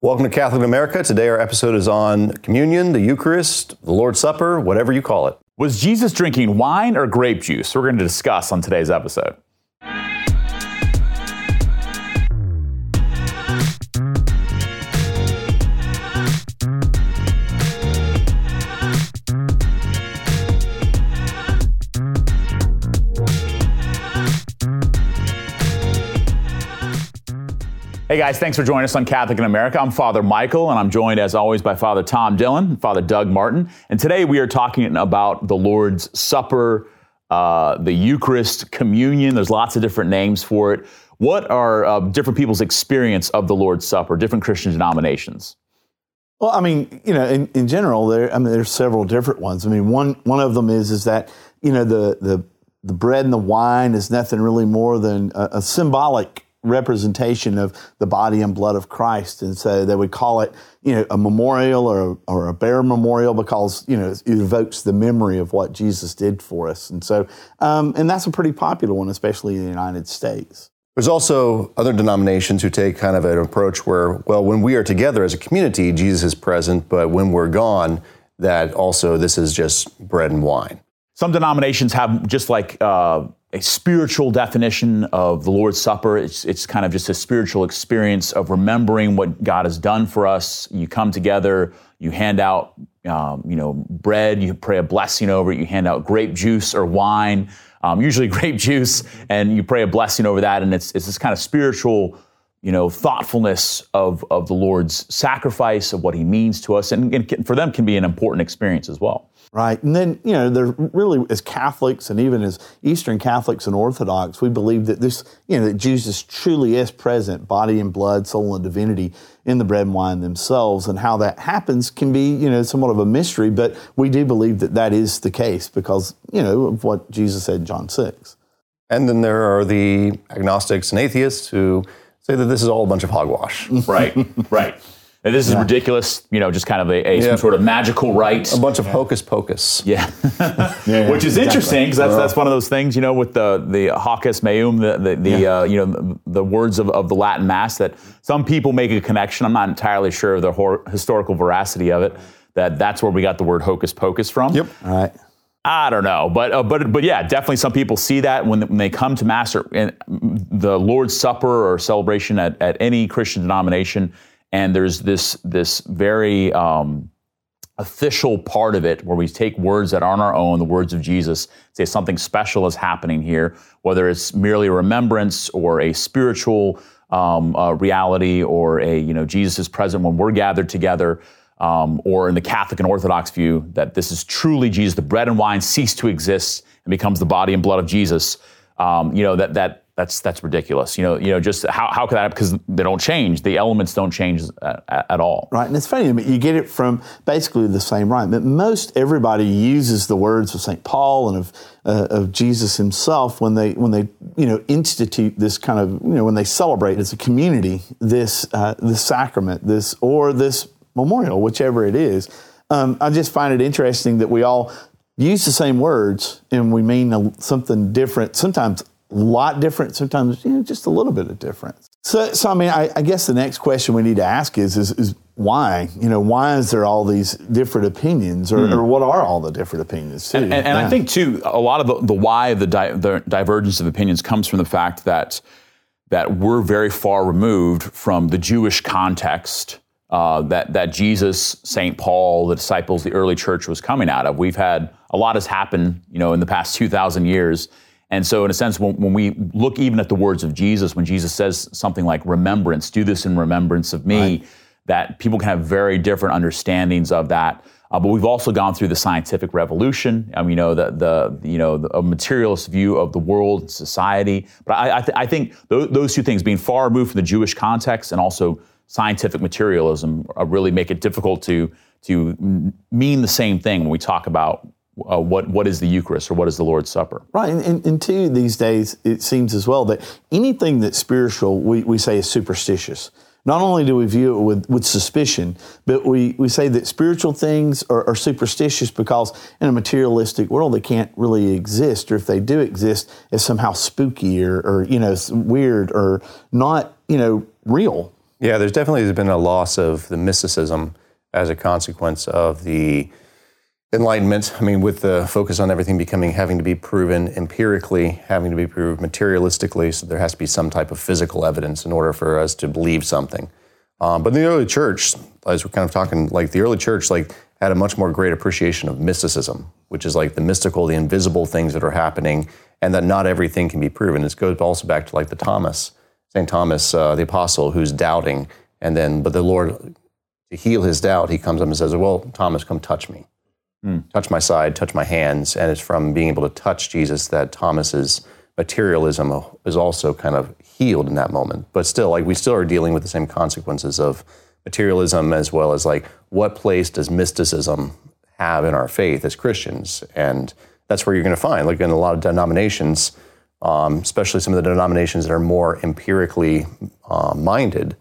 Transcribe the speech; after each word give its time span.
Welcome 0.00 0.22
to 0.22 0.30
Catholic 0.30 0.62
America. 0.62 1.02
Today 1.02 1.28
our 1.28 1.40
episode 1.40 1.74
is 1.74 1.88
on 1.88 2.30
communion, 2.34 2.92
the 2.92 3.00
Eucharist, 3.00 3.82
the 3.82 3.90
Lord's 3.90 4.20
Supper, 4.20 4.60
whatever 4.60 4.92
you 4.92 5.02
call 5.02 5.26
it. 5.26 5.36
Was 5.56 5.80
Jesus 5.80 6.12
drinking 6.12 6.56
wine 6.56 6.96
or 6.96 7.08
grape 7.08 7.42
juice? 7.42 7.74
We're 7.74 7.82
going 7.82 7.98
to 7.98 8.04
discuss 8.04 8.52
on 8.52 8.60
today's 8.60 8.90
episode. 8.90 9.34
Hey 28.08 28.16
guys, 28.16 28.38
thanks 28.38 28.56
for 28.56 28.64
joining 28.64 28.84
us 28.84 28.94
on 28.94 29.04
Catholic 29.04 29.38
in 29.38 29.44
America. 29.44 29.78
I'm 29.78 29.90
Father 29.90 30.22
Michael, 30.22 30.70
and 30.70 30.78
I'm 30.78 30.88
joined 30.88 31.20
as 31.20 31.34
always 31.34 31.60
by 31.60 31.74
Father 31.74 32.02
Tom 32.02 32.36
Dillon, 32.38 32.78
Father 32.78 33.02
Doug 33.02 33.28
Martin. 33.28 33.68
And 33.90 34.00
today 34.00 34.24
we 34.24 34.38
are 34.38 34.46
talking 34.46 34.96
about 34.96 35.46
the 35.46 35.54
Lord's 35.54 36.08
Supper, 36.18 36.88
uh, 37.28 37.76
the 37.76 37.92
Eucharist, 37.92 38.70
communion. 38.70 39.34
There's 39.34 39.50
lots 39.50 39.76
of 39.76 39.82
different 39.82 40.08
names 40.08 40.42
for 40.42 40.72
it. 40.72 40.86
What 41.18 41.50
are 41.50 41.84
uh, 41.84 42.00
different 42.00 42.38
people's 42.38 42.62
experience 42.62 43.28
of 43.28 43.46
the 43.46 43.54
Lord's 43.54 43.86
Supper, 43.86 44.16
different 44.16 44.42
Christian 44.42 44.72
denominations? 44.72 45.56
Well, 46.40 46.52
I 46.52 46.62
mean, 46.62 47.02
you 47.04 47.12
know, 47.12 47.26
in, 47.26 47.50
in 47.52 47.68
general, 47.68 48.06
there 48.06 48.34
I 48.34 48.38
mean, 48.38 48.50
there's 48.50 48.70
several 48.70 49.04
different 49.04 49.40
ones. 49.40 49.66
I 49.66 49.68
mean, 49.68 49.90
one 49.90 50.14
one 50.24 50.40
of 50.40 50.54
them 50.54 50.70
is 50.70 50.90
is 50.90 51.04
that 51.04 51.30
you 51.60 51.72
know 51.72 51.84
the 51.84 52.16
the 52.22 52.42
the 52.82 52.94
bread 52.94 53.26
and 53.26 53.34
the 53.34 53.36
wine 53.36 53.92
is 53.92 54.10
nothing 54.10 54.40
really 54.40 54.64
more 54.64 54.98
than 54.98 55.30
a, 55.34 55.48
a 55.52 55.60
symbolic 55.60 56.46
representation 56.62 57.56
of 57.58 57.72
the 57.98 58.06
body 58.06 58.40
and 58.40 58.54
blood 58.54 58.76
of 58.76 58.88
Christ. 58.88 59.42
And 59.42 59.56
so 59.56 59.84
they 59.84 59.94
would 59.94 60.10
call 60.10 60.40
it, 60.40 60.52
you 60.82 60.94
know, 60.94 61.06
a 61.10 61.16
memorial 61.16 61.86
or 61.86 62.12
a, 62.12 62.16
or 62.26 62.48
a 62.48 62.54
bare 62.54 62.82
memorial 62.82 63.34
because, 63.34 63.84
you 63.88 63.96
know, 63.96 64.10
it 64.10 64.26
evokes 64.26 64.82
the 64.82 64.92
memory 64.92 65.38
of 65.38 65.52
what 65.52 65.72
Jesus 65.72 66.14
did 66.14 66.42
for 66.42 66.68
us. 66.68 66.90
And 66.90 67.02
so, 67.04 67.26
um, 67.60 67.94
and 67.96 68.10
that's 68.10 68.26
a 68.26 68.30
pretty 68.30 68.52
popular 68.52 68.94
one, 68.94 69.08
especially 69.08 69.56
in 69.56 69.62
the 69.62 69.68
United 69.68 70.08
States. 70.08 70.70
There's 70.96 71.06
also 71.06 71.72
other 71.76 71.92
denominations 71.92 72.60
who 72.62 72.70
take 72.70 72.98
kind 72.98 73.14
of 73.14 73.24
an 73.24 73.38
approach 73.38 73.86
where, 73.86 74.14
well, 74.26 74.44
when 74.44 74.62
we 74.62 74.74
are 74.74 74.82
together 74.82 75.22
as 75.22 75.32
a 75.32 75.38
community, 75.38 75.92
Jesus 75.92 76.24
is 76.24 76.34
present, 76.34 76.88
but 76.88 77.10
when 77.10 77.30
we're 77.30 77.48
gone, 77.48 78.02
that 78.40 78.74
also 78.74 79.16
this 79.16 79.38
is 79.38 79.52
just 79.52 79.96
bread 80.00 80.32
and 80.32 80.42
wine. 80.42 80.80
Some 81.14 81.30
denominations 81.30 81.92
have 81.92 82.26
just 82.26 82.50
like 82.50 82.76
uh, 82.80 83.28
a 83.52 83.60
spiritual 83.60 84.30
definition 84.30 85.04
of 85.04 85.44
the 85.44 85.50
Lord's 85.50 85.80
Supper. 85.80 86.18
It's, 86.18 86.44
it's 86.44 86.66
kind 86.66 86.84
of 86.84 86.92
just 86.92 87.08
a 87.08 87.14
spiritual 87.14 87.64
experience 87.64 88.32
of 88.32 88.50
remembering 88.50 89.16
what 89.16 89.42
God 89.42 89.64
has 89.64 89.78
done 89.78 90.06
for 90.06 90.26
us. 90.26 90.68
You 90.70 90.86
come 90.86 91.10
together, 91.10 91.72
you 91.98 92.10
hand 92.10 92.40
out, 92.40 92.74
um, 93.06 93.42
you 93.48 93.56
know, 93.56 93.72
bread, 93.88 94.42
you 94.42 94.52
pray 94.52 94.76
a 94.78 94.82
blessing 94.82 95.30
over 95.30 95.50
it, 95.50 95.58
you 95.58 95.64
hand 95.64 95.88
out 95.88 96.04
grape 96.04 96.34
juice 96.34 96.74
or 96.74 96.84
wine, 96.84 97.48
um, 97.82 98.02
usually 98.02 98.28
grape 98.28 98.56
juice, 98.56 99.02
and 99.30 99.56
you 99.56 99.62
pray 99.62 99.82
a 99.82 99.86
blessing 99.86 100.26
over 100.26 100.42
that. 100.42 100.62
And 100.62 100.74
it's, 100.74 100.92
it's 100.92 101.06
this 101.06 101.16
kind 101.16 101.32
of 101.32 101.38
spiritual, 101.38 102.18
you 102.60 102.70
know, 102.70 102.90
thoughtfulness 102.90 103.82
of, 103.94 104.22
of 104.30 104.46
the 104.48 104.54
Lord's 104.54 105.12
sacrifice, 105.14 105.94
of 105.94 106.02
what 106.02 106.14
he 106.14 106.22
means 106.22 106.60
to 106.62 106.74
us. 106.74 106.92
And, 106.92 107.14
and 107.14 107.46
for 107.46 107.56
them 107.56 107.72
can 107.72 107.86
be 107.86 107.96
an 107.96 108.04
important 108.04 108.42
experience 108.42 108.90
as 108.90 109.00
well. 109.00 109.30
Right. 109.50 109.82
And 109.82 109.96
then, 109.96 110.20
you 110.24 110.32
know, 110.32 110.50
there 110.50 110.66
really, 110.66 111.24
as 111.30 111.40
Catholics 111.40 112.10
and 112.10 112.20
even 112.20 112.42
as 112.42 112.58
Eastern 112.82 113.18
Catholics 113.18 113.66
and 113.66 113.74
Orthodox, 113.74 114.42
we 114.42 114.50
believe 114.50 114.86
that 114.86 115.00
this, 115.00 115.24
you 115.46 115.58
know, 115.58 115.66
that 115.66 115.78
Jesus 115.78 116.22
truly 116.22 116.76
is 116.76 116.90
present, 116.90 117.48
body 117.48 117.80
and 117.80 117.90
blood, 117.90 118.26
soul 118.26 118.54
and 118.54 118.62
divinity 118.62 119.14
in 119.46 119.56
the 119.56 119.64
bread 119.64 119.82
and 119.82 119.94
wine 119.94 120.20
themselves. 120.20 120.86
And 120.86 120.98
how 120.98 121.16
that 121.18 121.38
happens 121.38 121.90
can 121.90 122.12
be, 122.12 122.34
you 122.34 122.50
know, 122.50 122.62
somewhat 122.62 122.90
of 122.90 122.98
a 122.98 123.06
mystery, 123.06 123.48
but 123.48 123.74
we 123.96 124.10
do 124.10 124.26
believe 124.26 124.58
that 124.58 124.74
that 124.74 124.92
is 124.92 125.20
the 125.20 125.30
case 125.30 125.68
because, 125.68 126.14
you 126.30 126.42
know, 126.42 126.66
of 126.66 126.84
what 126.84 127.10
Jesus 127.10 127.44
said 127.44 127.60
in 127.60 127.66
John 127.66 127.88
6. 127.88 128.36
And 128.90 129.08
then 129.08 129.22
there 129.22 129.42
are 129.44 129.64
the 129.64 130.18
agnostics 130.30 130.92
and 130.92 130.98
atheists 130.98 131.48
who 131.48 131.84
say 132.20 132.34
that 132.34 132.44
this 132.44 132.62
is 132.62 132.68
all 132.68 132.84
a 132.84 132.86
bunch 132.86 133.02
of 133.02 133.10
hogwash. 133.10 133.70
right, 133.70 134.14
right. 134.50 134.78
And 135.28 135.34
this 135.34 135.46
is 135.46 135.52
yeah. 135.52 135.60
ridiculous, 135.60 136.26
you 136.30 136.40
know, 136.40 136.50
just 136.50 136.66
kind 136.66 136.80
of 136.80 136.88
a, 136.88 137.06
a 137.06 137.16
yeah. 137.16 137.22
some 137.22 137.36
sort 137.36 137.52
of 137.52 137.60
magical 137.60 138.14
right. 138.14 138.50
A 138.50 138.58
bunch 138.58 138.78
of 138.78 138.86
hocus 138.86 139.20
pocus. 139.20 139.82
Yeah. 139.84 140.10
yeah 140.86 141.10
Which 141.10 141.22
is 141.22 141.36
exactly. 141.36 141.42
interesting 141.42 141.84
because 141.84 141.98
that's, 141.98 142.16
that's 142.16 142.34
one 142.34 142.46
of 142.46 142.50
those 142.50 142.70
things, 142.70 142.96
you 142.96 143.02
know, 143.02 143.12
with 143.12 143.34
the, 143.34 143.62
the 143.68 143.88
hocus 143.88 144.42
meum, 144.42 144.78
the, 144.78 144.96
the, 144.96 145.16
the 145.16 145.46
uh, 145.46 145.62
you 145.64 145.84
know, 145.84 146.18
the 146.26 146.42
words 146.42 146.78
of, 146.78 146.88
of 146.88 147.10
the 147.10 147.14
Latin 147.14 147.46
Mass 147.46 147.76
that 147.76 147.92
some 148.22 148.42
people 148.42 148.72
make 148.72 148.90
a 148.90 149.02
connection. 149.02 149.44
I'm 149.44 149.52
not 149.52 149.68
entirely 149.68 150.10
sure 150.10 150.36
of 150.36 150.40
the 150.40 150.50
hor- 150.50 150.82
historical 150.90 151.34
veracity 151.34 151.92
of 151.92 152.02
it, 152.02 152.16
that 152.54 152.78
that's 152.78 153.02
where 153.02 153.12
we 153.12 153.20
got 153.20 153.36
the 153.36 153.44
word 153.44 153.60
hocus 153.60 153.92
pocus 153.92 154.30
from. 154.30 154.54
Yep. 154.54 154.66
All 154.86 154.96
right. 154.96 155.12
I 155.62 155.90
don't 155.90 156.04
know, 156.04 156.30
but 156.32 156.52
uh, 156.52 156.62
but 156.62 156.90
but 156.90 157.02
yeah, 157.02 157.22
definitely 157.22 157.56
some 157.56 157.72
people 157.72 157.98
see 157.98 158.20
that 158.20 158.46
when, 158.46 158.62
when 158.62 158.78
they 158.78 158.88
come 158.88 159.14
to 159.16 159.26
mass 159.26 159.54
or 159.54 159.68
the 160.06 160.78
Lord's 160.78 161.14
Supper 161.14 161.70
or 161.70 161.78
celebration 161.78 162.38
at, 162.38 162.60
at 162.62 162.78
any 162.80 163.06
Christian 163.06 163.42
denomination 163.42 164.14
and 164.52 164.74
there's 164.74 165.00
this 165.00 165.34
this 165.44 165.80
very 165.80 166.52
um, 166.52 167.10
official 167.78 168.38
part 168.38 168.74
of 168.74 168.84
it 168.84 169.04
where 169.04 169.16
we 169.16 169.28
take 169.28 169.56
words 169.58 169.90
that 169.92 170.02
aren't 170.02 170.20
our 170.20 170.34
own, 170.34 170.58
the 170.58 170.64
words 170.64 170.92
of 170.92 171.00
Jesus, 171.00 171.48
say 171.72 171.84
something 171.84 172.18
special 172.18 172.66
is 172.66 172.74
happening 172.74 173.22
here, 173.22 173.56
whether 173.82 174.08
it's 174.08 174.34
merely 174.34 174.66
a 174.66 174.72
remembrance 174.72 175.48
or 175.50 175.80
a 175.80 175.92
spiritual 175.92 176.80
um, 177.10 177.54
uh, 177.56 177.72
reality 177.72 178.42
or 178.42 178.80
a 178.80 178.98
you 178.98 179.14
know 179.14 179.24
Jesus 179.24 179.58
is 179.58 179.68
present 179.68 180.02
when 180.02 180.16
we're 180.16 180.32
gathered 180.32 180.68
together. 180.68 181.20
Um, 181.60 182.00
or 182.04 182.28
in 182.28 182.36
the 182.36 182.40
Catholic 182.40 182.78
and 182.78 182.88
Orthodox 182.88 183.32
view, 183.32 183.68
that 183.72 183.92
this 183.92 184.12
is 184.12 184.22
truly 184.22 184.70
Jesus, 184.70 184.94
the 184.94 185.02
bread 185.02 185.26
and 185.26 185.36
wine 185.36 185.60
cease 185.60 185.92
to 185.96 186.06
exist 186.06 186.64
and 186.84 186.90
becomes 186.92 187.18
the 187.18 187.26
body 187.26 187.52
and 187.52 187.60
blood 187.60 187.80
of 187.80 187.86
Jesus. 187.86 188.38
Um, 188.78 189.12
you 189.12 189.24
know 189.24 189.34
that 189.34 189.54
that 189.54 189.87
that's 189.98 190.20
that's 190.20 190.44
ridiculous. 190.44 190.96
You 190.96 191.02
know, 191.02 191.16
you 191.18 191.32
know, 191.32 191.40
just 191.40 191.66
how, 191.66 191.88
how 191.90 192.06
could 192.06 192.14
that? 192.14 192.22
Happen? 192.22 192.36
Because 192.36 192.52
they 192.68 192.84
don't 192.84 193.00
change. 193.00 193.42
The 193.42 193.56
elements 193.56 193.92
don't 193.94 194.12
change 194.12 194.42
at, 194.62 194.84
at, 194.88 195.18
all. 195.18 195.48
Right, 195.50 195.66
and 195.66 195.76
it's 195.76 195.88
funny. 195.88 196.12
but 196.12 196.24
You 196.24 196.38
get 196.38 196.54
it 196.54 196.68
from 196.68 197.02
basically 197.24 197.66
the 197.66 197.80
same 197.80 198.08
rhyme. 198.08 198.30
But 198.30 198.44
most 198.44 198.96
everybody 198.96 199.44
uses 199.44 200.06
the 200.06 200.14
words 200.14 200.54
of 200.54 200.60
Saint 200.60 200.84
Paul 200.84 201.30
and 201.30 201.38
of 201.38 201.52
uh, 201.84 202.06
of 202.10 202.30
Jesus 202.30 202.76
himself 202.76 203.40
when 203.40 203.56
they 203.56 203.72
when 203.72 203.90
they 203.90 204.08
you 204.36 204.46
know 204.46 204.62
institute 204.68 205.34
this 205.36 205.58
kind 205.58 205.80
of 205.80 205.90
you 205.90 206.14
know 206.14 206.24
when 206.24 206.36
they 206.36 206.44
celebrate 206.44 206.98
as 206.98 207.12
a 207.12 207.16
community 207.16 207.82
this 207.98 208.46
uh, 208.52 208.74
this 208.78 209.04
sacrament 209.04 209.66
this 209.66 209.96
or 210.00 210.32
this 210.32 210.68
memorial, 210.94 211.42
whichever 211.42 211.84
it 211.84 211.96
is. 211.96 212.28
Um, 212.70 212.98
I 213.00 213.10
just 213.10 213.32
find 213.32 213.52
it 213.52 213.60
interesting 213.60 214.18
that 214.18 214.28
we 214.28 214.44
all 214.44 214.72
use 215.16 215.44
the 215.44 215.50
same 215.50 215.80
words 215.80 216.40
and 216.52 216.72
we 216.72 216.82
mean 216.82 217.34
something 217.40 217.92
different. 217.92 218.36
Sometimes 218.36 218.84
lot 219.10 219.60
different, 219.60 219.96
sometimes 219.96 220.44
you 220.44 220.50
know, 220.50 220.62
just 220.62 220.86
a 220.86 220.90
little 220.90 221.12
bit 221.12 221.28
of 221.28 221.38
difference. 221.38 221.88
So, 222.02 222.32
so 222.32 222.50
I 222.50 222.54
mean, 222.54 222.68
I, 222.68 222.90
I 222.94 223.02
guess 223.02 223.26
the 223.26 223.34
next 223.34 223.58
question 223.58 223.94
we 223.94 224.02
need 224.02 224.16
to 224.16 224.24
ask 224.24 224.58
is, 224.58 224.76
is, 224.76 224.92
is, 224.92 225.14
why? 225.34 225.88
You 226.00 226.08
know, 226.08 226.18
why 226.18 226.56
is 226.56 226.72
there 226.72 226.84
all 226.84 227.04
these 227.04 227.34
different 227.34 227.86
opinions, 227.86 228.52
or, 228.52 228.58
mm. 228.58 228.72
or 228.72 228.82
what 228.82 229.02
are 229.02 229.22
all 229.22 229.40
the 229.40 229.52
different 229.52 229.82
opinions? 229.82 230.28
Too? 230.28 230.38
And, 230.38 230.52
and, 230.52 230.66
and 230.66 230.76
yeah. 230.76 230.84
I 230.84 230.90
think 230.90 231.08
too, 231.08 231.40
a 231.44 231.60
lot 231.60 231.80
of 231.80 231.86
the, 231.86 232.06
the 232.06 232.12
why 232.12 232.48
of 232.48 232.58
the, 232.58 232.66
di- 232.66 232.90
the 232.90 233.22
divergence 233.28 233.78
of 233.78 233.86
opinions 233.86 234.20
comes 234.20 234.48
from 234.48 234.58
the 234.58 234.64
fact 234.64 235.04
that 235.04 235.40
that 236.10 236.38
we're 236.38 236.60
very 236.60 236.90
far 236.90 237.24
removed 237.24 237.84
from 237.84 238.28
the 238.28 238.38
Jewish 238.38 238.80
context 238.80 239.78
uh, 240.10 240.42
that 240.42 240.72
that 240.72 240.86
Jesus, 240.86 241.56
Saint 241.62 241.98
Paul, 241.98 242.48
the 242.48 242.56
disciples, 242.56 243.04
the 243.04 243.12
early 243.12 243.36
church 243.36 243.68
was 243.68 243.80
coming 243.80 244.08
out 244.08 244.26
of. 244.26 244.38
We've 244.38 244.56
had 244.56 244.90
a 245.10 245.16
lot 245.16 245.36
has 245.36 245.46
happened, 245.46 246.02
you 246.10 246.18
know, 246.18 246.32
in 246.32 246.40
the 246.40 246.46
past 246.46 246.74
two 246.74 246.88
thousand 246.88 247.26
years 247.26 247.68
and 248.10 248.26
so, 248.26 248.44
in 248.44 248.50
a 248.50 248.54
sense, 248.54 248.80
when, 248.80 248.96
when, 248.96 249.12
we 249.12 249.36
look 249.52 249.78
even 249.78 250.00
at 250.00 250.08
the 250.08 250.14
words 250.14 250.42
of 250.42 250.54
Jesus, 250.54 250.96
when 250.96 251.04
Jesus 251.04 251.34
says 251.34 251.68
something 251.72 252.06
like 252.06 252.24
remembrance, 252.24 252.90
do 252.90 253.04
this 253.04 253.26
in 253.26 253.38
remembrance 253.38 253.92
of 253.92 254.06
me, 254.06 254.20
right. 254.20 254.46
that 254.86 255.18
people 255.18 255.38
can 255.38 255.48
have 255.48 255.60
very 255.60 255.98
different 255.98 256.34
understandings 256.34 257.12
of 257.12 257.28
that. 257.28 257.64
Uh, 257.90 258.00
but 258.00 258.08
we've 258.08 258.24
also 258.24 258.50
gone 258.50 258.74
through 258.74 258.88
the 258.88 258.96
scientific 258.96 259.52
revolution. 259.52 260.30
Um, 260.34 260.48
you 260.48 260.56
know, 260.56 260.74
the, 260.74 260.90
the 260.90 261.38
you 261.46 261.58
know 261.58 261.78
the, 261.78 261.88
a 261.96 262.02
materialist 262.02 262.68
view 262.68 262.96
of 262.96 263.12
the 263.12 263.18
world 263.18 263.62
and 263.62 263.70
society. 263.70 264.46
But 264.64 264.74
I, 264.74 264.98
I, 264.98 265.00
th- 265.00 265.16
I 265.16 265.26
think 265.26 265.54
th- 265.68 265.90
those 265.90 266.14
two 266.14 266.22
things, 266.22 266.42
being 266.42 266.58
far 266.58 266.88
removed 266.88 267.12
from 267.12 267.18
the 267.18 267.26
Jewish 267.26 267.54
context 267.54 268.12
and 268.12 268.20
also 268.20 268.60
scientific 268.86 269.42
materialism, 269.42 270.26
uh, 270.36 270.46
really 270.46 270.70
make 270.70 270.90
it 270.90 271.00
difficult 271.00 271.42
to 271.42 271.70
to 272.00 272.72
mean 272.90 273.22
the 273.22 273.28
same 273.28 273.58
thing 273.58 273.80
when 273.80 273.90
we 273.90 273.98
talk 273.98 274.26
about 274.26 274.66
uh, 275.10 275.20
what 275.20 275.48
what 275.48 275.66
is 275.66 275.80
the 275.80 275.86
Eucharist 275.86 276.30
or 276.30 276.34
what 276.34 276.48
is 276.48 276.56
the 276.56 276.64
Lord's 276.64 276.90
Supper? 276.90 277.22
Right, 277.32 277.50
and, 277.50 277.62
and, 277.62 277.86
and 277.86 278.02
two, 278.02 278.28
these 278.28 278.56
days 278.56 278.96
it 279.04 279.22
seems 279.22 279.54
as 279.54 279.66
well 279.66 279.84
that 279.86 280.00
anything 280.32 280.80
that's 280.80 280.98
spiritual 280.98 281.60
we, 281.60 281.82
we 281.82 281.98
say 281.98 282.18
is 282.18 282.30
superstitious. 282.30 283.10
Not 283.44 283.62
only 283.62 283.84
do 283.84 283.96
we 283.96 284.04
view 284.04 284.38
it 284.38 284.42
with, 284.42 284.68
with 284.68 284.84
suspicion, 284.84 285.56
but 285.86 286.04
we, 286.04 286.34
we 286.38 286.50
say 286.50 286.68
that 286.68 286.86
spiritual 286.86 287.32
things 287.32 287.82
are, 287.88 288.06
are 288.06 288.14
superstitious 288.14 288.90
because 288.90 289.32
in 289.60 289.68
a 289.68 289.72
materialistic 289.72 290.50
world 290.50 290.74
they 290.74 290.80
can't 290.80 291.10
really 291.16 291.54
exist, 291.54 292.12
or 292.12 292.16
if 292.16 292.26
they 292.26 292.40
do 292.40 292.60
exist, 292.60 293.10
it's 293.32 293.42
somehow 293.42 293.72
spooky 293.72 294.44
or, 294.44 294.60
or 294.60 294.84
you 294.84 294.98
know 294.98 295.16
weird 295.30 295.90
or 295.92 296.20
not 296.52 296.96
you 297.08 297.16
know 297.16 297.46
real. 297.64 298.12
Yeah, 298.40 298.58
there's 298.58 298.72
definitely 298.72 299.10
been 299.12 299.28
a 299.28 299.38
loss 299.38 299.78
of 299.78 300.08
the 300.08 300.16
mysticism 300.16 300.94
as 301.32 301.48
a 301.48 301.56
consequence 301.56 302.28
of 302.28 302.64
the 302.64 303.10
Enlightenment. 303.90 304.54
I 304.60 304.64
mean, 304.64 304.82
with 304.82 305.00
the 305.00 305.26
focus 305.30 305.58
on 305.58 305.70
everything 305.70 305.96
becoming 305.96 306.32
having 306.32 306.58
to 306.58 306.64
be 306.64 306.74
proven 306.74 307.28
empirically, 307.28 308.10
having 308.26 308.50
to 308.50 308.56
be 308.56 308.66
proved 308.66 309.00
materialistically, 309.00 309.94
so 309.94 310.04
there 310.04 310.18
has 310.18 310.32
to 310.32 310.38
be 310.38 310.44
some 310.44 310.68
type 310.68 310.90
of 310.90 311.00
physical 311.00 311.46
evidence 311.46 311.86
in 311.86 311.92
order 311.92 312.12
for 312.12 312.38
us 312.38 312.54
to 312.56 312.68
believe 312.68 313.02
something. 313.06 313.50
Um, 313.98 314.22
but 314.22 314.34
in 314.34 314.42
the 314.42 314.46
early 314.46 314.66
church, 314.66 315.14
as 315.46 315.64
we're 315.64 315.70
kind 315.70 315.86
of 315.86 315.90
talking, 315.90 316.28
like 316.28 316.50
the 316.50 316.60
early 316.60 316.76
church, 316.76 317.10
like 317.10 317.34
had 317.62 317.72
a 317.72 317.74
much 317.74 317.96
more 317.96 318.12
great 318.12 318.34
appreciation 318.34 318.90
of 318.90 319.00
mysticism, 319.00 319.72
which 319.88 320.04
is 320.04 320.14
like 320.14 320.34
the 320.34 320.42
mystical, 320.42 320.86
the 320.86 320.94
invisible 320.94 321.46
things 321.46 321.72
that 321.72 321.82
are 321.82 321.90
happening, 321.90 322.46
and 322.82 322.92
that 322.92 323.04
not 323.04 323.26
everything 323.26 323.70
can 323.70 323.80
be 323.80 323.88
proven. 323.88 324.20
This 324.20 324.34
goes 324.34 324.58
also 324.58 324.86
back 324.86 325.06
to 325.06 325.16
like 325.16 325.30
the 325.30 325.36
Thomas, 325.36 325.92
St. 326.34 326.46
Thomas, 326.46 326.92
uh, 326.92 327.14
the 327.14 327.22
apostle, 327.22 327.70
who's 327.70 327.90
doubting, 327.90 328.48
and 328.82 328.94
then, 328.94 329.22
but 329.22 329.32
the 329.32 329.40
Lord, 329.40 329.96
to 330.50 330.56
heal 330.58 330.82
his 330.82 331.00
doubt, 331.00 331.30
he 331.30 331.38
comes 331.38 331.62
up 331.62 331.68
and 331.68 331.76
says, 331.76 331.96
Well, 331.96 332.18
Thomas, 332.34 332.64
come 332.64 332.80
touch 332.80 333.08
me. 333.08 333.24
Mm. 333.84 334.10
Touch 334.12 334.30
my 334.30 334.38
side, 334.38 334.74
touch 334.74 334.94
my 334.94 335.04
hands. 335.04 335.56
And 335.56 335.70
it's 335.70 335.80
from 335.80 336.12
being 336.12 336.28
able 336.28 336.48
to 336.48 336.54
touch 336.54 336.90
Jesus 336.90 337.28
that 337.28 337.52
Thomas's 337.52 338.26
materialism 338.56 339.32
is 339.64 339.76
also 339.76 340.12
kind 340.12 340.34
of 340.34 340.54
healed 340.64 341.06
in 341.06 341.14
that 341.14 341.30
moment. 341.30 341.66
But 341.72 341.86
still, 341.86 342.10
like 342.10 342.24
we 342.24 342.34
still 342.34 342.54
are 342.54 342.64
dealing 342.64 342.92
with 342.92 343.02
the 343.02 343.08
same 343.08 343.26
consequences 343.26 344.00
of 344.00 344.24
materialism 344.64 345.32
as 345.32 345.52
well 345.52 345.72
as 345.72 345.86
like 345.86 346.06
what 346.30 346.56
place 346.56 346.90
does 346.90 347.08
mysticism 347.08 347.92
have 348.38 348.64
in 348.64 348.74
our 348.74 348.88
faith 348.88 349.24
as 349.24 349.36
Christians? 349.36 350.02
And 350.14 350.52
that's 350.88 351.06
where 351.06 351.14
you're 351.14 351.22
going 351.22 351.36
to 351.36 351.40
find, 351.40 351.66
like 351.66 351.80
in 351.80 351.90
a 351.90 351.98
lot 351.98 352.14
of 352.14 352.20
denominations, 352.20 353.12
um, 353.62 353.98
especially 353.98 354.40
some 354.40 354.52
of 354.52 354.62
the 354.62 354.68
denominations 354.68 355.24
that 355.26 355.32
are 355.32 355.38
more 355.40 355.78
empirically 355.84 356.66
uh, 357.08 357.34
minded, 357.36 357.96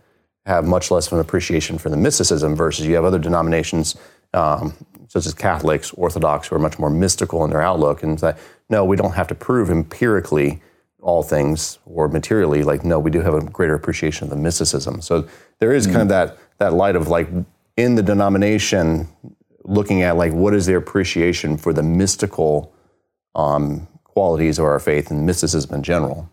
have 0.46 0.66
much 0.66 0.90
less 0.90 1.08
of 1.08 1.14
an 1.14 1.20
appreciation 1.20 1.78
for 1.78 1.90
the 1.90 1.98
mysticism 1.98 2.56
versus 2.56 2.88
you 2.88 2.96
have 2.96 3.06
other 3.06 3.20
denominations 3.20 3.96
um, 4.34 4.74
such 5.18 5.25
as 5.25 5.34
Catholics, 5.34 5.92
Orthodox, 5.94 6.48
who 6.48 6.56
are 6.56 6.60
much 6.60 6.78
more 6.78 6.90
mystical 6.90 7.44
in 7.44 7.50
their 7.50 7.62
outlook 7.62 8.04
and 8.04 8.19
say, 8.19 8.36
no, 8.69 8.86
we 8.86 8.96
don't 8.96 9.14
have 9.14 9.28
to 9.28 9.36
prove 9.36 9.69
empirically 9.69 10.62
all 11.02 11.24
things 11.24 11.80
or 11.86 12.08
materially. 12.08 12.64
Like, 12.64 12.84
no, 12.84 13.00
we 13.00 13.10
do 13.10 13.22
have 13.22 13.34
a 13.34 13.42
greater 13.42 13.74
appreciation 13.74 14.25
of 14.25 14.30
the 14.30 14.36
mysticism. 14.36 15.02
So 15.02 15.28
there 15.60 15.74
is 15.74 15.88
mm 15.88 15.94
kind 15.94 16.02
of 16.04 16.10
that 16.10 16.38
that 16.60 16.74
light 16.74 16.96
of 16.96 17.08
like 17.08 17.30
in 17.78 17.96
the 17.96 18.04
denomination, 18.04 19.08
looking 19.64 20.02
at 20.02 20.18
like 20.18 20.34
what 20.34 20.54
is 20.54 20.66
their 20.66 20.78
appreciation 20.78 21.58
for 21.58 21.74
the 21.74 21.84
mystical 21.84 22.74
um, 23.36 23.88
qualities 24.04 24.60
of 24.60 24.66
our 24.66 24.80
faith 24.80 25.10
and 25.12 25.25
mysticism 25.25 25.75
in 25.75 25.84
general. 25.84 26.30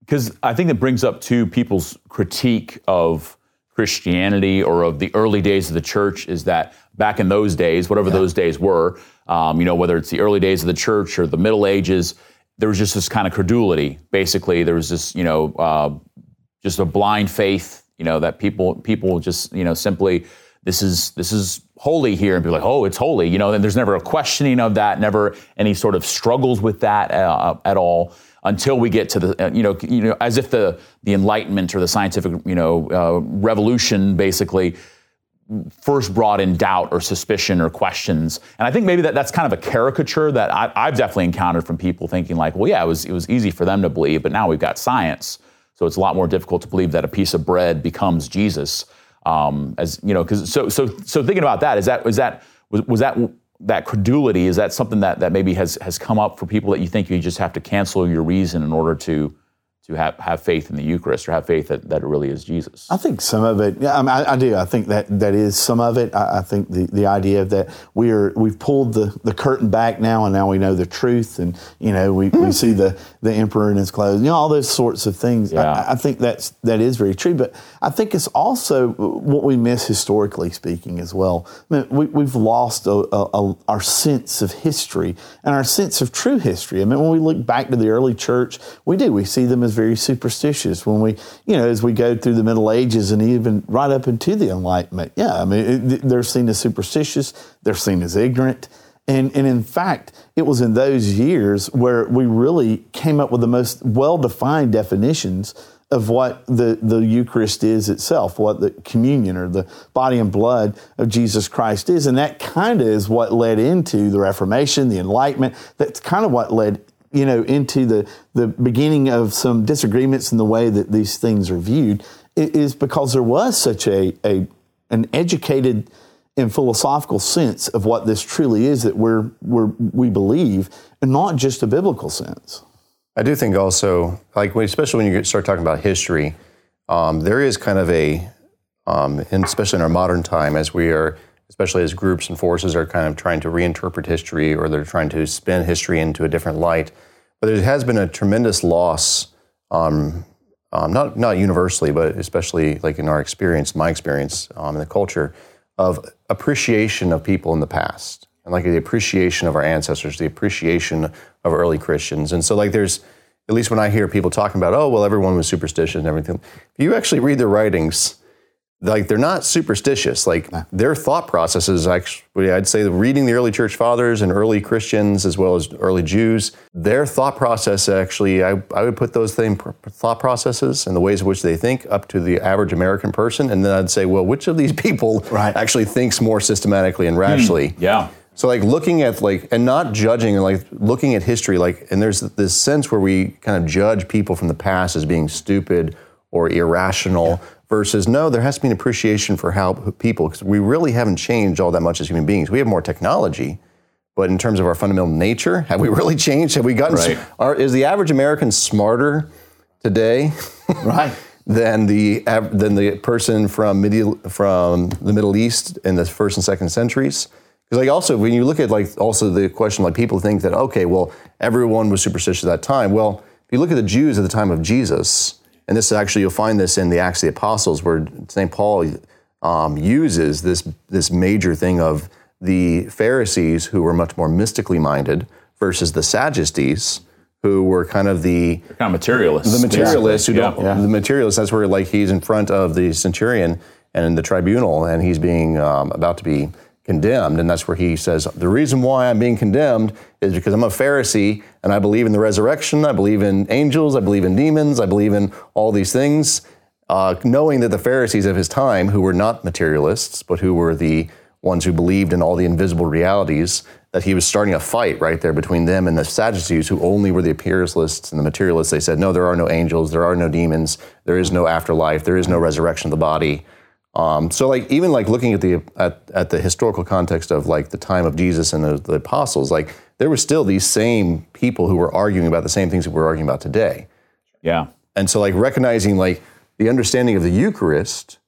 Because 0.00 0.36
I 0.42 0.54
think 0.54 0.68
that 0.68 0.74
brings 0.74 1.02
up 1.04 1.20
too 1.20 1.46
people's 1.46 1.96
critique 2.08 2.80
of 2.86 3.36
Christianity 3.74 4.62
or 4.62 4.82
of 4.82 4.98
the 4.98 5.10
early 5.14 5.40
days 5.40 5.68
of 5.68 5.74
the 5.74 5.80
church 5.80 6.28
is 6.28 6.44
that 6.44 6.74
back 7.00 7.18
in 7.18 7.28
those 7.28 7.56
days, 7.56 7.90
whatever 7.90 8.10
yeah. 8.10 8.18
those 8.20 8.32
days 8.32 8.60
were, 8.60 9.00
um, 9.26 9.58
you 9.58 9.64
know, 9.64 9.74
whether 9.74 9.96
it's 9.96 10.10
the 10.10 10.20
early 10.20 10.38
days 10.38 10.62
of 10.62 10.68
the 10.68 10.80
church 10.88 11.18
or 11.18 11.26
the 11.26 11.36
Middle 11.36 11.66
Ages, 11.66 12.14
there 12.58 12.68
was 12.68 12.78
just 12.78 12.94
this 12.94 13.08
kind 13.08 13.26
of 13.26 13.32
credulity. 13.32 13.98
Basically, 14.12 14.62
there 14.62 14.76
was 14.76 14.88
this, 14.88 15.14
you 15.16 15.24
know, 15.24 15.52
uh, 15.54 15.90
just 16.62 16.78
a 16.78 16.84
blind 16.84 17.28
faith, 17.30 17.82
you 17.98 18.04
know, 18.04 18.20
that 18.20 18.38
people 18.38 18.76
people 18.76 19.18
just, 19.18 19.52
you 19.52 19.64
know, 19.64 19.74
simply 19.74 20.26
this 20.62 20.82
is 20.82 21.10
this 21.12 21.32
is 21.32 21.62
holy 21.78 22.14
here, 22.14 22.34
and 22.36 22.44
be 22.44 22.50
like, 22.50 22.62
oh, 22.62 22.84
it's 22.84 22.98
holy, 22.98 23.28
you 23.28 23.38
know. 23.38 23.52
And 23.52 23.64
there's 23.64 23.76
never 23.76 23.94
a 23.96 24.00
questioning 24.00 24.60
of 24.60 24.74
that, 24.74 25.00
never 25.00 25.34
any 25.56 25.74
sort 25.74 25.94
of 25.94 26.04
struggles 26.04 26.60
with 26.60 26.80
that 26.80 27.10
uh, 27.10 27.56
at 27.64 27.76
all 27.76 28.12
until 28.44 28.78
we 28.78 28.90
get 28.90 29.08
to 29.10 29.18
the, 29.20 29.44
uh, 29.44 29.50
you 29.52 29.62
know, 29.62 29.76
you 29.82 30.02
know, 30.02 30.16
as 30.20 30.36
if 30.36 30.50
the 30.50 30.78
the 31.02 31.14
Enlightenment 31.14 31.74
or 31.74 31.80
the 31.80 31.88
scientific, 31.88 32.32
you 32.44 32.54
know, 32.54 32.90
uh, 32.90 33.20
revolution 33.20 34.16
basically 34.16 34.76
first 35.80 36.14
brought 36.14 36.40
in 36.40 36.56
doubt 36.56 36.88
or 36.92 37.00
suspicion 37.00 37.60
or 37.60 37.68
questions. 37.68 38.40
And 38.58 38.66
I 38.66 38.70
think 38.70 38.86
maybe 38.86 39.02
that 39.02 39.14
that's 39.14 39.30
kind 39.30 39.52
of 39.52 39.58
a 39.58 39.60
caricature 39.60 40.30
that 40.32 40.52
I, 40.52 40.70
have 40.86 40.96
definitely 40.96 41.24
encountered 41.24 41.66
from 41.66 41.76
people 41.76 42.06
thinking 42.06 42.36
like, 42.36 42.54
well, 42.54 42.68
yeah, 42.68 42.82
it 42.82 42.86
was 42.86 43.04
it 43.04 43.12
was 43.12 43.28
easy 43.28 43.50
for 43.50 43.64
them 43.64 43.82
to 43.82 43.88
believe, 43.88 44.22
but 44.22 44.32
now 44.32 44.48
we've 44.48 44.58
got 44.58 44.78
science, 44.78 45.38
so 45.74 45.86
it's 45.86 45.96
a 45.96 46.00
lot 46.00 46.14
more 46.14 46.28
difficult 46.28 46.62
to 46.62 46.68
believe 46.68 46.92
that 46.92 47.04
a 47.04 47.08
piece 47.08 47.34
of 47.34 47.44
bread 47.44 47.82
becomes 47.82 48.28
Jesus. 48.28 48.84
Um, 49.26 49.74
as 49.76 50.00
you 50.02 50.14
know, 50.14 50.22
because 50.22 50.50
so 50.50 50.68
so 50.68 50.86
so 51.04 51.22
thinking 51.22 51.42
about 51.42 51.60
that 51.60 51.78
is 51.78 51.86
that 51.86 52.06
is 52.06 52.16
that 52.16 52.42
was, 52.70 52.82
was 52.82 53.00
that 53.00 53.18
that 53.60 53.84
credulity 53.84 54.46
is 54.46 54.56
that 54.56 54.72
something 54.72 55.00
that 55.00 55.20
that 55.20 55.32
maybe 55.32 55.52
has 55.54 55.76
has 55.82 55.98
come 55.98 56.18
up 56.18 56.38
for 56.38 56.46
people 56.46 56.70
that 56.70 56.80
you 56.80 56.86
think 56.86 57.10
you 57.10 57.18
just 57.18 57.38
have 57.38 57.52
to 57.52 57.60
cancel 57.60 58.08
your 58.08 58.22
reason 58.22 58.62
in 58.62 58.72
order 58.72 58.94
to 58.94 59.34
to 59.90 59.96
have, 59.96 60.16
have 60.18 60.42
faith 60.42 60.70
in 60.70 60.76
the 60.76 60.82
Eucharist 60.82 61.28
or 61.28 61.32
have 61.32 61.46
faith 61.46 61.68
that, 61.68 61.88
that 61.88 62.02
it 62.02 62.06
really 62.06 62.28
is 62.28 62.44
Jesus? 62.44 62.86
I 62.90 62.96
think 62.96 63.20
some 63.20 63.44
of 63.44 63.60
it, 63.60 63.76
yeah, 63.80 63.98
I, 63.98 64.02
mean, 64.02 64.08
I, 64.08 64.32
I 64.32 64.36
do. 64.36 64.56
I 64.56 64.64
think 64.64 64.86
that 64.86 65.06
that 65.20 65.34
is 65.34 65.58
some 65.58 65.80
of 65.80 65.98
it. 65.98 66.14
I, 66.14 66.38
I, 66.38 66.42
think 66.42 66.70
the, 66.70 66.86
the 66.86 67.06
idea 67.06 67.44
that 67.44 67.68
we're 67.94 68.32
we've 68.34 68.58
pulled 68.58 68.94
the, 68.94 69.18
the 69.24 69.34
curtain 69.34 69.70
back 69.70 70.00
now, 70.00 70.24
and 70.24 70.32
now 70.32 70.48
we 70.48 70.58
know 70.58 70.74
the 70.74 70.86
truth, 70.86 71.38
and 71.38 71.58
you 71.78 71.92
know 71.92 72.12
we, 72.12 72.28
we 72.28 72.52
see 72.52 72.72
the, 72.72 72.98
the 73.22 73.32
emperor 73.32 73.70
in 73.70 73.76
his 73.76 73.90
clothes, 73.90 74.20
you 74.20 74.26
know 74.26 74.34
all 74.34 74.48
those 74.48 74.70
sorts 74.70 75.06
of 75.06 75.16
things. 75.16 75.52
Yeah. 75.52 75.70
I, 75.70 75.92
I 75.92 75.94
think 75.94 76.18
that's 76.18 76.50
that 76.62 76.80
is 76.80 76.96
very 76.96 77.14
true, 77.14 77.34
but 77.34 77.54
I 77.82 77.90
think 77.90 78.14
it's 78.14 78.28
also 78.28 78.90
what 78.90 79.42
we 79.42 79.56
miss 79.56 79.86
historically 79.86 80.50
speaking 80.50 80.98
as 80.98 81.12
well. 81.12 81.46
I 81.70 81.74
mean, 81.74 81.88
we, 81.90 82.06
we've 82.06 82.34
lost 82.34 82.86
a, 82.86 83.06
a, 83.12 83.56
our 83.68 83.80
sense 83.80 84.42
of 84.42 84.52
history 84.52 85.16
and 85.44 85.54
our 85.54 85.64
sense 85.64 86.00
of 86.00 86.12
true 86.12 86.38
history. 86.38 86.82
I 86.82 86.84
mean, 86.84 87.00
when 87.00 87.10
we 87.10 87.18
look 87.18 87.44
back 87.44 87.68
to 87.68 87.76
the 87.76 87.88
early 87.88 88.14
church, 88.14 88.58
we 88.84 88.96
do 88.96 89.12
we 89.12 89.24
see 89.24 89.44
them 89.44 89.62
as 89.62 89.72
very 89.80 89.96
superstitious 89.96 90.84
when 90.84 91.00
we, 91.00 91.16
you 91.46 91.56
know, 91.56 91.66
as 91.66 91.82
we 91.82 91.90
go 91.94 92.14
through 92.14 92.34
the 92.34 92.44
Middle 92.44 92.70
Ages 92.70 93.12
and 93.12 93.22
even 93.22 93.64
right 93.66 93.90
up 93.90 94.06
into 94.06 94.36
the 94.36 94.50
Enlightenment. 94.50 95.12
Yeah, 95.16 95.40
I 95.40 95.46
mean, 95.46 95.92
it, 95.92 96.02
they're 96.02 96.22
seen 96.22 96.50
as 96.50 96.58
superstitious, 96.58 97.32
they're 97.62 97.74
seen 97.74 98.02
as 98.02 98.14
ignorant. 98.14 98.68
And, 99.08 99.34
and 99.34 99.46
in 99.46 99.62
fact, 99.62 100.12
it 100.36 100.42
was 100.42 100.60
in 100.60 100.74
those 100.74 101.18
years 101.18 101.68
where 101.72 102.04
we 102.04 102.26
really 102.26 102.84
came 102.92 103.20
up 103.20 103.32
with 103.32 103.40
the 103.40 103.48
most 103.48 103.82
well 103.82 104.18
defined 104.18 104.72
definitions 104.72 105.54
of 105.90 106.10
what 106.10 106.46
the, 106.46 106.78
the 106.82 106.98
Eucharist 106.98 107.64
is 107.64 107.88
itself, 107.88 108.38
what 108.38 108.60
the 108.60 108.70
communion 108.84 109.36
or 109.36 109.48
the 109.48 109.66
body 109.94 110.18
and 110.18 110.30
blood 110.30 110.78
of 110.98 111.08
Jesus 111.08 111.48
Christ 111.48 111.88
is. 111.88 112.06
And 112.06 112.18
that 112.18 112.38
kind 112.38 112.82
of 112.82 112.86
is 112.86 113.08
what 113.08 113.32
led 113.32 113.58
into 113.58 114.10
the 114.10 114.20
Reformation, 114.20 114.90
the 114.90 114.98
Enlightenment. 114.98 115.54
That's 115.78 115.98
kind 116.00 116.26
of 116.26 116.30
what 116.30 116.52
led 116.52 116.84
you 117.12 117.26
know, 117.26 117.42
into 117.42 117.86
the, 117.86 118.08
the 118.34 118.46
beginning 118.46 119.08
of 119.08 119.34
some 119.34 119.64
disagreements 119.64 120.30
in 120.32 120.38
the 120.38 120.44
way 120.44 120.70
that 120.70 120.92
these 120.92 121.16
things 121.18 121.50
are 121.50 121.58
viewed 121.58 122.04
is 122.36 122.74
because 122.74 123.12
there 123.12 123.22
was 123.22 123.60
such 123.60 123.86
a, 123.86 124.14
a 124.24 124.46
an 124.90 125.06
educated 125.12 125.90
and 126.36 126.52
philosophical 126.54 127.18
sense 127.18 127.68
of 127.68 127.84
what 127.84 128.06
this 128.06 128.22
truly 128.22 128.66
is 128.66 128.82
that 128.82 128.96
we're, 128.96 129.30
we're 129.42 129.66
we 129.92 130.08
believe, 130.08 130.70
and 131.02 131.10
not 131.12 131.36
just 131.36 131.62
a 131.62 131.66
biblical 131.66 132.08
sense. 132.08 132.62
I 133.16 133.22
do 133.22 133.34
think 133.34 133.56
also, 133.56 134.20
like 134.34 134.54
especially 134.54 135.04
when 135.04 135.12
you 135.12 135.24
start 135.24 135.44
talking 135.44 135.62
about 135.62 135.80
history, 135.80 136.34
um, 136.88 137.20
there 137.20 137.40
is 137.40 137.56
kind 137.56 137.78
of 137.78 137.90
a, 137.90 138.28
um, 138.86 139.24
and 139.30 139.44
especially 139.44 139.78
in 139.78 139.82
our 139.82 139.88
modern 139.88 140.22
time, 140.22 140.56
as 140.56 140.72
we 140.72 140.90
are 140.90 141.18
especially 141.50 141.82
as 141.82 141.92
groups 141.92 142.28
and 142.28 142.38
forces 142.38 142.76
are 142.76 142.86
kind 142.86 143.08
of 143.08 143.16
trying 143.16 143.40
to 143.40 143.48
reinterpret 143.48 144.06
history 144.06 144.54
or 144.54 144.68
they're 144.68 144.84
trying 144.84 145.08
to 145.08 145.26
spin 145.26 145.64
history 145.64 145.98
into 145.98 146.24
a 146.24 146.28
different 146.28 146.58
light. 146.58 146.92
But 147.40 147.48
there 147.48 147.62
has 147.62 147.84
been 147.84 147.98
a 147.98 148.06
tremendous 148.06 148.62
loss, 148.62 149.28
um, 149.70 150.24
um, 150.72 150.92
not 150.92 151.16
not 151.16 151.38
universally, 151.38 151.90
but 151.90 152.16
especially 152.16 152.78
like 152.80 152.98
in 152.98 153.08
our 153.08 153.20
experience, 153.20 153.74
my 153.74 153.90
experience 153.90 154.48
um, 154.56 154.76
in 154.76 154.80
the 154.80 154.86
culture, 154.86 155.34
of 155.78 156.04
appreciation 156.28 157.12
of 157.12 157.24
people 157.24 157.54
in 157.54 157.60
the 157.60 157.66
past 157.66 158.28
and 158.44 158.52
like 158.52 158.64
the 158.64 158.76
appreciation 158.76 159.48
of 159.48 159.56
our 159.56 159.62
ancestors, 159.62 160.18
the 160.18 160.26
appreciation 160.26 161.04
of 161.04 161.52
early 161.52 161.78
Christians. 161.78 162.32
And 162.32 162.44
so 162.44 162.54
like 162.54 162.72
there's 162.72 163.00
at 163.48 163.54
least 163.54 163.70
when 163.70 163.80
I 163.80 163.90
hear 163.90 164.06
people 164.06 164.30
talking 164.30 164.60
about, 164.60 164.74
oh 164.74 164.88
well, 164.88 165.04
everyone 165.04 165.36
was 165.36 165.48
superstitious 165.48 165.96
and 165.96 166.06
everything. 166.06 166.40
If 166.76 166.84
you 166.84 166.94
actually 166.94 167.20
read 167.20 167.38
their 167.38 167.48
writings, 167.48 168.19
like 168.82 169.08
they're 169.08 169.18
not 169.18 169.44
superstitious. 169.44 170.26
Like 170.26 170.48
their 170.70 170.94
thought 170.94 171.28
processes, 171.28 171.86
actually, 171.86 172.50
I'd 172.50 172.66
say 172.66 172.88
reading 172.88 173.26
the 173.26 173.32
early 173.32 173.50
church 173.50 173.76
fathers 173.76 174.22
and 174.22 174.32
early 174.32 174.60
Christians 174.60 175.26
as 175.26 175.36
well 175.36 175.54
as 175.54 175.72
early 175.74 176.02
Jews, 176.02 176.52
their 176.72 177.04
thought 177.04 177.36
process 177.36 177.88
actually, 177.88 178.42
I, 178.42 178.62
I 178.74 178.82
would 178.82 178.96
put 178.96 179.12
those 179.12 179.34
same 179.34 179.56
thought 179.56 180.18
processes 180.18 180.86
and 180.86 180.96
the 180.96 181.00
ways 181.00 181.20
in 181.20 181.26
which 181.26 181.42
they 181.42 181.56
think 181.56 181.86
up 181.90 182.08
to 182.08 182.20
the 182.20 182.40
average 182.40 182.72
American 182.72 183.12
person, 183.12 183.50
and 183.50 183.64
then 183.64 183.72
I'd 183.72 183.90
say, 183.90 184.06
well, 184.06 184.24
which 184.24 184.48
of 184.48 184.56
these 184.56 184.72
people 184.80 185.20
right. 185.30 185.54
actually 185.54 185.84
thinks 185.84 186.20
more 186.20 186.40
systematically 186.40 187.06
and 187.06 187.18
rationally? 187.18 187.70
Hmm. 187.70 187.82
Yeah. 187.82 188.08
So 188.34 188.48
like 188.48 188.62
looking 188.62 189.02
at 189.02 189.20
like 189.20 189.48
and 189.50 189.66
not 189.66 189.92
judging 189.92 190.34
and 190.34 190.42
like 190.42 190.64
looking 190.72 191.14
at 191.14 191.22
history 191.22 191.58
like 191.58 191.86
and 191.90 192.00
there's 192.00 192.20
this 192.20 192.58
sense 192.58 192.90
where 192.90 193.00
we 193.00 193.32
kind 193.42 193.62
of 193.62 193.68
judge 193.68 194.08
people 194.08 194.34
from 194.34 194.48
the 194.48 194.54
past 194.54 194.96
as 194.96 195.04
being 195.04 195.28
stupid 195.28 195.94
or 196.30 196.48
irrational. 196.48 197.40
Yeah 197.42 197.48
versus 197.70 198.08
no, 198.08 198.28
there 198.28 198.42
has 198.42 198.56
to 198.56 198.60
be 198.60 198.68
an 198.68 198.72
appreciation 198.72 199.36
for 199.36 199.52
how 199.52 199.72
people, 199.98 200.28
because 200.28 200.42
we 200.42 200.58
really 200.58 200.92
haven't 200.92 201.16
changed 201.16 201.60
all 201.60 201.70
that 201.70 201.80
much 201.80 202.00
as 202.00 202.08
human 202.08 202.26
beings. 202.26 202.50
We 202.50 202.58
have 202.58 202.66
more 202.66 202.82
technology, 202.82 203.58
but 204.16 204.28
in 204.28 204.36
terms 204.36 204.60
of 204.60 204.66
our 204.66 204.74
fundamental 204.74 205.08
nature, 205.08 205.60
have 205.68 205.80
we 205.80 205.88
really 205.88 206.16
changed? 206.16 206.56
Have 206.56 206.66
we 206.66 206.74
gotten? 206.74 206.96
Right. 206.96 207.18
Are, 207.38 207.54
is 207.54 207.72
the 207.72 207.84
average 207.86 208.10
American 208.10 208.50
smarter 208.50 209.30
today? 209.82 210.32
right. 210.84 211.16
than 211.46 211.86
the 211.86 212.20
than 212.52 212.74
the 212.74 212.98
person 212.98 213.48
from 213.48 213.80
Middle 213.80 214.16
from 214.28 214.90
the 215.00 215.12
Middle 215.12 215.36
East 215.36 215.78
in 215.84 215.94
the 215.94 216.04
first 216.04 216.36
and 216.36 216.44
second 216.44 216.68
centuries. 216.68 217.28
Because 217.64 217.78
like 217.78 217.88
also 217.88 218.16
when 218.16 218.32
you 218.32 218.44
look 218.44 218.60
at 218.60 218.70
like 218.70 218.88
also 218.98 219.30
the 219.30 219.48
question 219.48 219.84
like 219.84 219.94
people 219.94 220.20
think 220.20 220.42
that 220.42 220.52
okay 220.52 220.84
well 220.84 221.12
everyone 221.40 221.88
was 221.88 222.02
superstitious 222.02 222.44
at 222.44 222.48
that 222.48 222.62
time. 222.62 222.92
Well, 222.92 223.24
if 223.46 223.52
you 223.52 223.58
look 223.58 223.70
at 223.70 223.76
the 223.76 223.82
Jews 223.82 224.18
at 224.18 224.22
the 224.22 224.28
time 224.28 224.50
of 224.50 224.60
Jesus, 224.60 225.39
and 225.70 225.76
this 225.76 225.86
is 225.86 225.92
actually 225.92 226.22
you'll 226.22 226.30
find 226.30 226.58
this 226.58 226.76
in 226.76 226.90
the 226.90 226.98
Acts 226.98 227.22
of 227.22 227.28
the 227.28 227.38
Apostles 227.38 227.82
where 227.84 228.04
St. 228.28 228.50
Paul 228.50 228.92
um, 229.40 229.78
uses 229.78 230.42
this 230.42 230.68
this 230.88 231.10
major 231.12 231.54
thing 231.54 231.80
of 231.80 232.10
the 232.40 232.86
Pharisees 232.86 233.66
who 233.66 233.80
were 233.82 233.94
much 233.94 234.16
more 234.16 234.28
mystically 234.28 234.80
minded 234.80 235.28
versus 235.60 235.92
the 235.92 236.02
Sadducees 236.02 237.02
who 237.42 237.62
were 237.62 237.84
kind 237.84 238.08
of 238.08 238.22
the 238.22 238.56
kind 238.78 238.92
of 238.92 238.92
materialists. 238.92 239.60
the 239.60 239.66
materialists 239.66 240.26
who 240.26 240.34
don't 240.34 240.56
the 240.56 240.88
materialists 240.88 241.38
that's 241.38 241.52
where 241.52 241.68
like 241.68 241.86
he's 241.86 242.10
in 242.10 242.20
front 242.20 242.50
of 242.50 242.74
the 242.74 242.92
centurion 242.92 243.60
and 243.94 244.04
in 244.04 244.16
the 244.16 244.22
tribunal 244.22 244.84
and 244.84 245.04
he's 245.04 245.20
being 245.20 245.56
um, 245.56 245.92
about 245.92 246.18
to 246.18 246.24
be 246.24 246.48
condemned. 246.90 247.38
And 247.38 247.48
that's 247.48 247.68
where 247.68 247.76
he 247.76 247.94
says 247.94 248.24
the 248.34 248.48
reason 248.48 248.82
why 248.82 249.08
i'm 249.08 249.20
being 249.20 249.36
condemned 249.36 249.92
is 250.20 250.34
because 250.34 250.52
i'm 250.52 250.64
a 250.64 250.74
pharisee 250.82 251.44
and 251.62 251.72
i 251.72 251.78
believe 251.78 252.04
in 252.04 252.10
the 252.10 252.18
resurrection. 252.18 252.84
I 252.84 252.90
believe 252.90 253.22
in 253.22 253.46
angels. 253.48 253.94
I 253.94 254.00
believe 254.00 254.24
in 254.24 254.34
demons. 254.34 254.80
I 254.80 254.86
believe 254.86 255.12
in 255.12 255.32
all 255.54 255.70
these 255.70 255.92
things. 255.92 256.42
Uh, 256.88 257.14
knowing 257.22 257.60
that 257.60 257.68
the 257.68 257.78
pharisees 257.78 258.26
of 258.26 258.34
his 258.34 258.48
time 258.48 258.88
who 258.88 259.00
were 259.00 259.12
not 259.12 259.44
materialists 259.44 260.24
but 260.24 260.40
who 260.40 260.52
were 260.52 260.74
the 260.74 261.08
ones 261.42 261.64
who 261.64 261.72
believed 261.72 262.12
in 262.12 262.20
all 262.22 262.34
the 262.34 262.44
invisible 262.44 262.86
realities 262.86 263.62
that 263.92 264.02
he 264.02 264.14
was 264.14 264.26
starting 264.26 264.54
a 264.54 264.60
fight 264.60 265.00
right 265.00 265.20
there 265.20 265.32
between 265.32 265.64
them 265.64 265.88
and 265.88 265.96
the 265.96 266.04
Sadducees, 266.04 266.68
who 266.68 266.80
only 266.80 267.10
were 267.10 267.22
the 267.22 267.30
empiricalists 267.30 268.12
and 268.12 268.18
the 268.18 268.22
materialists. 268.24 268.70
They 268.70 268.80
said, 268.80 268.98
no, 268.98 269.12
there 269.12 269.26
are 269.26 269.36
no 269.36 269.48
angels, 269.48 269.90
there 269.90 270.04
are 270.04 270.14
no 270.14 270.28
demons, 270.28 270.78
there 271.04 271.18
is 271.18 271.32
no 271.32 271.46
afterlife, 271.46 272.04
there 272.04 272.16
is 272.16 272.28
no 272.28 272.38
resurrection 272.38 272.88
of 272.88 272.90
the 272.90 273.04
body. 273.12 273.44
Um, 273.94 274.30
so, 274.30 274.48
like, 274.48 274.70
even 274.70 274.92
like 274.92 275.08
looking 275.08 275.32
at 275.32 275.40
the 275.40 275.62
at, 275.76 276.02
at 276.14 276.30
the 276.30 276.40
historical 276.40 276.84
context 276.84 277.30
of 277.30 277.46
like 277.46 277.70
the 277.70 277.78
time 277.78 278.06
of 278.06 278.16
Jesus 278.16 278.52
and 278.52 278.62
the, 278.62 278.76
the 278.78 278.94
apostles, 278.94 279.50
like 279.50 279.74
there 279.98 280.08
were 280.08 280.16
still 280.16 280.44
these 280.44 280.66
same 280.66 281.26
people 281.32 281.68
who 281.68 281.76
were 281.76 281.92
arguing 281.94 282.28
about 282.28 282.42
the 282.42 282.48
same 282.48 282.70
things 282.70 282.84
that 282.84 282.90
we're 282.90 283.06
arguing 283.06 283.28
about 283.28 283.40
today. 283.40 283.88
Yeah. 284.42 284.68
And 284.94 285.10
so, 285.10 285.20
like, 285.20 285.34
recognizing 285.34 285.96
like 285.96 286.22
the 286.58 286.68
understanding 286.68 287.16
of 287.16 287.22
the 287.22 287.30
Eucharist 287.30 288.18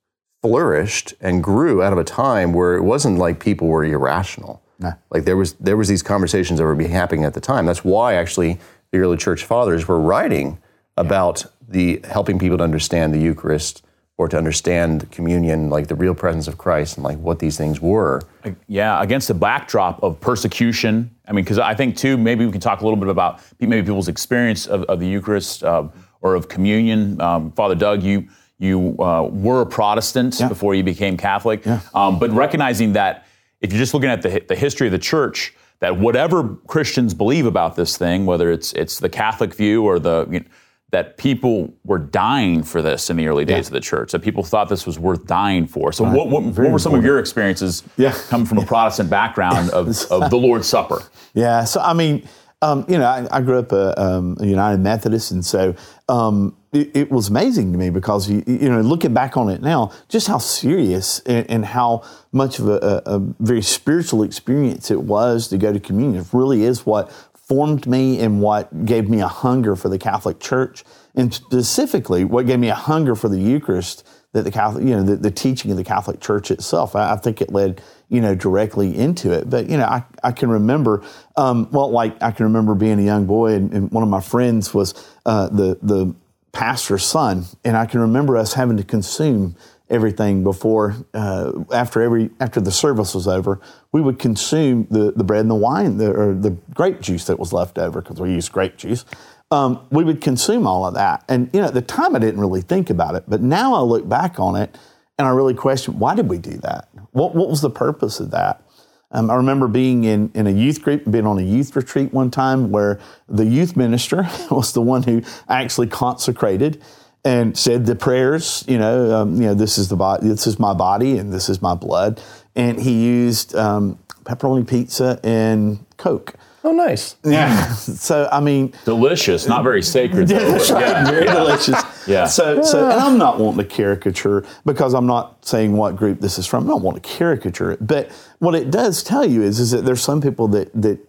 flourished 0.40 1.14
and 1.21 1.45
grew 1.45 1.83
out 1.83 1.92
of 1.92 1.99
a 1.99 2.04
time 2.04 2.52
where 2.52 2.76
it 2.76 2.83
wasn't 2.83 3.19
like 3.19 3.38
people 3.38 3.69
were 3.69 3.85
irrational. 3.85 4.62
Like 5.11 5.25
there 5.25 5.37
was 5.37 5.54
there 5.54 5.76
was 5.76 5.88
these 5.88 6.02
conversations 6.02 6.59
that 6.59 6.64
were 6.64 6.75
being 6.75 6.90
happening 6.90 7.25
at 7.25 7.35
the 7.35 7.40
time. 7.40 7.66
That's 7.66 7.85
why 7.85 8.14
actually 8.14 8.59
the 8.90 8.99
early 8.99 9.16
church 9.16 9.45
fathers 9.45 9.87
were 9.87 10.00
writing 10.00 10.59
about 10.97 11.47
the 11.66 12.00
helping 12.04 12.38
people 12.38 12.59
to 12.59 12.64
understand 12.64 13.14
the 13.14 13.21
Eucharist 13.21 13.85
or 14.19 14.28
to 14.28 14.37
understand 14.37 15.11
communion, 15.11 15.71
like 15.71 15.88
the 15.88 15.95
real 15.95 16.14
presence 16.14 16.47
of 16.47 16.59
Christ 16.59 16.97
and 16.97 17.04
like 17.04 17.19
what 17.19 17.38
these 17.38 17.57
things 17.57 17.81
were. 17.81 18.21
Yeah, 18.69 19.02
against 19.02 19.28
the 19.28 19.35
backdrop 19.35 20.02
of 20.02 20.21
persecution. 20.21 21.14
I 21.26 21.33
mean, 21.33 21.45
because 21.45 21.59
I 21.59 21.75
think 21.75 21.97
too, 21.97 22.16
maybe 22.19 22.45
we 22.45 22.52
can 22.52 22.61
talk 22.61 22.83
a 22.83 22.85
little 22.85 22.99
bit 22.99 23.09
about 23.09 23.40
maybe 23.59 23.83
people's 23.83 24.09
experience 24.09 24.66
of, 24.66 24.85
of 24.85 25.00
the 25.00 25.07
Eucharist 25.09 25.64
uh, 25.64 25.88
or 26.21 26.35
of 26.35 26.49
communion. 26.49 27.21
Um, 27.21 27.52
Father 27.52 27.75
Doug, 27.75 28.02
you 28.02 28.28
you 28.59 28.97
uh, 29.00 29.23
were 29.25 29.62
a 29.62 29.66
Protestant 29.66 30.38
before 30.49 30.75
you 30.75 30.85
became 30.85 31.16
Catholic, 31.16 31.66
um, 31.95 32.19
but 32.21 32.31
recognizing 32.31 32.92
that 32.92 33.26
if 33.61 33.73
you're 33.73 33.81
just 33.81 33.95
looking 33.95 34.11
at 34.11 34.23
the 34.23 34.45
the 34.47 34.54
history 34.54 34.87
of 34.87 34.92
the 34.92 34.99
Church, 34.99 35.54
that 35.81 35.99
whatever 35.99 36.57
Christians 36.69 37.12
believe 37.14 37.47
about 37.47 37.75
this 37.75 37.97
thing, 37.97 38.26
whether 38.26 38.52
it's 38.52 38.73
it's 38.75 39.00
the 39.00 39.09
Catholic 39.09 39.54
view 39.54 39.85
or 39.85 39.99
the 39.99 40.28
you 40.31 40.40
know, 40.40 40.47
that 40.92 41.16
people 41.16 41.72
were 41.84 41.99
dying 41.99 42.62
for 42.62 42.80
this 42.82 43.11
in 43.11 43.16
the 43.16 43.26
early 43.26 43.44
days 43.46 43.66
of 43.66 43.72
the 43.72 43.80
church, 43.80 44.12
that 44.12 44.20
people 44.20 44.44
thought 44.44 44.68
this 44.68 44.87
was 44.87 44.99
worth 44.99 45.26
dying 45.26 45.66
for. 45.66 45.90
So, 45.90 46.04
what, 46.04 46.28
what, 46.28 46.42
what 46.44 46.70
were 46.70 46.78
some 46.78 46.94
of 46.94 47.02
your 47.02 47.18
experiences 47.18 47.82
Yeah. 47.96 48.12
coming 48.28 48.46
from 48.46 48.58
a 48.58 48.66
Protestant 48.66 49.08
background 49.11 49.70
of, 49.70 49.88
of 50.11 50.30
the 50.30 50.37
Lord's 50.37 50.68
Supper? 50.68 51.02
Yeah. 51.34 51.64
So 51.64 51.80
I 51.80 51.94
mean, 51.94 52.28
um, 52.61 52.84
you 52.88 52.99
know, 52.99 53.06
I, 53.06 53.26
I 53.30 53.40
grew 53.40 53.58
up 53.58 53.72
a, 53.72 54.00
um, 54.00 54.37
a 54.38 54.46
United 54.46 54.78
Methodist, 54.80 55.32
and 55.32 55.44
so 55.44 55.75
um, 56.08 56.54
it, 56.72 56.94
it 56.94 57.11
was 57.11 57.28
amazing 57.28 57.72
to 57.72 57.78
me 57.78 57.90
because 57.90 58.30
you, 58.30 58.44
you 58.46 58.68
know, 58.68 58.80
looking 58.82 59.12
back 59.14 59.37
on 59.37 59.49
it 59.49 59.62
now, 59.62 59.90
just 60.08 60.28
how 60.28 60.38
serious 60.38 61.20
and, 61.20 61.50
and 61.50 61.64
how 61.64 62.02
much 62.32 62.58
of 62.58 62.68
a, 62.68 63.02
a, 63.06 63.16
a 63.16 63.18
very 63.40 63.62
spiritual 63.62 64.22
experience 64.22 64.90
it 64.90 65.02
was 65.02 65.49
to 65.49 65.58
go 65.58 65.72
to 65.72 65.80
communion. 65.80 66.22
It 66.22 66.28
really 66.32 66.62
is 66.62 66.87
what 66.87 67.11
formed 67.52 67.87
me 67.87 68.18
and 68.18 68.40
what 68.40 68.87
gave 68.87 69.11
me 69.11 69.21
a 69.21 69.28
hunger 69.28 69.76
for 69.76 69.90
the 69.90 69.99
Catholic 69.99 70.40
Church, 70.40 70.85
and 71.14 71.35
specifically 71.35 72.25
what 72.25 72.47
gave 72.47 72.59
me 72.59 72.71
a 72.71 72.75
hunger 72.75 73.14
for 73.14 73.28
the 73.28 73.38
Eucharist 73.38 74.09
that 74.32 74.44
the 74.44 74.50
Catholic, 74.50 74.85
you 74.85 74.97
know, 74.97 75.02
the, 75.02 75.16
the 75.16 75.30
teaching 75.30 75.71
of 75.71 75.76
the 75.76 75.85
Catholic 75.85 76.18
Church 76.18 76.50
itself. 76.50 76.97
I, 76.97 77.12
I 77.12 77.16
think 77.16 77.42
it 77.42 77.52
led, 77.52 77.82
you 78.09 78.23
know, 78.23 78.35
directly 78.35 78.97
into 78.97 79.32
it. 79.32 79.50
But 79.50 79.68
you 79.68 79.76
know, 79.76 79.85
I, 79.85 80.02
I 80.25 80.32
can 80.32 80.49
remember, 80.49 81.04
um, 81.37 81.68
well, 81.73 81.90
like 81.90 82.23
I 82.23 82.30
can 82.30 82.47
remember 82.47 82.75
being 82.75 82.99
a 82.99 83.02
young 83.02 83.26
boy, 83.26 83.52
and, 83.52 83.71
and 83.75 83.90
one 83.90 84.02
of 84.02 84.09
my 84.09 84.23
friends 84.23 84.73
was 84.73 84.94
uh, 85.26 85.49
the 85.49 85.78
the 85.82 86.14
pastor's 86.52 87.04
son, 87.04 87.44
and 87.66 87.76
I 87.76 87.85
can 87.85 88.00
remember 88.00 88.38
us 88.38 88.54
having 88.54 88.78
to 88.78 88.85
consume 88.85 89.56
everything 89.92 90.42
before 90.42 90.96
uh, 91.14 91.52
after 91.72 92.02
every 92.02 92.30
after 92.40 92.61
the 92.61 92.72
service 92.72 93.14
was 93.14 93.28
over 93.28 93.61
we 93.92 94.00
would 94.00 94.18
consume 94.18 94.87
the, 94.90 95.12
the 95.12 95.22
bread 95.22 95.42
and 95.42 95.50
the 95.50 95.54
wine 95.54 95.99
the, 95.99 96.11
or 96.11 96.34
the 96.34 96.50
grape 96.75 97.00
juice 97.00 97.26
that 97.26 97.38
was 97.38 97.52
left 97.52 97.78
over 97.78 98.00
because 98.00 98.20
we 98.20 98.30
used 98.30 98.50
grape 98.50 98.76
juice. 98.76 99.04
Um, 99.50 99.87
we 99.90 100.02
would 100.02 100.22
consume 100.22 100.66
all 100.66 100.87
of 100.87 100.94
that. 100.94 101.25
And 101.28 101.50
you 101.52 101.61
know 101.61 101.68
at 101.68 101.75
the 101.75 101.82
time 101.82 102.16
i 102.16 102.18
didn't 102.18 102.40
really 102.40 102.62
think 102.62 102.90
about 102.90 103.14
it 103.14 103.25
but 103.28 103.42
now 103.42 103.75
i 103.75 103.80
look 103.80 104.08
back 104.08 104.40
on 104.40 104.56
it 104.56 104.76
and 105.18 105.28
i 105.28 105.30
really 105.30 105.54
question 105.54 105.99
why 105.99 106.14
did 106.14 106.28
we 106.28 106.38
do 106.38 106.56
that? 106.58 106.88
What, 107.12 107.34
what 107.34 107.50
was 107.50 107.61
the 107.61 107.70
purpose 107.70 108.18
of 108.18 108.30
that? 108.30 108.62
Um, 109.12 109.30
I 109.30 109.34
remember 109.34 109.68
being 109.68 110.04
in, 110.04 110.30
in 110.34 110.46
a 110.46 110.50
youth 110.50 110.80
group, 110.80 111.11
being 111.11 111.26
on 111.26 111.38
a 111.38 111.42
youth 111.42 111.76
retreat 111.76 112.14
one 112.14 112.30
time 112.30 112.70
where 112.70 112.99
the 113.28 113.44
youth 113.44 113.76
minister 113.76 114.26
was 114.50 114.72
the 114.72 114.80
one 114.80 115.02
who 115.02 115.22
actually 115.49 115.88
consecrated 115.88 116.82
and 117.25 117.57
said 117.57 117.87
the 117.87 117.95
prayers. 117.95 118.64
You 118.67 118.79
know, 118.79 119.14
um, 119.14 119.37
you 119.37 119.49
know, 119.49 119.55
this 119.55 119.79
is 119.79 119.88
the 119.88 119.97
body, 119.97 120.29
this 120.29 120.47
is 120.47 120.59
my 120.59 120.75
body, 120.75 121.19
and 121.19 121.33
this 121.33 121.49
is 121.49 121.62
my 121.62 121.75
blood. 121.75 122.21
And 122.55 122.81
he 122.81 123.05
used 123.05 123.55
um, 123.55 123.99
pepperoni 124.25 124.67
pizza 124.67 125.21
and 125.23 125.85
Coke. 125.97 126.35
Oh, 126.64 126.71
nice. 126.71 127.17
Yeah. 127.25 127.73
so 127.75 128.29
I 128.31 128.41
mean, 128.41 128.73
Delicious, 128.85 129.49
not 129.49 129.64
very 129.64 129.83
sacred. 129.83 130.29
though. 130.29 130.38
that's 130.52 130.71
right. 130.71 131.05
Very 131.07 131.26
delicious. 131.26 131.81
Yeah. 132.07 132.26
So, 132.26 132.62
so, 132.62 132.88
and 132.88 133.00
I'm 133.00 133.19
not 133.19 133.41
wanting 133.41 133.59
to 133.59 133.64
caricature 133.64 134.45
because 134.64 134.95
I'm 134.95 135.07
not 135.07 135.45
saying 135.45 135.76
what 135.76 135.97
group 135.97 136.21
this 136.21 136.38
is 136.38 136.47
from. 136.47 136.64
I 136.64 136.69
don't 136.69 136.83
want 136.83 137.02
to 137.02 137.09
caricature 137.09 137.73
it, 137.73 137.85
but 137.85 138.11
what 138.38 138.55
it 138.55 138.71
does 138.71 139.02
tell 139.02 139.25
you 139.25 139.43
is, 139.43 139.59
is 139.59 139.73
that 139.73 139.85
there's 139.85 140.02
some 140.02 140.21
people 140.21 140.47
that 140.49 140.71
that 140.81 141.00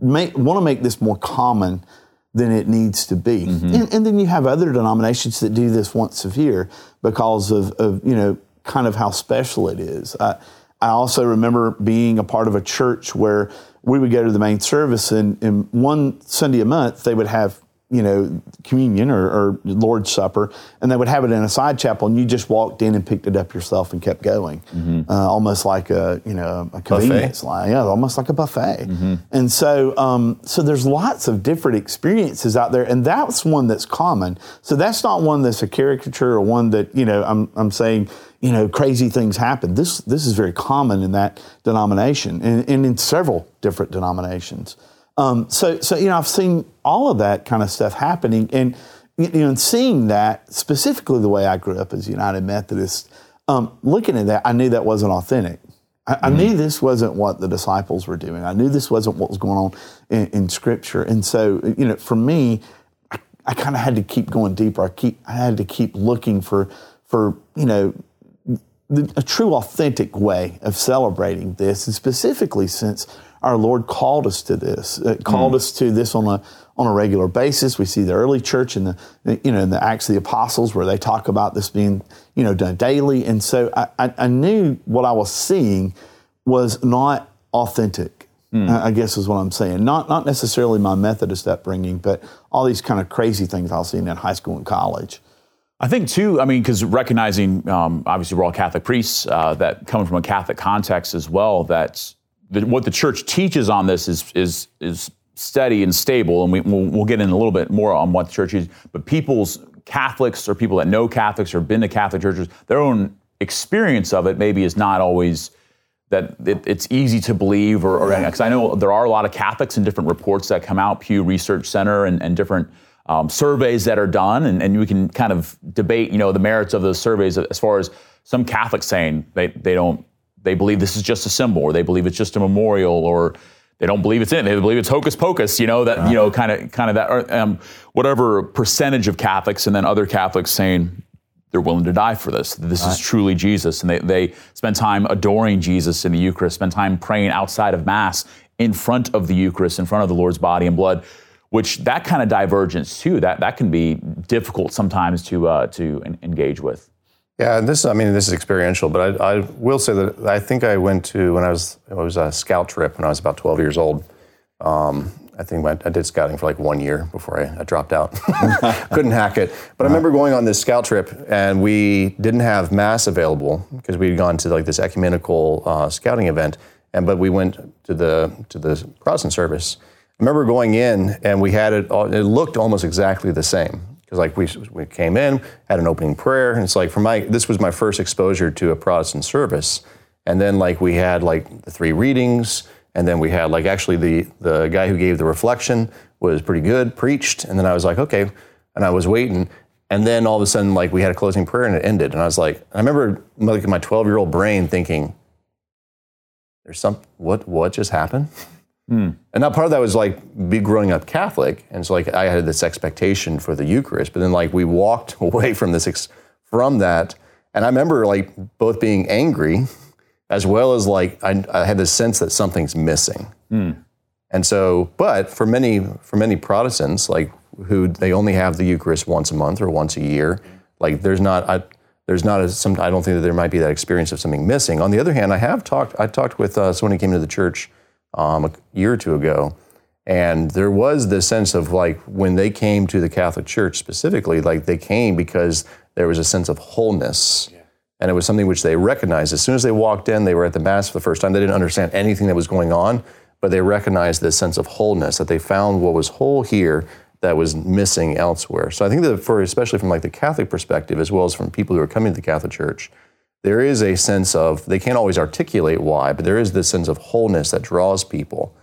make, 0.00 0.36
want 0.36 0.56
to 0.56 0.62
make 0.64 0.82
this 0.82 1.00
more 1.00 1.16
common 1.16 1.84
than 2.34 2.52
it 2.52 2.68
needs 2.68 3.06
to 3.06 3.16
be, 3.16 3.46
mm-hmm. 3.46 3.74
and, 3.74 3.94
and 3.94 4.06
then 4.06 4.18
you 4.18 4.26
have 4.26 4.46
other 4.46 4.72
denominations 4.72 5.40
that 5.40 5.52
do 5.52 5.68
this 5.70 5.94
once 5.94 6.24
a 6.24 6.28
year 6.28 6.68
because 7.02 7.50
of, 7.50 7.72
of 7.72 8.06
you 8.06 8.14
know 8.14 8.38
kind 8.62 8.86
of 8.86 8.94
how 8.94 9.10
special 9.10 9.68
it 9.68 9.80
is. 9.80 10.16
I, 10.20 10.36
I 10.80 10.88
also 10.88 11.24
remember 11.24 11.72
being 11.72 12.18
a 12.18 12.24
part 12.24 12.48
of 12.48 12.54
a 12.54 12.60
church 12.60 13.14
where 13.14 13.50
we 13.82 13.98
would 13.98 14.10
go 14.10 14.24
to 14.24 14.30
the 14.30 14.38
main 14.38 14.60
service, 14.60 15.10
and, 15.10 15.42
and 15.42 15.68
one 15.72 16.20
Sunday 16.22 16.60
a 16.60 16.64
month 16.64 17.04
they 17.04 17.14
would 17.14 17.26
have 17.26 17.60
you 17.90 18.02
know 18.02 18.42
communion 18.64 19.10
or, 19.10 19.26
or 19.28 19.60
Lord's 19.64 20.10
Supper, 20.10 20.52
and 20.80 20.90
they 20.90 20.96
would 20.96 21.08
have 21.08 21.24
it 21.24 21.32
in 21.32 21.42
a 21.42 21.48
side 21.48 21.78
chapel, 21.78 22.06
and 22.08 22.16
you 22.18 22.24
just 22.24 22.48
walked 22.48 22.82
in 22.82 22.94
and 22.94 23.04
picked 23.06 23.26
it 23.26 23.36
up 23.36 23.52
yourself 23.52 23.92
and 23.92 24.00
kept 24.00 24.22
going, 24.22 24.62
uh, 25.08 25.28
almost 25.28 25.64
like 25.64 25.90
a 25.90 26.22
you 26.24 26.34
know 26.34 26.70
a 26.72 26.80
convenience 26.80 27.42
line, 27.42 27.70
yeah, 27.70 27.82
almost 27.82 28.16
like 28.16 28.28
a 28.28 28.32
buffet. 28.32 28.86
And 29.32 29.50
so 29.50 29.96
um, 29.96 30.40
so 30.42 30.62
there's 30.62 30.86
lots 30.86 31.28
of 31.28 31.42
different 31.42 31.78
experiences 31.78 32.56
out 32.56 32.72
there, 32.72 32.84
and 32.84 33.04
that's 33.04 33.44
one 33.44 33.66
that's 33.66 33.86
common. 33.86 34.38
So 34.62 34.76
that's 34.76 35.02
not 35.02 35.22
one 35.22 35.42
that's 35.42 35.62
a 35.62 35.68
caricature 35.68 36.32
or 36.32 36.40
one 36.40 36.70
that 36.70 36.94
you 36.94 37.04
know 37.04 37.24
I'm 37.24 37.50
I'm 37.56 37.70
saying 37.70 38.08
you 38.40 38.52
know, 38.52 38.68
crazy 38.68 39.10
things 39.10 39.36
happen. 39.36 39.74
This 39.74 39.98
this 39.98 40.26
is 40.26 40.32
very 40.32 40.52
common 40.52 41.02
in 41.02 41.12
that 41.12 41.42
denomination 41.62 42.40
and, 42.42 42.68
and 42.68 42.86
in 42.86 42.96
several 42.96 43.46
different 43.60 43.92
denominations. 43.92 44.76
Um, 45.20 45.50
so 45.50 45.78
so 45.80 45.96
you 45.96 46.06
know, 46.06 46.16
I've 46.16 46.26
seen 46.26 46.64
all 46.82 47.10
of 47.10 47.18
that 47.18 47.44
kind 47.44 47.62
of 47.62 47.70
stuff 47.70 47.92
happening, 47.92 48.48
and 48.54 48.74
you 49.18 49.28
know, 49.28 49.48
and 49.48 49.60
seeing 49.60 50.06
that 50.06 50.50
specifically 50.50 51.20
the 51.20 51.28
way 51.28 51.44
I 51.44 51.58
grew 51.58 51.78
up 51.78 51.92
as 51.92 52.08
a 52.08 52.10
United 52.10 52.42
Methodist, 52.42 53.12
um, 53.46 53.76
looking 53.82 54.16
at 54.16 54.28
that, 54.28 54.40
I 54.46 54.52
knew 54.52 54.70
that 54.70 54.86
wasn't 54.86 55.12
authentic. 55.12 55.60
I, 56.06 56.16
I 56.22 56.30
knew 56.30 56.56
this 56.56 56.80
wasn't 56.80 57.14
what 57.16 57.38
the 57.38 57.48
disciples 57.48 58.06
were 58.06 58.16
doing. 58.16 58.44
I 58.44 58.54
knew 58.54 58.70
this 58.70 58.90
wasn't 58.90 59.16
what 59.16 59.28
was 59.28 59.36
going 59.36 59.58
on 59.58 59.72
in, 60.08 60.26
in 60.28 60.48
Scripture, 60.48 61.02
and 61.02 61.22
so 61.22 61.60
you 61.76 61.86
know, 61.86 61.96
for 61.96 62.16
me, 62.16 62.62
I, 63.10 63.18
I 63.44 63.52
kind 63.52 63.76
of 63.76 63.82
had 63.82 63.96
to 63.96 64.02
keep 64.02 64.30
going 64.30 64.54
deeper. 64.54 64.82
I 64.82 64.88
keep 64.88 65.20
I 65.26 65.32
had 65.32 65.58
to 65.58 65.64
keep 65.66 65.94
looking 65.94 66.40
for 66.40 66.70
for 67.08 67.36
you 67.56 67.66
know 67.66 67.92
the, 68.88 69.12
a 69.16 69.22
true, 69.22 69.54
authentic 69.54 70.18
way 70.18 70.58
of 70.62 70.76
celebrating 70.76 71.54
this, 71.54 71.86
and 71.86 71.94
specifically 71.94 72.66
since 72.66 73.06
our 73.42 73.56
Lord 73.56 73.86
called 73.86 74.26
us 74.26 74.42
to 74.42 74.56
this, 74.56 75.00
uh, 75.00 75.16
called 75.24 75.52
mm. 75.52 75.56
us 75.56 75.72
to 75.72 75.90
this 75.90 76.14
on 76.14 76.26
a 76.26 76.42
on 76.76 76.86
a 76.86 76.92
regular 76.92 77.28
basis. 77.28 77.78
We 77.78 77.84
see 77.84 78.02
the 78.02 78.14
early 78.14 78.40
church 78.40 78.76
in 78.76 78.84
the 78.84 78.96
you 79.44 79.52
know 79.52 79.60
in 79.60 79.70
the 79.70 79.82
Acts 79.82 80.08
of 80.08 80.14
the 80.14 80.18
Apostles 80.18 80.74
where 80.74 80.86
they 80.86 80.98
talk 80.98 81.28
about 81.28 81.54
this 81.54 81.70
being 81.70 82.02
you 82.34 82.44
know 82.44 82.54
done 82.54 82.76
daily, 82.76 83.24
and 83.24 83.42
so 83.42 83.70
I, 83.76 83.88
I, 83.98 84.14
I 84.18 84.26
knew 84.26 84.74
what 84.84 85.04
I 85.04 85.12
was 85.12 85.32
seeing 85.32 85.94
was 86.44 86.82
not 86.84 87.30
authentic. 87.52 88.28
Mm. 88.52 88.68
I 88.68 88.90
guess 88.90 89.16
is 89.16 89.28
what 89.28 89.36
I'm 89.36 89.52
saying. 89.52 89.84
Not 89.84 90.08
not 90.08 90.26
necessarily 90.26 90.80
my 90.80 90.96
Methodist 90.96 91.46
upbringing, 91.46 91.98
but 91.98 92.22
all 92.50 92.64
these 92.64 92.82
kind 92.82 93.00
of 93.00 93.08
crazy 93.08 93.46
things 93.46 93.70
I 93.70 93.78
was 93.78 93.90
seeing 93.90 94.08
in 94.08 94.16
high 94.16 94.32
school 94.32 94.56
and 94.56 94.66
college. 94.66 95.20
I 95.78 95.88
think 95.88 96.08
too. 96.08 96.40
I 96.40 96.44
mean, 96.44 96.60
because 96.60 96.84
recognizing 96.84 97.66
um, 97.68 98.02
obviously 98.06 98.36
we're 98.36 98.44
all 98.44 98.52
Catholic 98.52 98.84
priests 98.84 99.26
uh, 99.26 99.54
that 99.54 99.86
come 99.86 100.04
from 100.04 100.16
a 100.16 100.22
Catholic 100.22 100.58
context 100.58 101.14
as 101.14 101.30
well. 101.30 101.64
That 102.50 102.64
what 102.64 102.84
the 102.84 102.90
church 102.90 103.24
teaches 103.26 103.68
on 103.68 103.86
this 103.86 104.08
is 104.08 104.30
is 104.34 104.68
is 104.80 105.10
steady 105.34 105.82
and 105.82 105.94
stable, 105.94 106.42
and 106.42 106.52
we, 106.52 106.60
will 106.60 106.84
we'll 106.84 107.04
get 107.04 107.20
in 107.20 107.30
a 107.30 107.36
little 107.36 107.52
bit 107.52 107.70
more 107.70 107.92
on 107.92 108.12
what 108.12 108.26
the 108.26 108.32
church 108.32 108.54
is. 108.54 108.68
But 108.92 109.06
people's 109.06 109.58
Catholics 109.84 110.48
or 110.48 110.54
people 110.54 110.76
that 110.78 110.86
know 110.86 111.08
Catholics 111.08 111.54
or 111.54 111.60
been 111.60 111.80
to 111.80 111.88
Catholic 111.88 112.22
churches, 112.22 112.48
their 112.66 112.78
own 112.78 113.16
experience 113.40 114.12
of 114.12 114.26
it 114.26 114.36
maybe 114.36 114.64
is 114.64 114.76
not 114.76 115.00
always 115.00 115.50
that 116.10 116.36
it, 116.44 116.62
it's 116.66 116.86
easy 116.90 117.20
to 117.20 117.32
believe 117.32 117.84
or 117.84 118.08
because 118.08 118.40
I 118.40 118.48
know 118.48 118.74
there 118.74 118.92
are 118.92 119.04
a 119.04 119.10
lot 119.10 119.24
of 119.24 119.32
Catholics 119.32 119.76
and 119.76 119.86
different 119.86 120.08
reports 120.08 120.48
that 120.48 120.62
come 120.62 120.78
out, 120.78 121.00
Pew 121.00 121.22
Research 121.22 121.66
Center 121.66 122.04
and, 122.04 122.22
and 122.22 122.36
different 122.36 122.68
um, 123.06 123.28
surveys 123.28 123.84
that 123.86 123.98
are 123.98 124.06
done, 124.06 124.46
and, 124.46 124.62
and 124.62 124.78
we 124.78 124.86
can 124.86 125.08
kind 125.08 125.32
of 125.32 125.56
debate, 125.72 126.12
you 126.12 126.18
know, 126.18 126.32
the 126.32 126.38
merits 126.38 126.74
of 126.74 126.82
those 126.82 127.00
surveys 127.00 127.38
as 127.38 127.58
far 127.58 127.78
as 127.78 127.90
some 128.24 128.44
Catholics 128.44 128.86
saying 128.86 129.24
they, 129.34 129.48
they 129.48 129.74
don't 129.74 130.04
they 130.42 130.54
believe 130.54 130.80
this 130.80 130.96
is 130.96 131.02
just 131.02 131.26
a 131.26 131.30
symbol, 131.30 131.62
or 131.62 131.72
they 131.72 131.82
believe 131.82 132.06
it's 132.06 132.16
just 132.16 132.36
a 132.36 132.40
memorial, 132.40 133.04
or 133.04 133.34
they 133.78 133.86
don't 133.86 134.02
believe 134.02 134.22
it's 134.22 134.32
in. 134.32 134.44
They 134.44 134.54
believe 134.54 134.78
it's 134.78 134.88
hocus 134.88 135.16
pocus, 135.16 135.58
you 135.58 135.66
know 135.66 135.84
that 135.84 136.08
you 136.08 136.14
know 136.14 136.30
kind 136.30 136.52
of 136.52 136.72
kind 136.72 136.90
of 136.90 136.96
that 136.96 137.32
um, 137.32 137.58
whatever 137.92 138.42
percentage 138.42 139.08
of 139.08 139.16
Catholics, 139.16 139.66
and 139.66 139.74
then 139.74 139.84
other 139.84 140.06
Catholics 140.06 140.50
saying 140.50 141.02
they're 141.50 141.60
willing 141.60 141.84
to 141.84 141.92
die 141.92 142.14
for 142.14 142.30
this. 142.30 142.54
This 142.54 142.82
right. 142.82 142.92
is 142.92 142.98
truly 142.98 143.34
Jesus. 143.34 143.80
And 143.80 143.90
they, 143.90 143.98
they 143.98 144.34
spend 144.54 144.76
time 144.76 145.06
adoring 145.06 145.60
Jesus 145.60 146.04
in 146.04 146.12
the 146.12 146.18
Eucharist, 146.18 146.54
spend 146.54 146.72
time 146.72 146.98
praying 146.98 147.30
outside 147.30 147.74
of 147.74 147.84
Mass 147.84 148.24
in 148.58 148.72
front 148.72 149.14
of 149.14 149.26
the 149.26 149.34
Eucharist, 149.34 149.78
in 149.78 149.86
front 149.86 150.02
of 150.02 150.08
the 150.08 150.14
Lord's 150.14 150.38
body 150.38 150.66
and 150.66 150.76
blood, 150.76 151.04
which 151.48 151.78
that 151.78 152.04
kind 152.04 152.22
of 152.22 152.28
divergence 152.28 153.00
too, 153.00 153.18
that, 153.20 153.40
that 153.40 153.56
can 153.56 153.70
be 153.70 153.94
difficult 154.28 154.72
sometimes 154.72 155.22
to, 155.24 155.48
uh, 155.48 155.66
to 155.68 156.02
engage 156.22 156.60
with. 156.60 156.88
Yeah, 157.40 157.56
and 157.56 157.66
this 157.66 157.86
I 157.86 157.94
mean 157.94 158.12
this 158.12 158.28
is 158.28 158.34
experiential, 158.34 158.90
but 158.90 159.18
I, 159.18 159.36
I, 159.36 159.40
will 159.56 159.78
say 159.78 159.94
that 159.94 160.26
I 160.26 160.38
think 160.38 160.62
I 160.62 160.76
went 160.76 161.06
to 161.06 161.32
when 161.32 161.42
I 161.42 161.48
was 161.48 161.78
it 161.90 161.96
was 161.96 162.18
a 162.18 162.30
scout 162.30 162.68
trip 162.68 162.98
when 162.98 163.06
I 163.06 163.08
was 163.08 163.18
about 163.18 163.38
12 163.38 163.58
years 163.58 163.78
old. 163.78 164.04
Um, 164.60 165.10
I 165.38 165.42
think 165.42 165.64
I 165.64 165.88
did 165.88 166.04
scouting 166.04 166.36
for 166.36 166.44
like 166.44 166.58
one 166.58 166.80
year 166.80 167.08
before 167.12 167.40
I, 167.40 167.60
I 167.60 167.64
dropped 167.64 167.94
out. 167.94 168.12
Couldn't 168.92 169.12
hack 169.12 169.38
it. 169.38 169.54
But 169.78 169.84
I 169.84 169.88
remember 169.88 170.10
going 170.10 170.34
on 170.34 170.44
this 170.44 170.60
scout 170.60 170.84
trip 170.84 171.08
and 171.30 171.62
we 171.62 172.10
didn't 172.20 172.40
have 172.40 172.72
mass 172.72 173.06
available 173.06 173.66
because 173.74 173.96
we'd 173.96 174.18
gone 174.18 174.36
to 174.36 174.50
like 174.50 174.66
this 174.66 174.78
ecumenical 174.78 175.62
uh, 175.64 175.88
scouting 175.88 176.26
event. 176.26 176.58
And 176.92 177.06
but 177.06 177.16
we 177.16 177.30
went 177.30 177.56
to 177.84 177.94
the 177.94 178.30
to 178.50 178.58
the 178.58 178.86
Protestant 179.00 179.32
service. 179.32 179.78
I 179.80 180.22
remember 180.22 180.44
going 180.44 180.74
in 180.74 181.16
and 181.22 181.40
we 181.40 181.52
had 181.52 181.72
it. 181.72 181.86
It 181.90 182.24
looked 182.24 182.58
almost 182.58 182.84
exactly 182.84 183.32
the 183.32 183.42
same 183.42 183.80
because 184.10 184.18
like 184.18 184.36
we 184.36 184.48
we 184.72 184.86
came 184.86 185.16
in, 185.16 185.40
had 185.68 185.78
an 185.78 185.86
opening 185.86 186.16
prayer, 186.16 186.54
and 186.54 186.64
it's 186.64 186.74
like 186.74 186.90
for 186.90 186.98
my 186.98 187.20
this 187.20 187.46
was 187.46 187.60
my 187.60 187.70
first 187.70 188.00
exposure 188.00 188.50
to 188.50 188.72
a 188.72 188.76
Protestant 188.76 189.24
service. 189.24 189.82
And 190.26 190.40
then 190.40 190.58
like 190.58 190.80
we 190.80 190.94
had 190.94 191.22
like 191.22 191.62
the 191.62 191.70
three 191.70 191.92
readings 191.92 192.64
and 192.94 193.06
then 193.06 193.18
we 193.18 193.30
had 193.30 193.50
like 193.50 193.66
actually 193.66 193.96
the 193.96 194.26
the 194.40 194.68
guy 194.68 194.88
who 194.88 194.98
gave 194.98 195.18
the 195.18 195.24
reflection 195.24 195.90
was 196.18 196.42
pretty 196.42 196.60
good, 196.60 196.96
preached, 196.96 197.44
and 197.44 197.58
then 197.58 197.66
I 197.66 197.72
was 197.72 197.84
like, 197.84 197.98
okay, 197.98 198.30
and 198.74 198.84
I 198.84 198.90
was 198.90 199.06
waiting, 199.06 199.48
and 199.90 200.06
then 200.06 200.26
all 200.26 200.36
of 200.36 200.42
a 200.42 200.46
sudden 200.46 200.74
like 200.74 200.92
we 200.92 201.02
had 201.02 201.10
a 201.12 201.14
closing 201.14 201.46
prayer 201.46 201.64
and 201.64 201.76
it 201.76 201.84
ended, 201.84 202.12
and 202.12 202.20
I 202.20 202.24
was 202.24 202.36
like, 202.36 202.66
I 202.72 202.78
remember 202.78 203.22
like 203.36 203.66
my 203.66 203.78
12 203.78 204.06
year 204.06 204.16
old 204.16 204.30
brain 204.30 204.66
thinking, 204.66 205.14
there's 206.64 206.80
some 206.80 207.00
what 207.16 207.48
what 207.48 207.72
just 207.72 207.90
happened. 207.90 208.28
Hmm. 208.90 209.10
And 209.32 209.42
now 209.42 209.50
part 209.50 209.66
of 209.66 209.70
that 209.70 209.78
was 209.78 209.94
like 209.94 210.18
be 210.48 210.58
growing 210.58 210.90
up 210.90 211.06
Catholic, 211.06 211.64
and 211.70 211.86
so 211.86 211.94
like 211.94 212.12
I 212.12 212.24
had 212.24 212.44
this 212.44 212.64
expectation 212.64 213.38
for 213.38 213.54
the 213.54 213.64
Eucharist, 213.64 214.12
but 214.12 214.18
then 214.18 214.32
like 214.32 214.52
we 214.52 214.64
walked 214.64 215.16
away 215.20 215.54
from 215.54 215.70
this 215.70 215.86
ex- 215.86 216.08
from 216.44 216.78
that, 216.78 217.14
and 217.54 217.64
I 217.64 217.68
remember 217.68 218.04
like 218.04 218.32
both 218.58 218.80
being 218.80 219.08
angry 219.08 219.66
as 220.28 220.44
well 220.44 220.74
as 220.74 220.88
like 220.88 221.22
I, 221.22 221.44
I 221.52 221.66
had 221.66 221.78
this 221.78 221.92
sense 221.92 222.18
that 222.18 222.32
something's 222.32 222.74
missing. 222.74 223.32
Mm. 223.52 223.84
And 224.32 224.44
so, 224.44 224.90
but 224.96 225.30
for 225.30 225.46
many 225.46 225.86
for 226.00 226.16
many 226.16 226.34
Protestants, 226.34 227.08
like 227.08 227.32
who 227.66 227.86
they 227.86 228.12
only 228.12 228.32
have 228.32 228.56
the 228.56 228.64
Eucharist 228.64 229.06
once 229.06 229.30
a 229.30 229.36
month 229.36 229.60
or 229.60 229.70
once 229.70 229.96
a 229.96 230.00
year, 230.00 230.40
like 230.80 231.02
there's 231.02 231.20
not 231.20 231.48
I, 231.48 231.62
there's 232.06 232.24
not 232.24 232.40
a, 232.40 232.48
some 232.48 232.72
I 232.80 232.90
don't 232.90 233.04
think 233.04 233.16
that 233.16 233.22
there 233.22 233.32
might 233.32 233.52
be 233.52 233.58
that 233.58 233.70
experience 233.70 234.10
of 234.10 234.18
something 234.18 234.48
missing. 234.48 234.80
On 234.80 234.90
the 234.90 234.98
other 234.98 235.12
hand, 235.12 235.32
I 235.32 235.36
have 235.36 235.62
talked 235.62 235.94
I 236.00 236.08
talked 236.08 236.40
with 236.40 236.58
uh, 236.58 236.72
someone 236.72 236.90
who 236.90 236.98
came 236.98 237.12
to 237.12 237.20
the 237.20 237.28
church 237.28 237.70
um, 238.14 238.44
a 238.44 238.52
year 238.72 238.92
or 238.92 238.96
two 238.96 239.14
ago, 239.14 239.56
and 240.06 240.50
there 240.52 240.70
was 240.70 241.08
this 241.08 241.26
sense 241.26 241.54
of 241.54 241.72
like 241.72 242.00
when 242.02 242.36
they 242.36 242.50
came 242.50 242.86
to 242.88 243.00
the 243.00 243.08
Catholic 243.08 243.46
Church 243.46 243.78
specifically, 243.78 244.40
like 244.40 244.66
they 244.66 244.78
came 244.78 245.16
because 245.16 245.64
there 245.94 246.08
was 246.08 246.18
a 246.18 246.24
sense 246.24 246.48
of 246.48 246.58
wholeness. 246.58 247.48
Yeah 247.52 247.60
and 248.00 248.10
it 248.10 248.14
was 248.14 248.26
something 248.26 248.46
which 248.46 248.62
they 248.62 248.76
recognized. 248.76 249.32
As 249.32 249.42
soon 249.42 249.54
as 249.54 249.62
they 249.62 249.70
walked 249.70 250.08
in, 250.08 250.24
they 250.24 250.34
were 250.34 250.46
at 250.46 250.54
the 250.54 250.58
Mass 250.58 250.88
for 250.88 250.98
the 250.98 251.02
first 251.02 251.20
time. 251.20 251.32
They 251.32 251.40
didn't 251.40 251.54
understand 251.54 251.92
anything 251.92 252.26
that 252.28 252.34
was 252.34 252.46
going 252.46 252.72
on, 252.72 253.04
but 253.40 253.50
they 253.50 253.60
recognized 253.60 254.22
this 254.22 254.36
sense 254.36 254.56
of 254.56 254.66
wholeness, 254.66 255.18
that 255.18 255.28
they 255.28 255.38
found 255.38 255.82
what 255.82 255.92
was 255.92 256.08
whole 256.08 256.42
here 256.42 256.86
that 257.20 257.36
was 257.36 257.54
missing 257.54 258.16
elsewhere. 258.16 258.70
So 258.70 258.86
I 258.86 258.88
think 258.88 259.02
that 259.02 259.18
for, 259.18 259.42
especially 259.42 259.78
from 259.78 259.90
like 259.90 260.00
the 260.00 260.10
Catholic 260.10 260.48
perspective, 260.48 260.98
as 260.98 261.12
well 261.12 261.26
as 261.26 261.34
from 261.34 261.50
people 261.50 261.76
who 261.76 261.82
are 261.82 261.86
coming 261.86 262.12
to 262.12 262.16
the 262.16 262.24
Catholic 262.24 262.52
Church, 262.52 262.90
there 263.42 263.60
is 263.60 263.82
a 263.82 263.96
sense 263.96 264.34
of, 264.34 264.64
they 264.66 264.78
can't 264.78 264.96
always 264.96 265.18
articulate 265.18 265.80
why, 265.80 266.12
but 266.12 266.24
there 266.24 266.38
is 266.38 266.52
this 266.52 266.68
sense 266.68 266.88
of 266.88 266.98
wholeness 266.98 267.50
that 267.52 267.62
draws 267.62 268.04
people. 268.04 268.54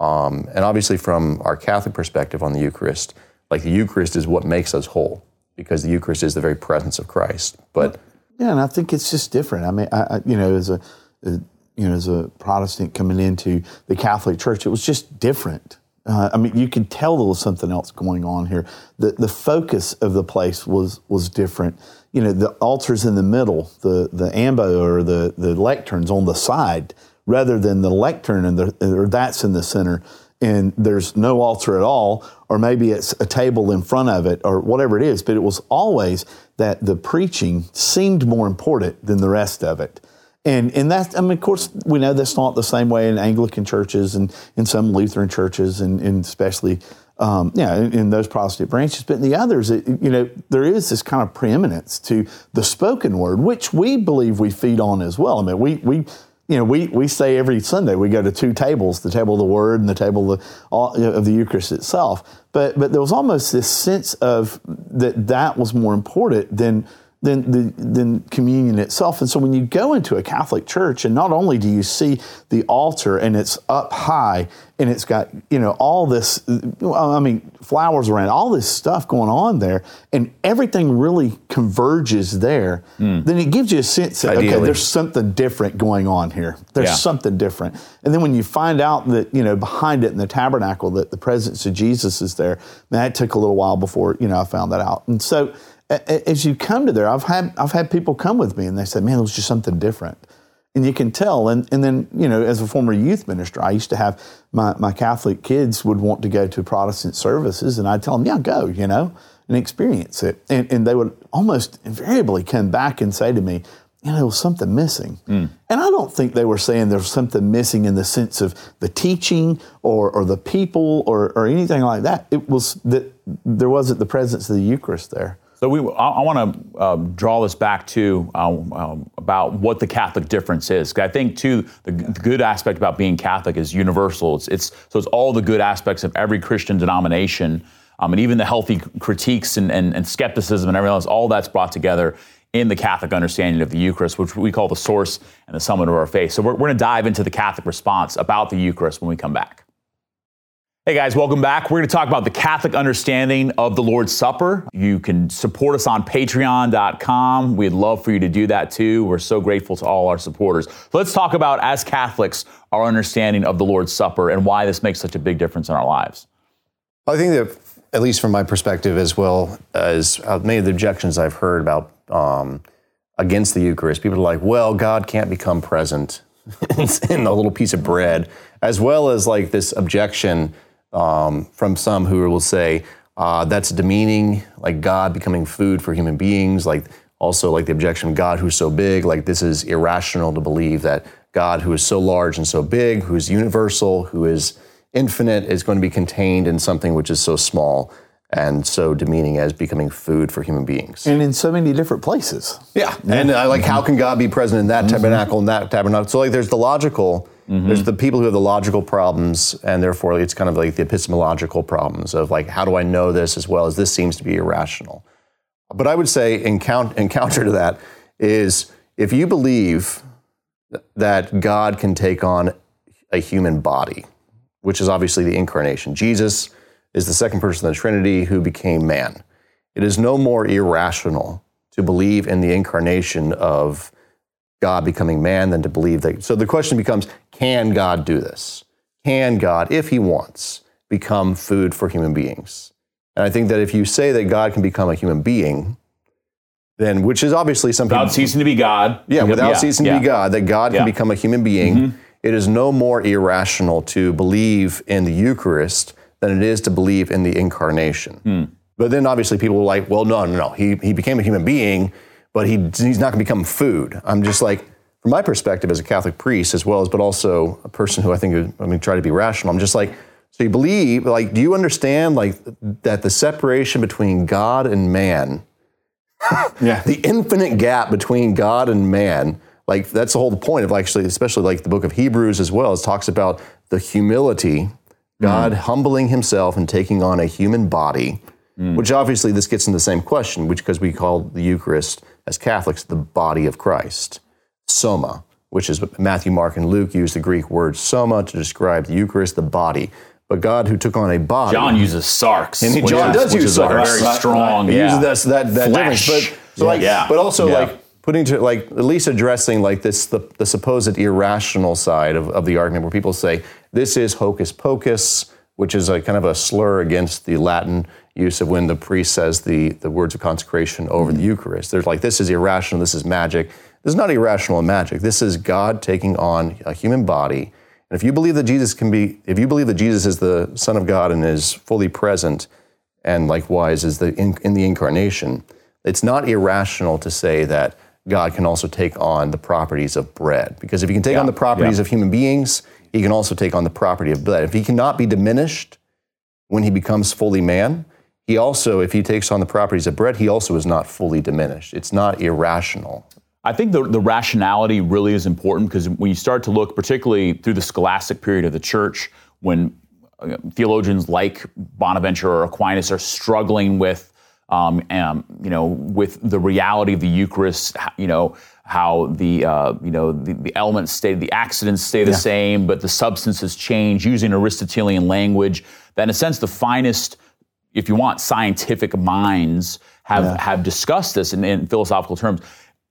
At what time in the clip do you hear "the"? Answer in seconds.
2.52-2.60, 3.62-3.70, 5.82-5.90, 6.34-6.40, 13.86-13.94, 18.98-19.12, 19.12-19.28, 20.12-20.24, 22.32-22.50, 23.14-23.22, 23.82-24.08, 24.10-24.30, 25.02-25.34, 25.36-25.54, 26.24-26.34, 27.82-27.90, 28.58-28.74, 29.52-29.62, 36.84-36.96, 39.22-39.30, 42.54-42.62, 49.22-49.34, 52.52-52.62, 59.00-59.10, 59.38-59.46, 59.88-59.94, 60.70-61.12, 61.24-61.32, 67.50-67.82, 72.50-72.64, 90.18-90.26, 91.10-91.16, 117.94-118.04, 118.80-118.88, 120.26-120.36, 124.00-124.06, 124.56-124.62, 129.80-129.86, 131.84-131.92, 131.92-132.20, 135.32-135.42, 138.38-138.44, 142.68-142.76, 143.70-143.78, 144.68-144.76, 145.56-145.60, 147.24-147.30, 148.50-148.56, 152.24-152.30, 153.74-153.82, 163.56-163.64, 170.66-170.70, 173.54-173.62, 187.66-187.72, 206.48-206.56, 207.84-207.92, 208.32-208.40, 210.74-210.82, 225.22-225.36, 227.06-227.14, 227.74-227.80, 232.40-232.52, 236.36-236.46, 255.04-255.12, 257.22-257.36, 273.02-273.10, 276.82-277.00, 280.14-280.18, 281.62-281.68, 283.68-283.78, 289.72-289.80, 291.20-291.42, 292.82-292.96, 297.14-297.20, 298.86-298.94, 299.36-299.42, 310.04-310.18, 310.36-310.44, 312.44-312.54, 317.24-317.38, 318.66-318.76, 319.40-319.70, 319.70-319.90, 321.18-321.26, 330.18-330.50, 333.98-334.14, 334.52-334.64, 339.30-339.38, 341.26-341.32, 343.64-343.70, 349.40-349.46, 353.72-353.86, 353.86-354.00, 357.54-357.62, 358.52-358.60, 366.28-366.38, 367.00-367.08, 369.12-369.44, 370.12-370.34, 370.34-370.54, 371.14-371.30, 372.04-372.10, 372.80-372.88, 376.38-376.48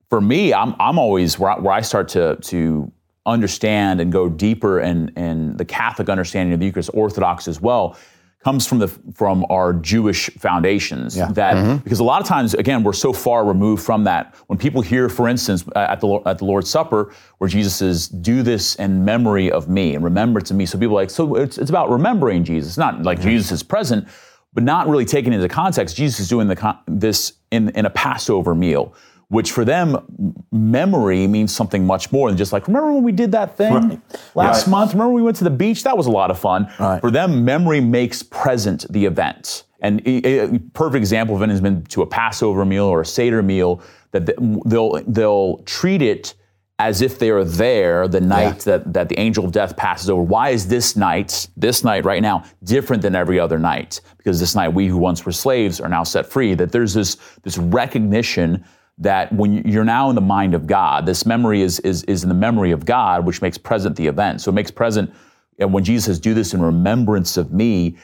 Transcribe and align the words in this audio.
For 0.10 0.22
me, 0.22 0.54
I'm 0.54 0.76
I'm 0.80 0.98
always 0.98 1.38
where 1.38 1.52
I, 1.52 1.60
where 1.60 1.74
I 1.74 1.82
start 1.82 2.08
to 2.10 2.36
to 2.36 2.92
understand 3.26 4.02
and 4.02 4.12
go 4.12 4.28
deeper 4.28 4.80
in 4.80 5.10
in 5.10 5.56
the 5.58 5.66
Catholic 5.66 6.10
understanding 6.10 6.54
of 6.54 6.60
the 6.60 6.66
Eucharist, 6.66 6.90
Orthodox 6.94 7.48
as 7.48 7.62
well 7.62 7.96
comes 8.44 8.68
from 8.68 8.80
the 8.80 8.88
from 9.16 9.46
our 9.50 9.74
Jewish 9.74 10.30
foundations. 10.32 11.16
Yeah. 11.16 11.32
That 11.32 11.56
mm-hmm. 11.56 11.78
because 11.78 12.00
a 12.00 12.04
lot 12.04 12.22
of 12.22 12.28
times, 12.28 12.54
again, 12.54 12.84
we're 12.84 12.94
so 12.94 13.14
far 13.14 13.46
removed 13.46 13.84
from 13.84 14.04
that. 14.04 14.36
When 14.48 14.60
people 14.60 14.82
hear, 14.82 15.10
for 15.10 15.28
instance, 15.28 15.64
uh, 15.76 15.80
at 15.80 16.02
the 16.02 16.22
at 16.26 16.38
the 16.40 16.46
Lord's 16.46 16.70
Supper, 16.70 17.14
where 17.38 17.48
Jesus 17.48 17.76
says, 17.76 18.08
"Do 18.08 18.44
this 18.44 18.76
in 18.76 19.06
memory 19.06 19.52
of 19.52 19.70
me," 19.70 19.96
and 19.96 20.04
remember 20.04 20.42
to 20.42 20.54
me. 20.54 20.66
So 20.66 20.78
people 20.78 20.98
are 20.98 21.02
like, 21.02 21.10
so 21.10 21.36
it's 21.36 21.58
it's 21.58 21.70
about 21.70 21.90
remembering 21.90 22.44
Jesus. 22.44 22.78
Not 22.78 23.04
like 23.04 23.22
Jesus 23.22 23.52
is 23.52 23.64
present, 23.64 24.08
but 24.54 24.64
not 24.64 24.88
really 24.88 25.06
taken 25.06 25.34
into 25.34 25.48
context. 25.48 25.96
Jesus 25.96 26.22
is 26.22 26.30
doing 26.30 26.48
the 26.48 26.56
con- 26.56 26.80
this 26.88 27.34
in 27.52 27.70
in 27.70 27.86
a 27.86 27.90
Passover 27.90 28.54
meal. 28.56 28.94
Which 29.30 29.52
for 29.52 29.66
them, 29.66 30.36
memory 30.52 31.26
means 31.28 31.56
something 31.56 31.86
much 31.88 32.12
more 32.12 32.30
than 32.30 32.38
just 32.38 32.54
like, 32.54 32.68
remember 32.68 32.94
when 32.94 33.04
we 33.04 33.12
did 33.12 33.32
that 33.32 33.58
thing 33.58 33.74
Right. 33.74 34.00
last 34.36 34.68
Right. 34.68 34.72
month? 34.72 34.94
Remember 34.94 35.14
we 35.14 35.22
went 35.24 35.38
to 35.38 35.44
the 35.44 35.50
beach? 35.50 35.84
That 35.84 35.98
was 35.98 36.06
a 36.08 36.12
lot 36.12 36.30
of 36.30 36.38
fun. 36.38 36.68
Right. 36.80 37.02
For 37.02 37.10
them, 37.10 37.44
memory 37.44 37.82
makes 37.82 38.22
present 38.22 38.86
the 38.92 39.06
event. 39.06 39.64
And 39.82 40.02
a, 40.06 40.60
perfect 40.74 40.98
example 41.00 41.36
of 41.36 41.42
it 41.42 41.50
has 41.50 41.60
been 41.62 41.84
to 41.90 42.02
a 42.04 42.08
Passover 42.08 42.64
meal 42.64 42.86
or 42.86 43.02
a 43.02 43.06
Seder 43.06 43.42
meal 43.44 43.82
that 44.12 44.26
they'll 44.66 45.02
they'll 45.08 45.58
treat 45.66 46.02
it 46.02 46.36
as 46.80 47.02
if 47.02 47.20
they 47.20 47.30
are 47.30 47.44
there 47.44 48.08
the 48.08 48.20
night 48.22 48.60
that, 48.62 48.94
that 48.94 49.08
the 49.10 49.20
angel 49.20 49.46
of 49.46 49.52
death 49.52 49.76
passes 49.78 50.10
over. 50.10 50.22
Why 50.22 50.50
is 50.50 50.68
this 50.68 50.96
night, 50.96 51.48
this 51.56 51.84
night 51.84 52.04
right 52.04 52.22
now, 52.22 52.44
different 52.64 53.02
than 53.04 53.14
every 53.16 53.40
other 53.40 53.60
night? 53.60 54.02
Because 54.18 54.40
this 54.40 54.56
night 54.56 54.70
we 54.70 54.88
who 54.88 54.98
once 54.98 55.26
were 55.26 55.32
slaves 55.32 55.80
are 55.82 55.90
now 55.90 56.04
set 56.04 56.26
free. 56.26 56.54
That 56.56 56.72
there's 56.72 56.94
this 56.94 57.18
this 57.44 57.58
recognition 57.58 58.64
that 59.00 59.34
when 59.34 59.68
you're 59.68 59.84
now 59.84 60.10
in 60.10 60.16
the 60.16 60.22
mind 60.22 60.54
of 60.54 60.68
God, 60.68 61.06
this 61.06 61.26
memory 61.26 61.62
is 61.62 61.80
is 61.82 62.04
is 62.04 62.24
in 62.24 62.30
the 62.30 62.36
memory 62.36 62.72
of 62.72 62.86
God, 62.86 63.26
which 63.26 63.42
makes 63.42 63.58
present 63.58 63.96
the 63.96 64.08
event. 64.08 64.42
So 64.42 64.50
it 64.50 64.54
makes 64.54 64.72
present. 64.72 65.14
And 65.60 65.74
when 65.74 65.84
Jesus 65.84 66.06
says, 66.06 66.20
"Do 66.20 66.34
this 66.34 66.54
in 66.54 66.62
remembrance 66.62 67.38
of 67.38 67.52
me," 67.52 67.98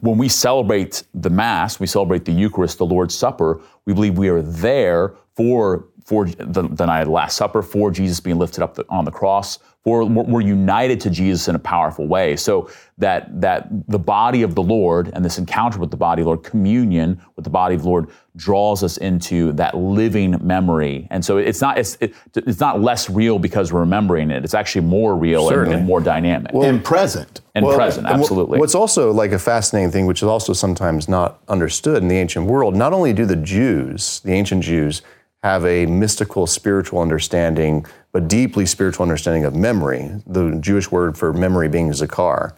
when 0.00 0.18
we 0.18 0.28
celebrate 0.28 1.04
the 1.14 1.30
Mass, 1.30 1.78
we 1.78 1.86
celebrate 1.86 2.24
the 2.24 2.32
Eucharist, 2.32 2.78
the 2.78 2.86
Lord's 2.86 3.14
Supper, 3.14 3.60
we 3.84 3.92
believe 3.92 4.18
we 4.18 4.28
are 4.28 4.42
there 4.42 5.14
for, 5.34 5.86
for 6.06 6.26
the, 6.26 6.62
the 6.62 6.86
night 6.86 7.00
of 7.00 7.06
the 7.06 7.12
Last 7.12 7.36
Supper, 7.36 7.62
for 7.62 7.90
Jesus 7.90 8.20
being 8.20 8.38
lifted 8.38 8.62
up 8.62 8.76
the, 8.76 8.84
on 8.88 9.04
the 9.04 9.10
cross, 9.10 9.58
for 9.82 10.04
we're, 10.04 10.22
we're 10.22 10.40
united 10.40 11.00
to 11.00 11.10
Jesus 11.10 11.48
in 11.48 11.56
a 11.56 11.58
powerful 11.58 12.06
way. 12.06 12.36
So 12.36 12.70
that, 12.98 13.40
that 13.40 13.66
the 13.88 13.98
body 13.98 14.42
of 14.42 14.54
the 14.54 14.62
Lord 14.62 15.10
and 15.14 15.24
this 15.24 15.36
encounter 15.36 15.80
with 15.80 15.90
the 15.90 15.96
body 15.96 16.22
of 16.22 16.26
the 16.26 16.28
Lord, 16.28 16.44
communion 16.44 17.20
with 17.34 17.42
the 17.42 17.50
body 17.50 17.74
of 17.74 17.82
the 17.82 17.88
Lord, 17.88 18.08
draws 18.36 18.84
us 18.84 18.98
into 18.98 19.50
that 19.54 19.76
living 19.76 20.36
memory. 20.46 21.08
And 21.10 21.24
so 21.24 21.38
it's 21.38 21.60
not, 21.60 21.76
it's, 21.76 21.98
it, 22.00 22.14
it's 22.36 22.60
not 22.60 22.80
less 22.80 23.10
real 23.10 23.40
because 23.40 23.72
we're 23.72 23.80
remembering 23.80 24.30
it. 24.30 24.44
It's 24.44 24.54
actually 24.54 24.86
more 24.86 25.16
real 25.16 25.48
and, 25.48 25.72
and 25.72 25.86
more 25.86 26.00
dynamic 26.00 26.52
well, 26.52 26.68
and 26.68 26.84
present. 26.84 27.40
and 27.56 27.66
Well, 27.66 27.76
present. 27.76 28.06
Absolutely. 28.06 28.60
What's 28.60 28.76
also 28.76 29.12
like 29.12 29.32
a 29.32 29.40
fascinating 29.40 29.90
thing, 29.90 30.06
which 30.06 30.22
is 30.22 30.28
also 30.28 30.52
sometimes 30.52 31.08
not 31.08 31.40
understood 31.48 32.00
in 32.00 32.06
the 32.06 32.16
ancient 32.16 32.46
world, 32.46 32.76
not 32.76 32.92
only 32.92 33.12
do 33.12 33.26
the 33.26 33.34
Jews, 33.34 34.20
the 34.20 34.32
ancient 34.32 34.62
Jews, 34.62 35.02
have 35.46 35.64
a 35.64 35.86
mystical 35.86 36.44
spiritual 36.44 36.98
understanding, 36.98 37.86
but 38.10 38.26
deeply 38.26 38.66
spiritual 38.66 39.04
understanding 39.04 39.44
of 39.44 39.54
memory. 39.54 40.10
The 40.26 40.58
Jewish 40.60 40.90
word 40.90 41.16
for 41.16 41.32
memory 41.32 41.68
being 41.68 41.90
zakar. 41.90 42.54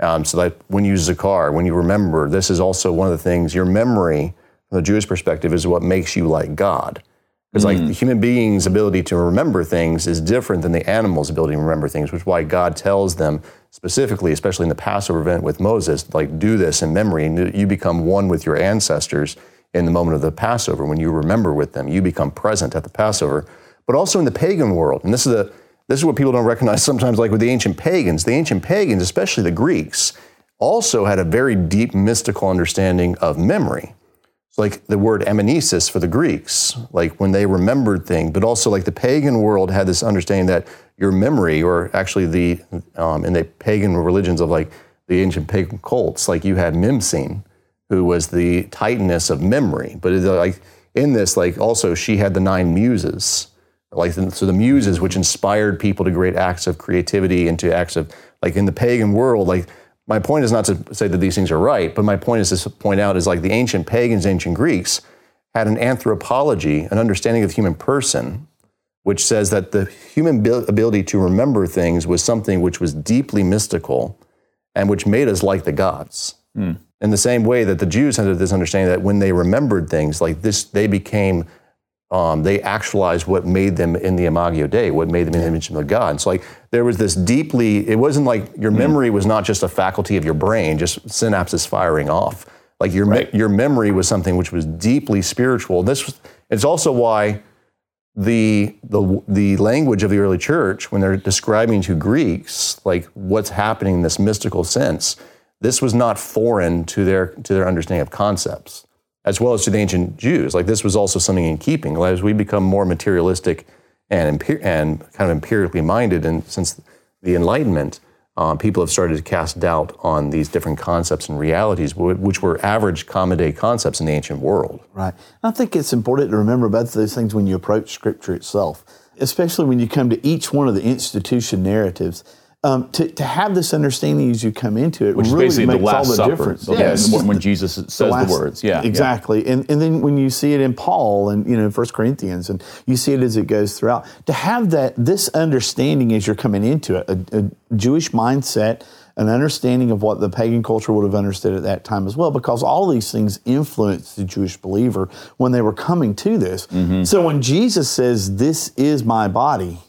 Um, 0.00 0.24
so 0.24 0.38
that 0.38 0.56
when 0.66 0.84
you 0.84 0.90
use 0.90 1.08
zakar, 1.08 1.52
when 1.52 1.64
you 1.64 1.74
remember, 1.74 2.28
this 2.28 2.50
is 2.50 2.58
also 2.58 2.92
one 2.92 3.06
of 3.06 3.16
the 3.16 3.22
things, 3.22 3.54
your 3.54 3.64
memory, 3.64 4.34
from 4.68 4.76
the 4.78 4.82
Jewish 4.82 5.06
perspective, 5.06 5.54
is 5.54 5.64
what 5.64 5.82
makes 5.82 6.16
you 6.16 6.26
like 6.26 6.56
God. 6.56 7.04
Because 7.52 7.64
like 7.64 7.78
the 7.78 7.92
human 7.92 8.18
being's 8.18 8.66
ability 8.66 9.04
to 9.04 9.16
remember 9.16 9.62
things 9.62 10.08
is 10.08 10.20
different 10.20 10.62
than 10.62 10.72
the 10.72 10.90
animal's 10.90 11.30
ability 11.30 11.54
to 11.54 11.60
remember 11.60 11.88
things, 11.88 12.10
which 12.10 12.22
is 12.22 12.26
why 12.26 12.42
God 12.42 12.74
tells 12.74 13.14
them 13.14 13.42
specifically, 13.70 14.32
especially 14.32 14.64
in 14.64 14.70
the 14.70 14.74
Passover 14.74 15.20
event 15.20 15.44
with 15.44 15.60
Moses, 15.60 16.12
like 16.12 16.40
do 16.40 16.56
this 16.56 16.82
in 16.82 16.92
memory, 16.92 17.26
and 17.26 17.54
you 17.54 17.68
become 17.68 18.06
one 18.06 18.26
with 18.26 18.44
your 18.44 18.56
ancestors 18.56 19.36
in 19.74 19.84
the 19.84 19.90
moment 19.90 20.14
of 20.14 20.20
the 20.20 20.32
Passover. 20.32 20.86
When 20.86 21.00
you 21.00 21.10
remember 21.10 21.52
with 21.52 21.72
them, 21.72 21.88
you 21.88 22.00
become 22.00 22.30
present 22.30 22.74
at 22.74 22.84
the 22.84 22.90
Passover. 22.90 23.46
But 23.86 23.96
also 23.96 24.18
in 24.18 24.24
the 24.24 24.30
pagan 24.30 24.74
world, 24.74 25.04
and 25.04 25.12
this 25.12 25.26
is 25.26 25.32
the 25.32 25.52
this 25.86 26.00
is 26.00 26.04
what 26.04 26.16
people 26.16 26.32
don't 26.32 26.46
recognize 26.46 26.82
sometimes, 26.90 27.18
like 27.18 27.30
with 27.30 27.40
the 27.40 27.50
ancient 27.50 27.76
pagans. 27.76 28.24
The 28.24 28.32
ancient 28.32 28.62
pagans, 28.62 29.02
especially 29.02 29.42
the 29.42 29.50
Greeks, 29.50 30.14
also 30.58 31.04
had 31.04 31.18
a 31.18 31.24
very 31.24 31.54
deep 31.54 31.94
mystical 31.94 32.48
understanding 32.48 33.16
of 33.18 33.36
memory. 33.36 33.94
It's 34.48 34.58
like 34.58 34.86
the 34.86 34.98
word 34.98 35.22
amnesis 35.22 35.90
for 35.90 35.98
the 35.98 36.06
Greeks, 36.06 36.76
like 36.92 37.18
when 37.18 37.32
they 37.32 37.44
remembered 37.44 38.06
things, 38.06 38.30
but 38.30 38.44
also 38.44 38.70
like 38.70 38.84
the 38.84 38.92
pagan 38.92 39.40
world 39.40 39.70
had 39.70 39.88
this 39.88 40.02
understanding 40.02 40.46
that 40.46 40.68
your 40.96 41.10
memory, 41.10 41.60
or 41.60 41.90
actually 41.92 42.26
the 42.26 42.60
um, 42.94 43.24
in 43.24 43.32
the 43.32 43.44
pagan 43.44 43.96
religions 43.96 44.40
of 44.40 44.48
like 44.48 44.70
the 45.08 45.20
ancient 45.20 45.48
pagan 45.48 45.78
cults, 45.78 46.28
like 46.28 46.44
you 46.44 46.54
had 46.54 46.74
Mnemosyne, 46.74 47.42
who 47.88 48.04
was 48.04 48.28
the 48.28 48.64
titaness 48.64 49.30
of 49.30 49.42
memory. 49.42 49.96
But 50.00 50.12
like 50.12 50.60
in 50.94 51.12
this, 51.12 51.36
like 51.36 51.58
also 51.58 51.94
she 51.94 52.16
had 52.16 52.34
the 52.34 52.40
nine 52.40 52.74
muses, 52.74 53.48
like 53.92 54.12
so 54.12 54.46
the 54.46 54.52
muses 54.52 55.00
which 55.00 55.16
inspired 55.16 55.78
people 55.78 56.04
to 56.04 56.10
great 56.10 56.36
acts 56.36 56.66
of 56.66 56.78
creativity 56.78 57.48
and 57.48 57.58
to 57.60 57.74
acts 57.74 57.96
of 57.96 58.10
like 58.42 58.56
in 58.56 58.64
the 58.64 58.72
pagan 58.72 59.12
world, 59.12 59.48
like 59.48 59.66
my 60.06 60.18
point 60.18 60.44
is 60.44 60.52
not 60.52 60.64
to 60.66 60.94
say 60.94 61.08
that 61.08 61.18
these 61.18 61.34
things 61.34 61.50
are 61.50 61.58
right, 61.58 61.94
but 61.94 62.04
my 62.04 62.16
point 62.16 62.40
is 62.40 62.62
to 62.62 62.70
point 62.70 63.00
out 63.00 63.16
is 63.16 63.26
like 63.26 63.40
the 63.40 63.52
ancient 63.52 63.86
pagans, 63.86 64.26
ancient 64.26 64.54
Greeks 64.54 65.00
had 65.54 65.66
an 65.66 65.78
anthropology, 65.78 66.80
an 66.80 66.98
understanding 66.98 67.42
of 67.44 67.50
the 67.50 67.54
human 67.54 67.74
person, 67.74 68.48
which 69.04 69.24
says 69.24 69.50
that 69.50 69.72
the 69.72 69.86
human 69.86 70.44
ability 70.46 71.02
to 71.04 71.18
remember 71.18 71.66
things 71.66 72.06
was 72.06 72.22
something 72.22 72.60
which 72.60 72.80
was 72.80 72.92
deeply 72.92 73.42
mystical 73.42 74.18
and 74.74 74.88
which 74.88 75.06
made 75.06 75.28
us 75.28 75.42
like 75.42 75.64
the 75.64 75.72
gods. 75.72 76.34
Hmm. 76.54 76.72
In 77.04 77.10
the 77.10 77.18
same 77.18 77.44
way 77.44 77.64
that 77.64 77.78
the 77.78 77.84
Jews 77.84 78.16
had 78.16 78.26
this 78.38 78.50
understanding 78.50 78.88
that 78.88 79.02
when 79.02 79.18
they 79.18 79.30
remembered 79.30 79.90
things 79.90 80.22
like 80.22 80.40
this, 80.40 80.64
they 80.64 80.86
became, 80.86 81.44
um, 82.10 82.42
they 82.42 82.62
actualized 82.62 83.26
what 83.26 83.44
made 83.44 83.76
them 83.76 83.94
in 83.94 84.16
the 84.16 84.24
Imago 84.24 84.66
Dei, 84.66 84.90
what 84.90 85.08
made 85.10 85.26
them 85.26 85.34
in 85.34 85.42
the 85.42 85.46
image 85.46 85.68
of 85.68 85.86
God. 85.86 86.12
And 86.12 86.20
so, 86.22 86.30
like, 86.30 86.42
there 86.70 86.82
was 86.82 86.96
this 86.96 87.14
deeply, 87.14 87.86
it 87.86 87.96
wasn't 87.96 88.24
like 88.24 88.56
your 88.56 88.70
memory 88.70 89.10
was 89.10 89.26
not 89.26 89.44
just 89.44 89.62
a 89.62 89.68
faculty 89.68 90.16
of 90.16 90.24
your 90.24 90.32
brain, 90.32 90.78
just 90.78 91.06
synapses 91.06 91.68
firing 91.68 92.08
off. 92.08 92.46
Like, 92.80 92.94
your, 92.94 93.04
me- 93.04 93.28
your 93.34 93.50
memory 93.50 93.90
was 93.92 94.08
something 94.08 94.38
which 94.38 94.50
was 94.50 94.64
deeply 94.64 95.20
spiritual. 95.20 95.82
This 95.82 96.06
was, 96.06 96.18
it's 96.48 96.64
also 96.64 96.90
why 96.90 97.42
the, 98.16 98.74
the, 98.82 99.22
the 99.28 99.58
language 99.58 100.04
of 100.04 100.10
the 100.10 100.18
early 100.20 100.38
church, 100.38 100.90
when 100.90 101.02
they're 101.02 101.18
describing 101.18 101.82
to 101.82 101.94
Greeks, 101.94 102.80
like 102.86 103.04
what's 103.12 103.50
happening 103.50 103.96
in 103.96 104.02
this 104.02 104.18
mystical 104.18 104.64
sense, 104.64 105.16
this 105.64 105.80
was 105.80 105.94
not 105.94 106.18
foreign 106.18 106.84
to 106.84 107.06
their, 107.06 107.28
to 107.28 107.54
their 107.54 107.66
understanding 107.66 108.02
of 108.02 108.10
concepts, 108.10 108.86
as 109.24 109.40
well 109.40 109.54
as 109.54 109.64
to 109.64 109.70
the 109.70 109.78
ancient 109.78 110.18
Jews. 110.18 110.54
Like 110.54 110.66
this 110.66 110.84
was 110.84 110.94
also 110.94 111.18
something 111.18 111.44
in 111.44 111.56
keeping. 111.56 111.96
As 111.96 112.22
we 112.22 112.34
become 112.34 112.62
more 112.62 112.84
materialistic 112.84 113.66
and, 114.10 114.42
and 114.62 115.00
kind 115.12 115.30
of 115.30 115.30
empirically 115.30 115.80
minded, 115.80 116.26
and 116.26 116.44
since 116.44 116.78
the 117.22 117.34
Enlightenment, 117.34 118.00
uh, 118.36 118.54
people 118.56 118.82
have 118.82 118.90
started 118.90 119.16
to 119.16 119.22
cast 119.22 119.58
doubt 119.58 119.96
on 120.00 120.28
these 120.28 120.48
different 120.48 120.78
concepts 120.78 121.30
and 121.30 121.38
realities, 121.38 121.96
which 121.96 122.42
were 122.42 122.62
average 122.62 123.06
common 123.06 123.38
day 123.38 123.50
concepts 123.50 124.00
in 124.00 124.06
the 124.06 124.12
ancient 124.12 124.40
world. 124.40 124.80
Right. 124.92 125.14
I 125.42 125.50
think 125.50 125.74
it's 125.74 125.94
important 125.94 126.30
to 126.30 126.36
remember 126.36 126.68
both 126.68 126.88
of 126.88 126.94
those 126.94 127.14
things 127.14 127.34
when 127.34 127.46
you 127.46 127.56
approach 127.56 127.92
Scripture 127.92 128.34
itself, 128.34 128.84
especially 129.18 129.64
when 129.64 129.78
you 129.78 129.88
come 129.88 130.10
to 130.10 130.26
each 130.26 130.52
one 130.52 130.68
of 130.68 130.74
the 130.74 130.82
institution 130.82 131.62
narratives. 131.62 132.22
Um, 132.64 132.88
to, 132.92 133.06
to 133.10 133.24
have 133.24 133.54
this 133.54 133.74
understanding 133.74 134.30
as 134.30 134.42
you 134.42 134.50
come 134.50 134.78
into 134.78 135.06
it 135.06 135.14
Which 135.16 135.26
really 135.28 135.66
makes 135.66 135.78
the 135.78 135.84
Last 135.84 135.96
all 135.96 136.04
the 136.06 136.14
Supper. 136.16 136.30
difference. 136.30 136.64
The- 136.64 136.72
Yes. 136.72 137.12
when, 137.12 137.26
when 137.26 137.38
Jesus 137.38 137.74
says 137.74 137.98
the, 137.98 138.06
last- 138.06 138.30
words. 138.30 138.64
Yeah. 138.64 138.80
yeah. 138.80 138.88
exactly. 138.88 139.46
And 139.46 139.70
and 139.70 139.80
then 139.82 140.00
when 140.00 140.16
you 140.16 140.30
see 140.30 140.54
it 140.54 140.60
in 140.62 140.72
Paul 140.72 141.28
and 141.28 141.46
you 141.46 141.56
know 141.58 141.70
First 141.70 141.92
Corinthians, 141.92 142.48
and 142.48 142.64
you 142.86 142.96
see 142.96 143.12
it 143.12 143.20
as 143.20 143.36
it 143.36 143.46
goes 143.46 143.78
throughout, 143.78 144.06
to 144.26 144.32
have 144.32 144.70
that 144.70 144.94
this 144.96 145.28
understanding 145.34 146.12
as 146.14 146.26
you're 146.26 146.34
coming 146.36 146.64
into 146.64 146.96
it, 146.96 147.04
a, 147.10 147.18
a 147.40 147.76
Jewish 147.76 148.12
mindset, 148.12 148.82
an 149.16 149.28
understanding 149.28 149.90
of 149.90 150.02
what 150.02 150.20
the 150.20 150.30
pagan 150.30 150.62
culture 150.62 150.92
would 150.94 151.04
have 151.04 151.14
understood 151.14 151.52
at 151.54 151.62
that 151.64 151.84
time 151.84 152.06
as 152.06 152.16
well, 152.16 152.30
because 152.30 152.62
all 152.62 152.88
these 152.88 153.12
things 153.12 153.40
influenced 153.44 154.16
the 154.16 154.24
Jewish 154.24 154.56
believer 154.56 155.08
when 155.36 155.52
they 155.52 155.60
were 155.60 155.74
coming 155.74 156.14
to 156.16 156.38
this. 156.38 156.66
Mm-hmm. 156.68 157.04
So 157.04 157.22
when 157.22 157.42
Jesus 157.42 157.90
says, 157.90 158.36
"This 158.36 158.72
is 158.76 159.04
my 159.04 159.28
body," 159.28 159.80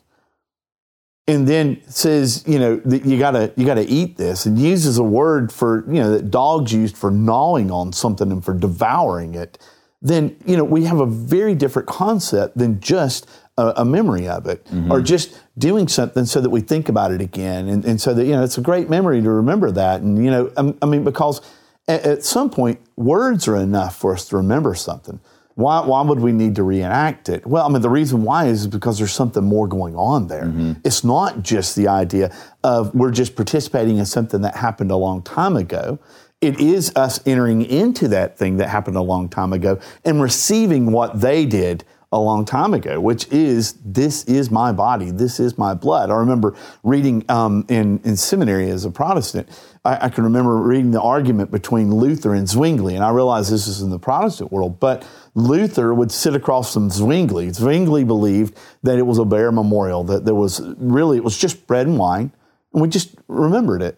and 1.28 1.48
then 1.48 1.82
says, 1.88 2.44
you 2.46 2.60
know, 2.60 2.78
that 2.78 3.06
you 3.06 3.18
gotta 3.18 3.52
you 3.56 3.66
gotta 3.66 3.86
eat 3.92 4.18
this, 4.18 4.46
and 4.46 4.60
uses 4.60 4.98
a 4.98 5.04
word 5.04 5.52
for 5.52 5.84
you 5.88 6.02
know 6.02 6.12
that 6.12 6.30
dogs 6.30 6.72
used 6.72 6.96
for 6.96 7.10
gnawing 7.10 7.72
on 7.72 7.94
something 7.94 8.32
and 8.32 8.44
for 8.46 8.54
devouring 8.54 9.34
it, 9.34 9.58
then 10.02 10.36
you 10.46 10.56
know 10.56 10.64
we 10.64 10.84
have 10.84 11.00
a 11.00 11.06
very 11.06 11.56
different 11.56 11.88
concept 11.88 12.58
than 12.58 12.80
just 12.80 13.28
a, 13.58 13.74
a 13.78 13.86
memory 13.86 14.28
of 14.28 14.46
it, 14.46 14.64
mm-hmm. 14.66 14.92
or 14.92 15.02
just 15.02 15.42
doing 15.58 15.88
something 15.88 16.26
so 16.26 16.40
that 16.42 16.50
we 16.50 16.62
think 16.62 16.90
about 16.90 17.12
it 17.12 17.22
again, 17.22 17.68
and, 17.68 17.86
and 17.86 18.00
so 18.00 18.14
that 18.14 18.26
you 18.26 18.34
know 18.34 18.44
it's 18.44 18.60
a 18.60 18.62
great 18.62 18.90
memory 18.90 19.22
to 19.22 19.30
remember 19.30 19.72
that, 19.72 20.02
and 20.02 20.24
you 20.24 20.30
know, 20.30 20.52
I, 20.58 20.76
I 20.84 20.86
mean 20.86 21.04
because 21.04 21.42
at, 21.88 22.06
at 22.06 22.24
some 22.24 22.52
point 22.52 22.80
words 22.96 23.48
are 23.48 23.56
enough 23.56 23.96
for 23.96 24.14
us 24.14 24.28
to 24.30 24.38
remember 24.38 24.76
something. 24.76 25.20
Why, 25.56 25.86
why 25.86 26.02
would 26.02 26.20
we 26.20 26.34
need 26.34 26.56
to 26.56 26.64
reenact 26.64 27.30
it? 27.30 27.48
Well, 27.48 27.66
I 27.66 27.70
mean, 27.70 27.82
the 27.82 27.90
reason 27.90 28.24
why 28.24 28.48
is 28.48 28.68
because 28.68 28.98
there's 28.98 29.14
something 29.14 29.44
more 29.44 29.68
going 29.68 29.96
on 29.96 30.28
there. 30.28 30.46
It's 30.84 31.04
not 31.04 31.44
just 31.44 31.78
the 31.78 31.88
idea 31.88 32.36
of 32.64 32.94
we're 32.94 33.12
just 33.12 33.38
participating 33.38 33.98
in 33.98 34.06
something 34.06 34.42
that 34.42 34.58
happened 34.58 34.92
a 34.92 34.98
long 34.98 35.22
time 35.22 35.56
ago. 35.56 35.98
it 36.42 36.60
is 36.60 36.92
us 36.98 37.26
entering 37.26 37.62
into 37.64 38.10
that 38.10 38.38
thing 38.38 38.58
that 38.58 38.68
happened 38.68 38.98
a 38.98 39.02
long 39.02 39.30
time 39.30 39.54
ago 39.54 39.80
and 40.04 40.22
receiving 40.22 40.92
what 40.92 41.22
they 41.22 41.46
did 41.46 41.86
a 42.12 42.20
long 42.20 42.46
time 42.46 42.74
ago, 42.74 43.00
which 43.00 43.28
is 43.32 43.74
this 43.84 44.24
is 44.26 44.50
my 44.50 44.72
body, 44.72 45.12
this 45.12 45.40
is 45.40 45.58
my 45.58 45.74
blood. 45.74 46.10
I 46.10 46.16
remember 46.16 46.56
reading 46.84 47.26
um, 47.30 47.66
in, 47.68 48.00
in 48.04 48.16
seminary 48.16 48.70
as 48.70 48.86
a 48.86 48.92
Protestant, 48.92 49.50
I, 49.84 50.06
I, 50.06 50.10
can 50.10 50.24
remember 50.24 50.56
reading 50.56 50.92
the 50.92 51.02
argument 51.02 51.52
between 51.52 51.94
Luther 51.94 52.34
and 52.34 52.48
Zwingli, 52.48 52.96
and 52.96 53.04
I 53.04 53.10
realize 53.10 53.50
this 53.50 53.68
is 53.68 53.82
in 53.82 53.90
the 53.90 54.00
Protestant 54.00 54.52
world, 54.52 54.80
but 54.80 55.06
Luther 55.36 55.94
would 55.94 56.12
sit 56.12 56.34
across 56.34 56.74
from 56.74 56.90
Zwingli. 56.90 57.52
Zwingli 57.52 58.06
believed 58.06 58.58
that 58.84 58.98
it 58.98 59.04
was 59.04 59.18
a 59.18 59.26
bare 59.26 59.52
memorial, 59.52 60.04
that 60.06 60.26
there 60.26 60.34
was 60.34 60.62
really, 60.78 61.18
it 61.18 61.24
was 61.24 61.38
just 61.38 61.68
bread 61.68 61.88
and 61.88 61.98
wine, 62.00 62.32
and 62.74 62.82
we 62.82 62.88
just 62.88 63.16
remembered 63.28 63.82
it. 63.82 63.98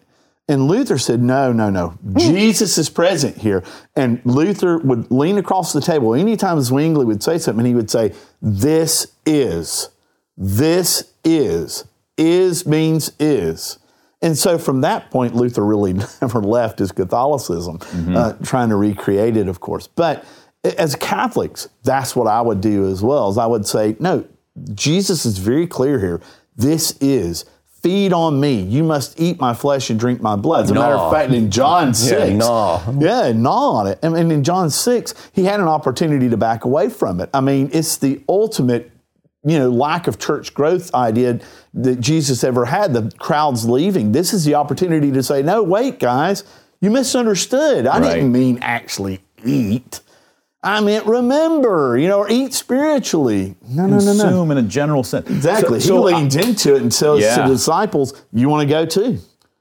And 0.50 0.68
Luther 0.68 0.98
said, 0.98 1.22
no, 1.22 1.52
no, 1.52 1.70
no. 1.70 2.00
Jesus 2.16 2.78
is 2.78 2.90
present 2.90 3.38
here. 3.38 3.64
And 3.96 4.22
Luther 4.24 4.78
would 4.78 5.12
lean 5.12 5.38
across 5.38 5.74
the 5.74 5.82
table. 5.82 6.16
Anytime 6.16 6.60
Zwingli 6.62 7.06
would 7.06 7.22
say 7.22 7.38
something, 7.38 7.66
he 7.66 7.76
would 7.76 7.92
say, 7.92 8.14
This 8.42 9.08
is. 9.26 9.90
This 10.38 11.12
is. 11.26 11.84
Is 12.18 12.66
means 12.66 13.12
is. 13.20 13.78
And 14.22 14.38
so 14.38 14.58
from 14.58 14.82
that 14.82 15.12
point, 15.12 15.36
Luther 15.36 15.66
really 15.66 15.94
never 16.22 16.42
left 16.42 16.80
his 16.80 16.94
Catholicism, 16.94 17.80
mm-hmm. 17.80 18.16
uh, 18.16 18.34
trying 18.44 18.70
to 18.70 18.78
recreate 18.78 19.36
it, 19.36 19.50
of 19.50 19.60
course. 19.60 19.88
But 19.88 20.26
as 20.64 20.96
Catholics, 20.96 21.70
that's 21.84 22.16
what 22.16 22.28
I 22.28 22.42
would 22.42 22.62
do 22.62 22.90
as 22.90 23.02
well. 23.02 23.30
As 23.30 23.38
I 23.38 23.46
would 23.46 23.66
say, 23.66 23.96
no, 24.00 24.26
Jesus 24.74 25.26
is 25.26 25.38
very 25.38 25.68
clear 25.68 26.00
here. 26.00 26.22
This 26.56 26.98
is 27.00 27.46
feed 27.82 28.12
on 28.12 28.40
me. 28.40 28.62
You 28.62 28.84
must 28.84 29.20
eat 29.20 29.40
my 29.40 29.54
flesh 29.54 29.90
and 29.90 30.00
drink 30.00 30.22
my 30.22 30.36
blood. 30.36 30.66
As 30.66 30.72
a 30.72 30.74
no. 30.74 30.82
matter 30.82 30.96
of 30.96 31.12
fact, 31.12 31.32
in 31.32 31.52
John 31.52 31.94
6, 31.94 32.12
yeah, 32.12 32.36
no. 32.36 32.82
yeah, 33.00 33.32
gnaw 33.32 33.72
on 33.78 33.88
it. 33.88 34.00
I 34.02 34.10
mean, 34.10 34.32
in 34.32 34.44
John 34.44 34.70
6, 34.70 35.14
he 35.34 35.46
had 35.46 35.60
an 35.60 35.68
opportunity 35.68 36.30
to 36.30 36.38
back 36.38 36.66
away 36.66 36.90
from 36.90 37.22
it. 37.22 37.30
I 37.34 37.42
mean, 37.42 37.70
it's 37.72 37.98
the 37.98 38.22
ultimate, 38.28 38.92
you 39.46 39.60
know, 39.60 39.70
lack 39.70 40.08
of 40.08 40.18
church 40.18 40.54
growth 40.54 40.94
idea 40.94 41.40
that 41.76 42.00
Jesus 42.00 42.44
ever 42.44 42.66
had, 42.66 42.94
the 42.94 43.12
crowds 43.20 43.70
leaving. 43.70 44.12
This 44.12 44.34
is 44.34 44.44
the 44.44 44.56
opportunity 44.56 45.12
to 45.12 45.22
say, 45.22 45.44
no, 45.44 45.62
wait, 45.62 46.00
guys, 46.00 46.44
you 46.82 46.90
misunderstood. 46.90 47.86
I 47.86 48.00
right. 48.00 48.16
didn't 48.16 48.32
mean 48.32 48.58
actually 48.62 49.20
eat. 49.46 50.02
I 50.68 50.82
meant 50.82 51.06
remember, 51.06 51.98
you 51.98 52.08
know, 52.08 52.20
or 52.20 52.30
eat 52.30 52.54
spiritually. 52.54 53.56
No, 53.68 53.88
no, 53.88 54.00
no, 54.00 54.14
no. 54.14 54.24
Consume 54.24 54.52
in 54.52 54.58
a 54.58 54.62
general 54.64 55.04
sense. 55.04 55.30
Exactly. 55.30 55.80
So, 55.80 55.84
he 55.84 55.88
so 55.88 55.98
uh, 56.00 56.18
leans 56.18 56.36
I, 56.36 56.42
into 56.42 56.76
it 56.76 56.82
and 56.82 56.92
tells 56.92 57.22
yeah. 57.22 57.48
the 57.48 57.54
disciples, 57.54 58.22
you 58.34 58.50
want 58.50 58.68
to 58.68 58.74
go 58.74 58.86
too. 58.86 59.20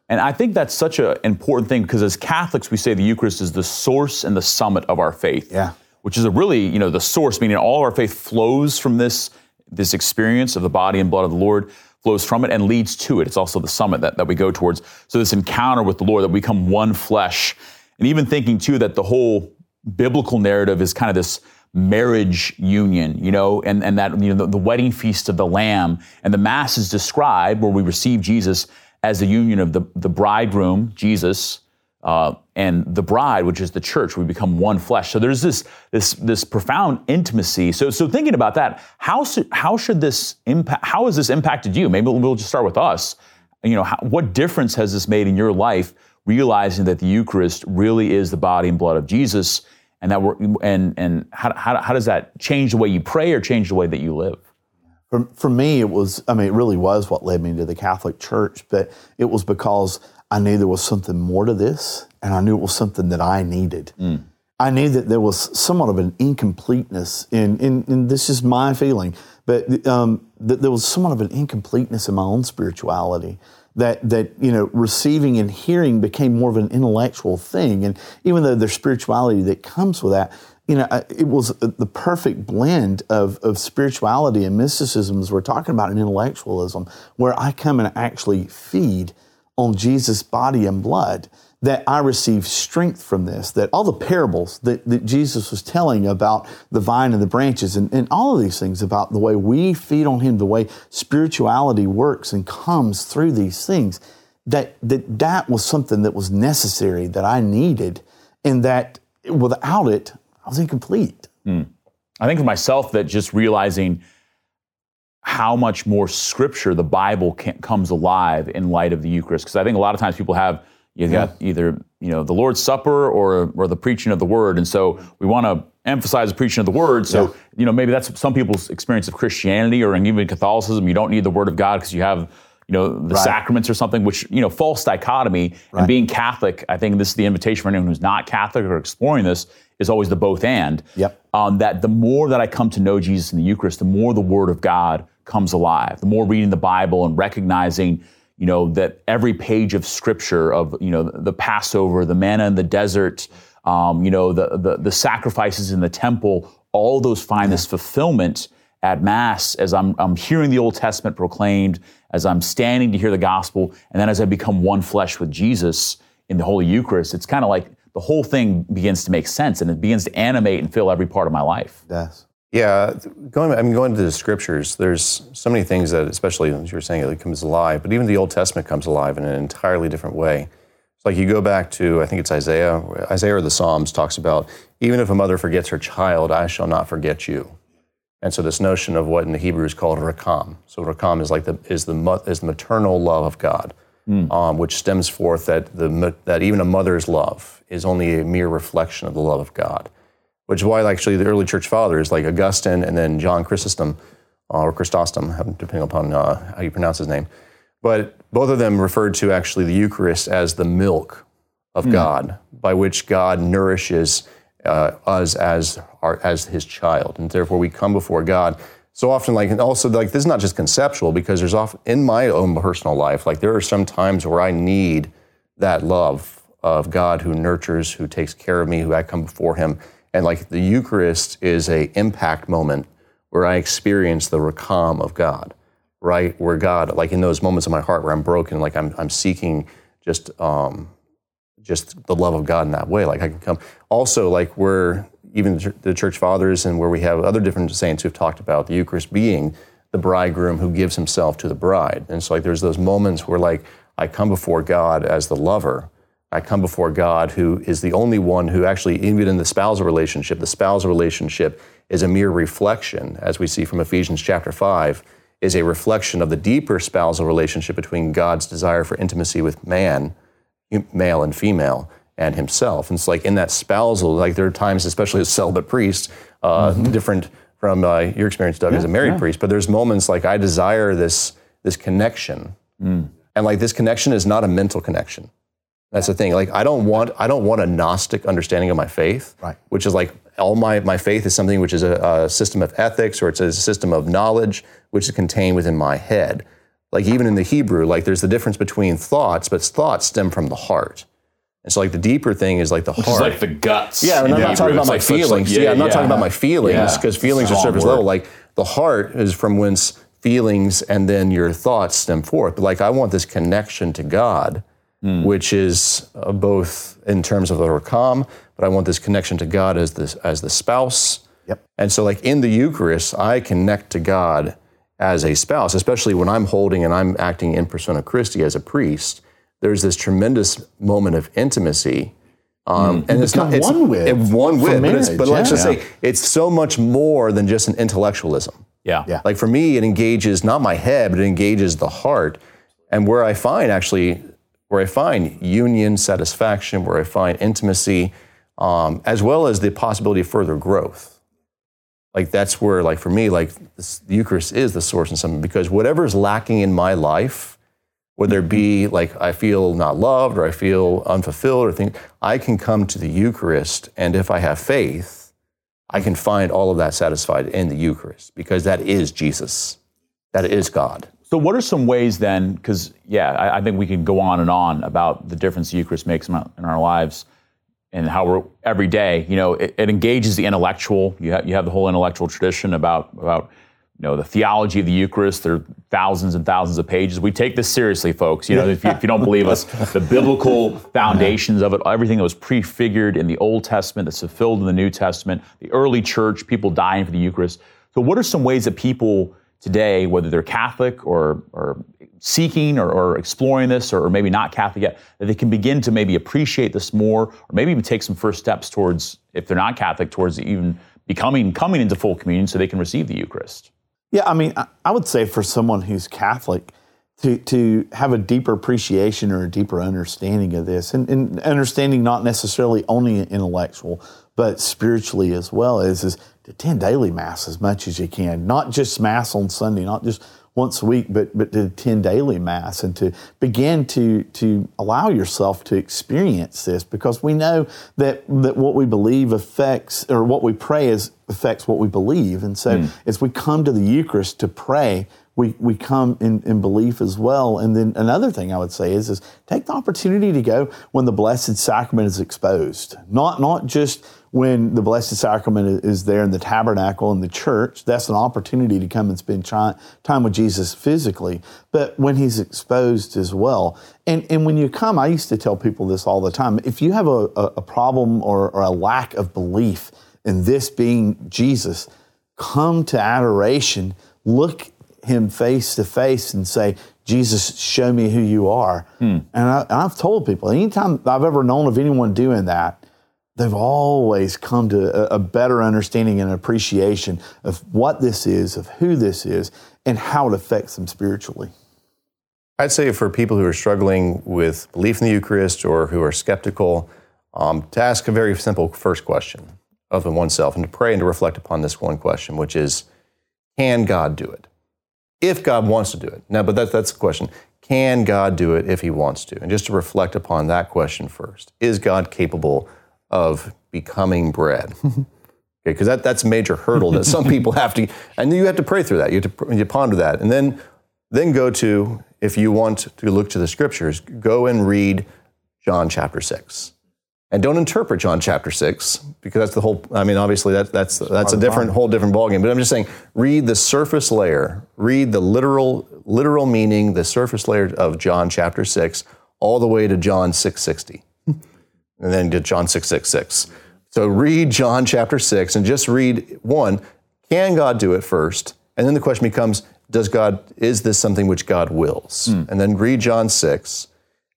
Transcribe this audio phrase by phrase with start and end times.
[0.09, 3.41] And I think that's such an important thing because as Catholics, we say the Eucharist
[3.41, 5.53] is the source and the summit of our faith.
[5.53, 5.73] Yeah.
[6.03, 8.97] Which is a really, you know, the source, meaning all of our faith flows from
[8.97, 9.31] this,
[9.71, 11.71] this experience of the body and blood of the Lord,
[12.03, 13.27] flows from it and leads to it.
[13.27, 14.83] It's also the summit that, that we go towards.
[15.09, 17.57] So this encounter with the Lord that we become one flesh.
[17.99, 19.56] And even thinking too that the whole
[19.95, 21.41] biblical narrative is kind of this
[21.77, 25.47] marriage union, you know, and, and that, you know, the, the, wedding feast of the
[25.47, 25.99] Lamb.
[26.25, 28.67] And the Mass is described where we receive Jesus
[29.03, 31.61] as the union of the, the bridegroom, Jesus,
[32.03, 34.17] uh, and the bride, which is the church.
[34.17, 35.11] We become one flesh.
[35.11, 37.73] So there's this, this, this profound intimacy.
[37.73, 41.89] So, so thinking about that, how, how should this impact, how has this impacted you?
[41.91, 43.17] Maybe we'll just start with us.
[43.63, 45.93] You know, how, what difference has this made in your life,
[46.25, 49.63] realizing that the Eucharist really is the body and blood of Jesus?
[50.01, 53.33] And that we're and and how, how, how does that change the way you pray
[53.33, 54.39] or change the way that you live?
[55.11, 57.77] For, for me it was i mean it really was what led me to the
[57.77, 60.01] catholic church but it was because
[60.33, 63.21] i knew there was something more to this and i knew it was something that
[63.21, 63.93] i needed.
[64.01, 64.25] Mm.
[64.59, 68.75] i knew that there was somewhat of an incompleteness in, in, in this is my
[68.75, 69.15] feeling
[69.47, 73.39] but um, that there was somewhat of an incompleteness in my own spirituality
[73.77, 77.85] that that you know receiving and hearing became more of an intellectual thing.
[77.85, 80.33] And even though there's spirituality that comes with that
[80.67, 85.31] you know uh, it was uh, the perfect blend of, of spirituality and mysticism as
[85.31, 86.87] we're talking about an intellectualism
[87.17, 89.13] where i come and actually feed
[89.57, 91.29] on jesus body and blood
[91.63, 96.07] that I receive strength from this, that all the parables that, that Jesus was telling
[96.07, 99.37] about the vine and the branches and, and all of these things about the way
[99.37, 104.01] we feed on Him, the way spirituality works and comes through these things,
[104.47, 108.03] that that, that was something that was necessary, that I needed,
[108.45, 110.13] and that without it,
[110.45, 111.29] I was incomplete.
[111.47, 111.67] Mm.
[112.21, 114.03] I think for myself, that just realizing
[115.23, 119.45] how much more scripture the Bible can, comes alive in light of the Eucharist.
[119.45, 120.65] Because I think a lot of times people have
[120.97, 124.57] you got either you know the Lord's Supper or or the preaching of the Word,
[124.57, 127.07] and so we want to emphasize the preaching of the Word.
[127.07, 127.35] So yeah.
[127.59, 130.89] you know maybe that's some people's experience of Christianity or even Catholicism.
[130.89, 132.31] You don't need the Word of God because you have
[132.67, 133.25] you know the right.
[133.25, 134.05] sacraments or something.
[134.05, 135.55] Which you know false dichotomy.
[135.71, 135.81] Right.
[135.81, 138.79] And being Catholic, I think this is the invitation for anyone who's not Catholic or
[138.79, 139.47] exploring this
[139.79, 140.83] is always the both and.
[140.97, 141.21] Yep.
[141.35, 144.15] Um, that the more that I come to know Jesus in the Eucharist, the more
[144.15, 146.01] the Word of God comes alive.
[146.01, 148.03] The more reading the Bible and recognizing
[148.39, 152.55] you know, that every page of scripture of, you know, the Passover, the manna in
[152.55, 153.29] the desert,
[153.65, 158.49] um, you know, the, the, the, sacrifices in the temple, all those find this fulfillment
[158.83, 163.11] at Mass as I'm, I'm hearing the Old Testament proclaimed, as I'm standing to hear
[163.11, 165.97] the gospel, and then as I become one flesh with Jesus
[166.29, 169.63] in the Holy Eucharist, it's kind of like the whole thing begins to make sense
[169.63, 171.83] and it begins to animate and fill every part of my life.
[171.89, 172.26] Yes.
[172.57, 172.95] Yeah,
[173.31, 173.53] going.
[173.53, 174.77] I mean, going to the scriptures.
[174.77, 177.83] There's so many things that, especially as you were saying, it comes alive.
[177.83, 180.49] But even the Old Testament comes alive in an entirely different way.
[180.97, 182.83] It's like you go back to, I think it's Isaiah.
[183.11, 184.49] Isaiah or the Psalms talks about,
[184.81, 187.59] even if a mother forgets her child, I shall not forget you.
[188.23, 190.57] And so this notion of what in the Hebrew is called rakam.
[190.67, 193.75] So rakam is like the is the is the maternal love of God,
[194.09, 194.33] mm.
[194.33, 198.49] um, which stems forth that the that even a mother's love is only a mere
[198.49, 199.91] reflection of the love of God
[200.47, 203.97] which is why actually the early church fathers like Augustine and then John Chrysostom
[204.53, 205.29] uh, or Chrysostom,
[205.59, 207.27] depending upon uh, how you pronounce his name,
[207.83, 211.27] but both of them referred to actually the Eucharist as the milk
[211.75, 214.27] of God, by which God nourishes
[214.65, 218.59] uh, us as our, as His child, and therefore we come before God.
[218.93, 222.03] So often, like, and also like this is not just conceptual because there's often in
[222.03, 225.13] my own personal life, like there are some times where I need
[225.59, 229.57] that love of God who nurtures, who takes care of me, who I come before
[229.57, 229.79] Him,
[230.17, 232.87] and like the Eucharist is a impact moment
[233.29, 235.53] where I experience the rakam of God,
[236.01, 236.41] right?
[236.41, 239.11] Where God, like in those moments of my heart where I'm broken, like I'm, I'm
[239.11, 239.69] seeking
[240.03, 240.89] just, um,
[241.61, 243.05] just the love of God in that way.
[243.05, 243.59] Like I can come.
[243.91, 248.13] Also, like where even the church fathers and where we have other different saints who've
[248.13, 249.55] talked about the Eucharist being
[249.93, 252.07] the bridegroom who gives himself to the bride.
[252.09, 253.65] And so like there's those moments where like
[253.99, 255.91] I come before God as the lover.
[256.33, 259.87] I come before God who is the only one who actually, even in the spousal
[259.87, 265.03] relationship, the spousal relationship is a mere reflection, as we see from Ephesians chapter 5,
[265.41, 270.15] is a reflection of the deeper spousal relationship between God's desire for intimacy with man,
[270.93, 272.91] male and female, and himself.
[272.91, 276.11] And it's like in that spousal, like there are times, especially as celibate priest,
[276.43, 276.91] uh, mm-hmm.
[276.91, 279.19] different from uh, your experience, Doug, yeah, as a married yeah.
[279.19, 282.55] priest, but there's moments like I desire this, this connection.
[282.83, 283.11] Mm.
[283.35, 285.31] And like this connection is not a mental connection.
[285.93, 286.33] That's the thing.
[286.33, 289.57] Like I don't want I don't want a Gnostic understanding of my faith, right.
[289.69, 292.75] which is like all my, my faith is something which is a, a, system of
[292.77, 296.45] ethics or it's a system of knowledge which is contained within my head.
[296.93, 300.49] Like even in the Hebrew, like there's the difference between thoughts, but thoughts stem from
[300.49, 301.05] the heart.
[301.65, 303.21] And so like the deeper thing is like the which heart.
[303.21, 304.05] like the guts.
[304.05, 305.53] Yeah, I'm not talking about my feelings.
[305.53, 307.91] Yeah, yeah, I'm not talking about my feelings because feelings are surface word.
[307.91, 308.05] level.
[308.05, 312.57] Like the heart is from whence feelings and then your thoughts stem forth.
[312.57, 314.63] But like I want this connection to God
[315.07, 315.23] mm.
[315.23, 319.47] which is uh, both in terms of the rakam, but I want this connection to
[319.47, 321.21] God as the, as the spouse.
[321.47, 321.65] Yep.
[321.79, 324.57] And so, like in the Eucharist, I connect to God
[324.99, 328.61] as a spouse, especially when I'm holding and I'm acting in persona Christi as a
[328.61, 329.21] priest.
[329.61, 332.15] There's this tremendous moment of intimacy.
[332.67, 333.11] Um, mm.
[333.11, 335.35] And it's not it's, one with it, one with, marriage, but, but yeah.
[335.35, 338.67] let's just say it's so much more than just an intellectualism.
[338.83, 339.05] Yeah.
[339.07, 339.21] yeah.
[339.25, 342.39] Like for me, it engages not my head, but it engages the heart.
[342.91, 344.23] And where I find actually
[344.69, 348.13] where I find union, satisfaction, where I find intimacy,
[348.59, 351.21] um, as well as the possibility of further growth.
[352.15, 355.43] Like that's where, like for me, like this, the Eucharist is the source in something
[355.43, 357.59] because whatever is lacking in my life,
[358.17, 362.39] whether it be like I feel not loved or I feel unfulfilled or things, I
[362.39, 365.35] can come to the Eucharist, and if I have faith,
[365.91, 369.77] I can find all of that satisfied in the Eucharist because that is Jesus,
[370.33, 371.09] that is God.
[371.29, 372.53] So, what are some ways then?
[372.53, 375.79] Because, yeah, I, I, think we can go on and on about the difference the
[375.79, 377.27] Eucharist makes in our, in our lives
[377.93, 379.27] and how we're every day.
[379.29, 381.17] You know, it, it engages the intellectual.
[381.19, 383.51] You, ha- you have the whole intellectual tradition about about
[383.99, 385.43] you know the theology of the Eucharist.
[385.43, 387.19] There are thousands and thousands of pages.
[387.19, 388.49] We take this seriously, folks.
[388.49, 392.19] You know, if you, if you don't believe us, the biblical foundations of it, everything
[392.19, 396.03] that was prefigured in the Old Testament, that's fulfilled in the New Testament, the early
[396.03, 397.61] church, people dying for the Eucharist.
[397.95, 401.85] So, what are some ways that people today, whether they're Catholic or, or
[402.19, 405.91] seeking or, or, exploring this, or, maybe not Catholic yet, that they can begin to
[405.91, 409.77] maybe appreciate this more, or maybe even take some first steps towards, if they're not
[409.77, 413.71] Catholic, towards even becoming coming into full communion so they can receive the Eucharist.
[414.13, 414.55] Yeah, I mean,
[414.85, 416.73] I would say for someone who's Catholic,
[417.23, 422.03] to, to have a deeper appreciation or a deeper understanding of this, and, and understanding
[422.03, 424.03] not necessarily only intellectual,
[424.37, 426.19] but spiritually as well, is, is
[426.49, 428.47] attend daily mass as much as you can.
[428.47, 430.23] Not just mass on Sunday, not just
[430.55, 435.09] once a week, but but to attend daily mass and to begin to to allow
[435.09, 437.67] yourself to experience this because we know
[437.97, 442.43] that that what we believe affects or what we pray is affects what we believe.
[442.43, 442.91] And so mm.
[443.05, 447.19] as we come to the Eucharist to pray, we, we come in, in belief as
[447.19, 447.59] well.
[447.59, 451.05] And then another thing I would say is, is take the opportunity to go when
[451.05, 452.97] the Blessed Sacrament is exposed.
[453.11, 454.05] Not, not just
[454.37, 457.87] when the Blessed Sacrament is there in the tabernacle in the church.
[457.87, 461.41] That's an opportunity to come and spend time with Jesus physically,
[461.73, 463.81] but when he's exposed as well.
[464.07, 466.61] And, and when you come, I used to tell people this all the time.
[466.65, 469.91] If you have a, a, problem or, or a lack of belief
[470.27, 471.89] in this being Jesus,
[472.37, 473.95] come to adoration,
[474.27, 474.71] look
[475.03, 476.77] him face to face and say,
[477.07, 478.87] Jesus, show me who you are.
[478.99, 479.21] Hmm.
[479.33, 482.86] And, I, have told people, anytime I've ever known of anyone doing that,
[483.37, 488.67] they've always come to a, a, better understanding and appreciation of what this is, of
[488.67, 489.51] who this is,
[489.85, 491.51] and how it affects them spiritually.
[492.59, 496.13] I'd say for people who are struggling with belief in the Eucharist or who are
[496.13, 496.91] skeptical,
[497.35, 499.59] um, to ask a very simple first question
[499.91, 502.85] of oneself and to pray and to reflect upon this one question, which is,
[503.59, 504.47] can God do it?
[505.21, 506.23] if God wants to do it.
[506.29, 507.29] Now, but that, that's the question.
[507.61, 509.41] Can God do it if He wants to?
[509.41, 512.69] And just to reflect upon that question first Is God capable
[513.11, 514.75] of becoming bread?
[515.67, 518.63] because that, that's a major hurdle that some people have to, and you have to
[518.63, 519.13] pray through that.
[519.13, 520.61] You have to you ponder that, and then
[521.11, 525.05] then go to if you want to look to the scriptures, go and read
[525.65, 526.73] John chapter six,
[527.31, 529.85] and don't interpret John chapter six because that's the whole.
[529.93, 532.43] I mean, obviously that, that's that's a different whole different ballgame.
[532.43, 537.49] But I'm just saying, read the surface layer, read the literal literal meaning, the surface
[537.49, 539.05] layer of John chapter six,
[539.41, 541.03] all the way to John six sixty,
[541.99, 543.51] and then to John six six six.
[543.97, 546.83] So read John chapter 6 and just read one,
[547.31, 548.53] can God do it first?
[548.77, 552.29] And then the question becomes, does God, is this something which God wills?
[552.31, 552.49] Mm.
[552.51, 553.89] And then read John 6.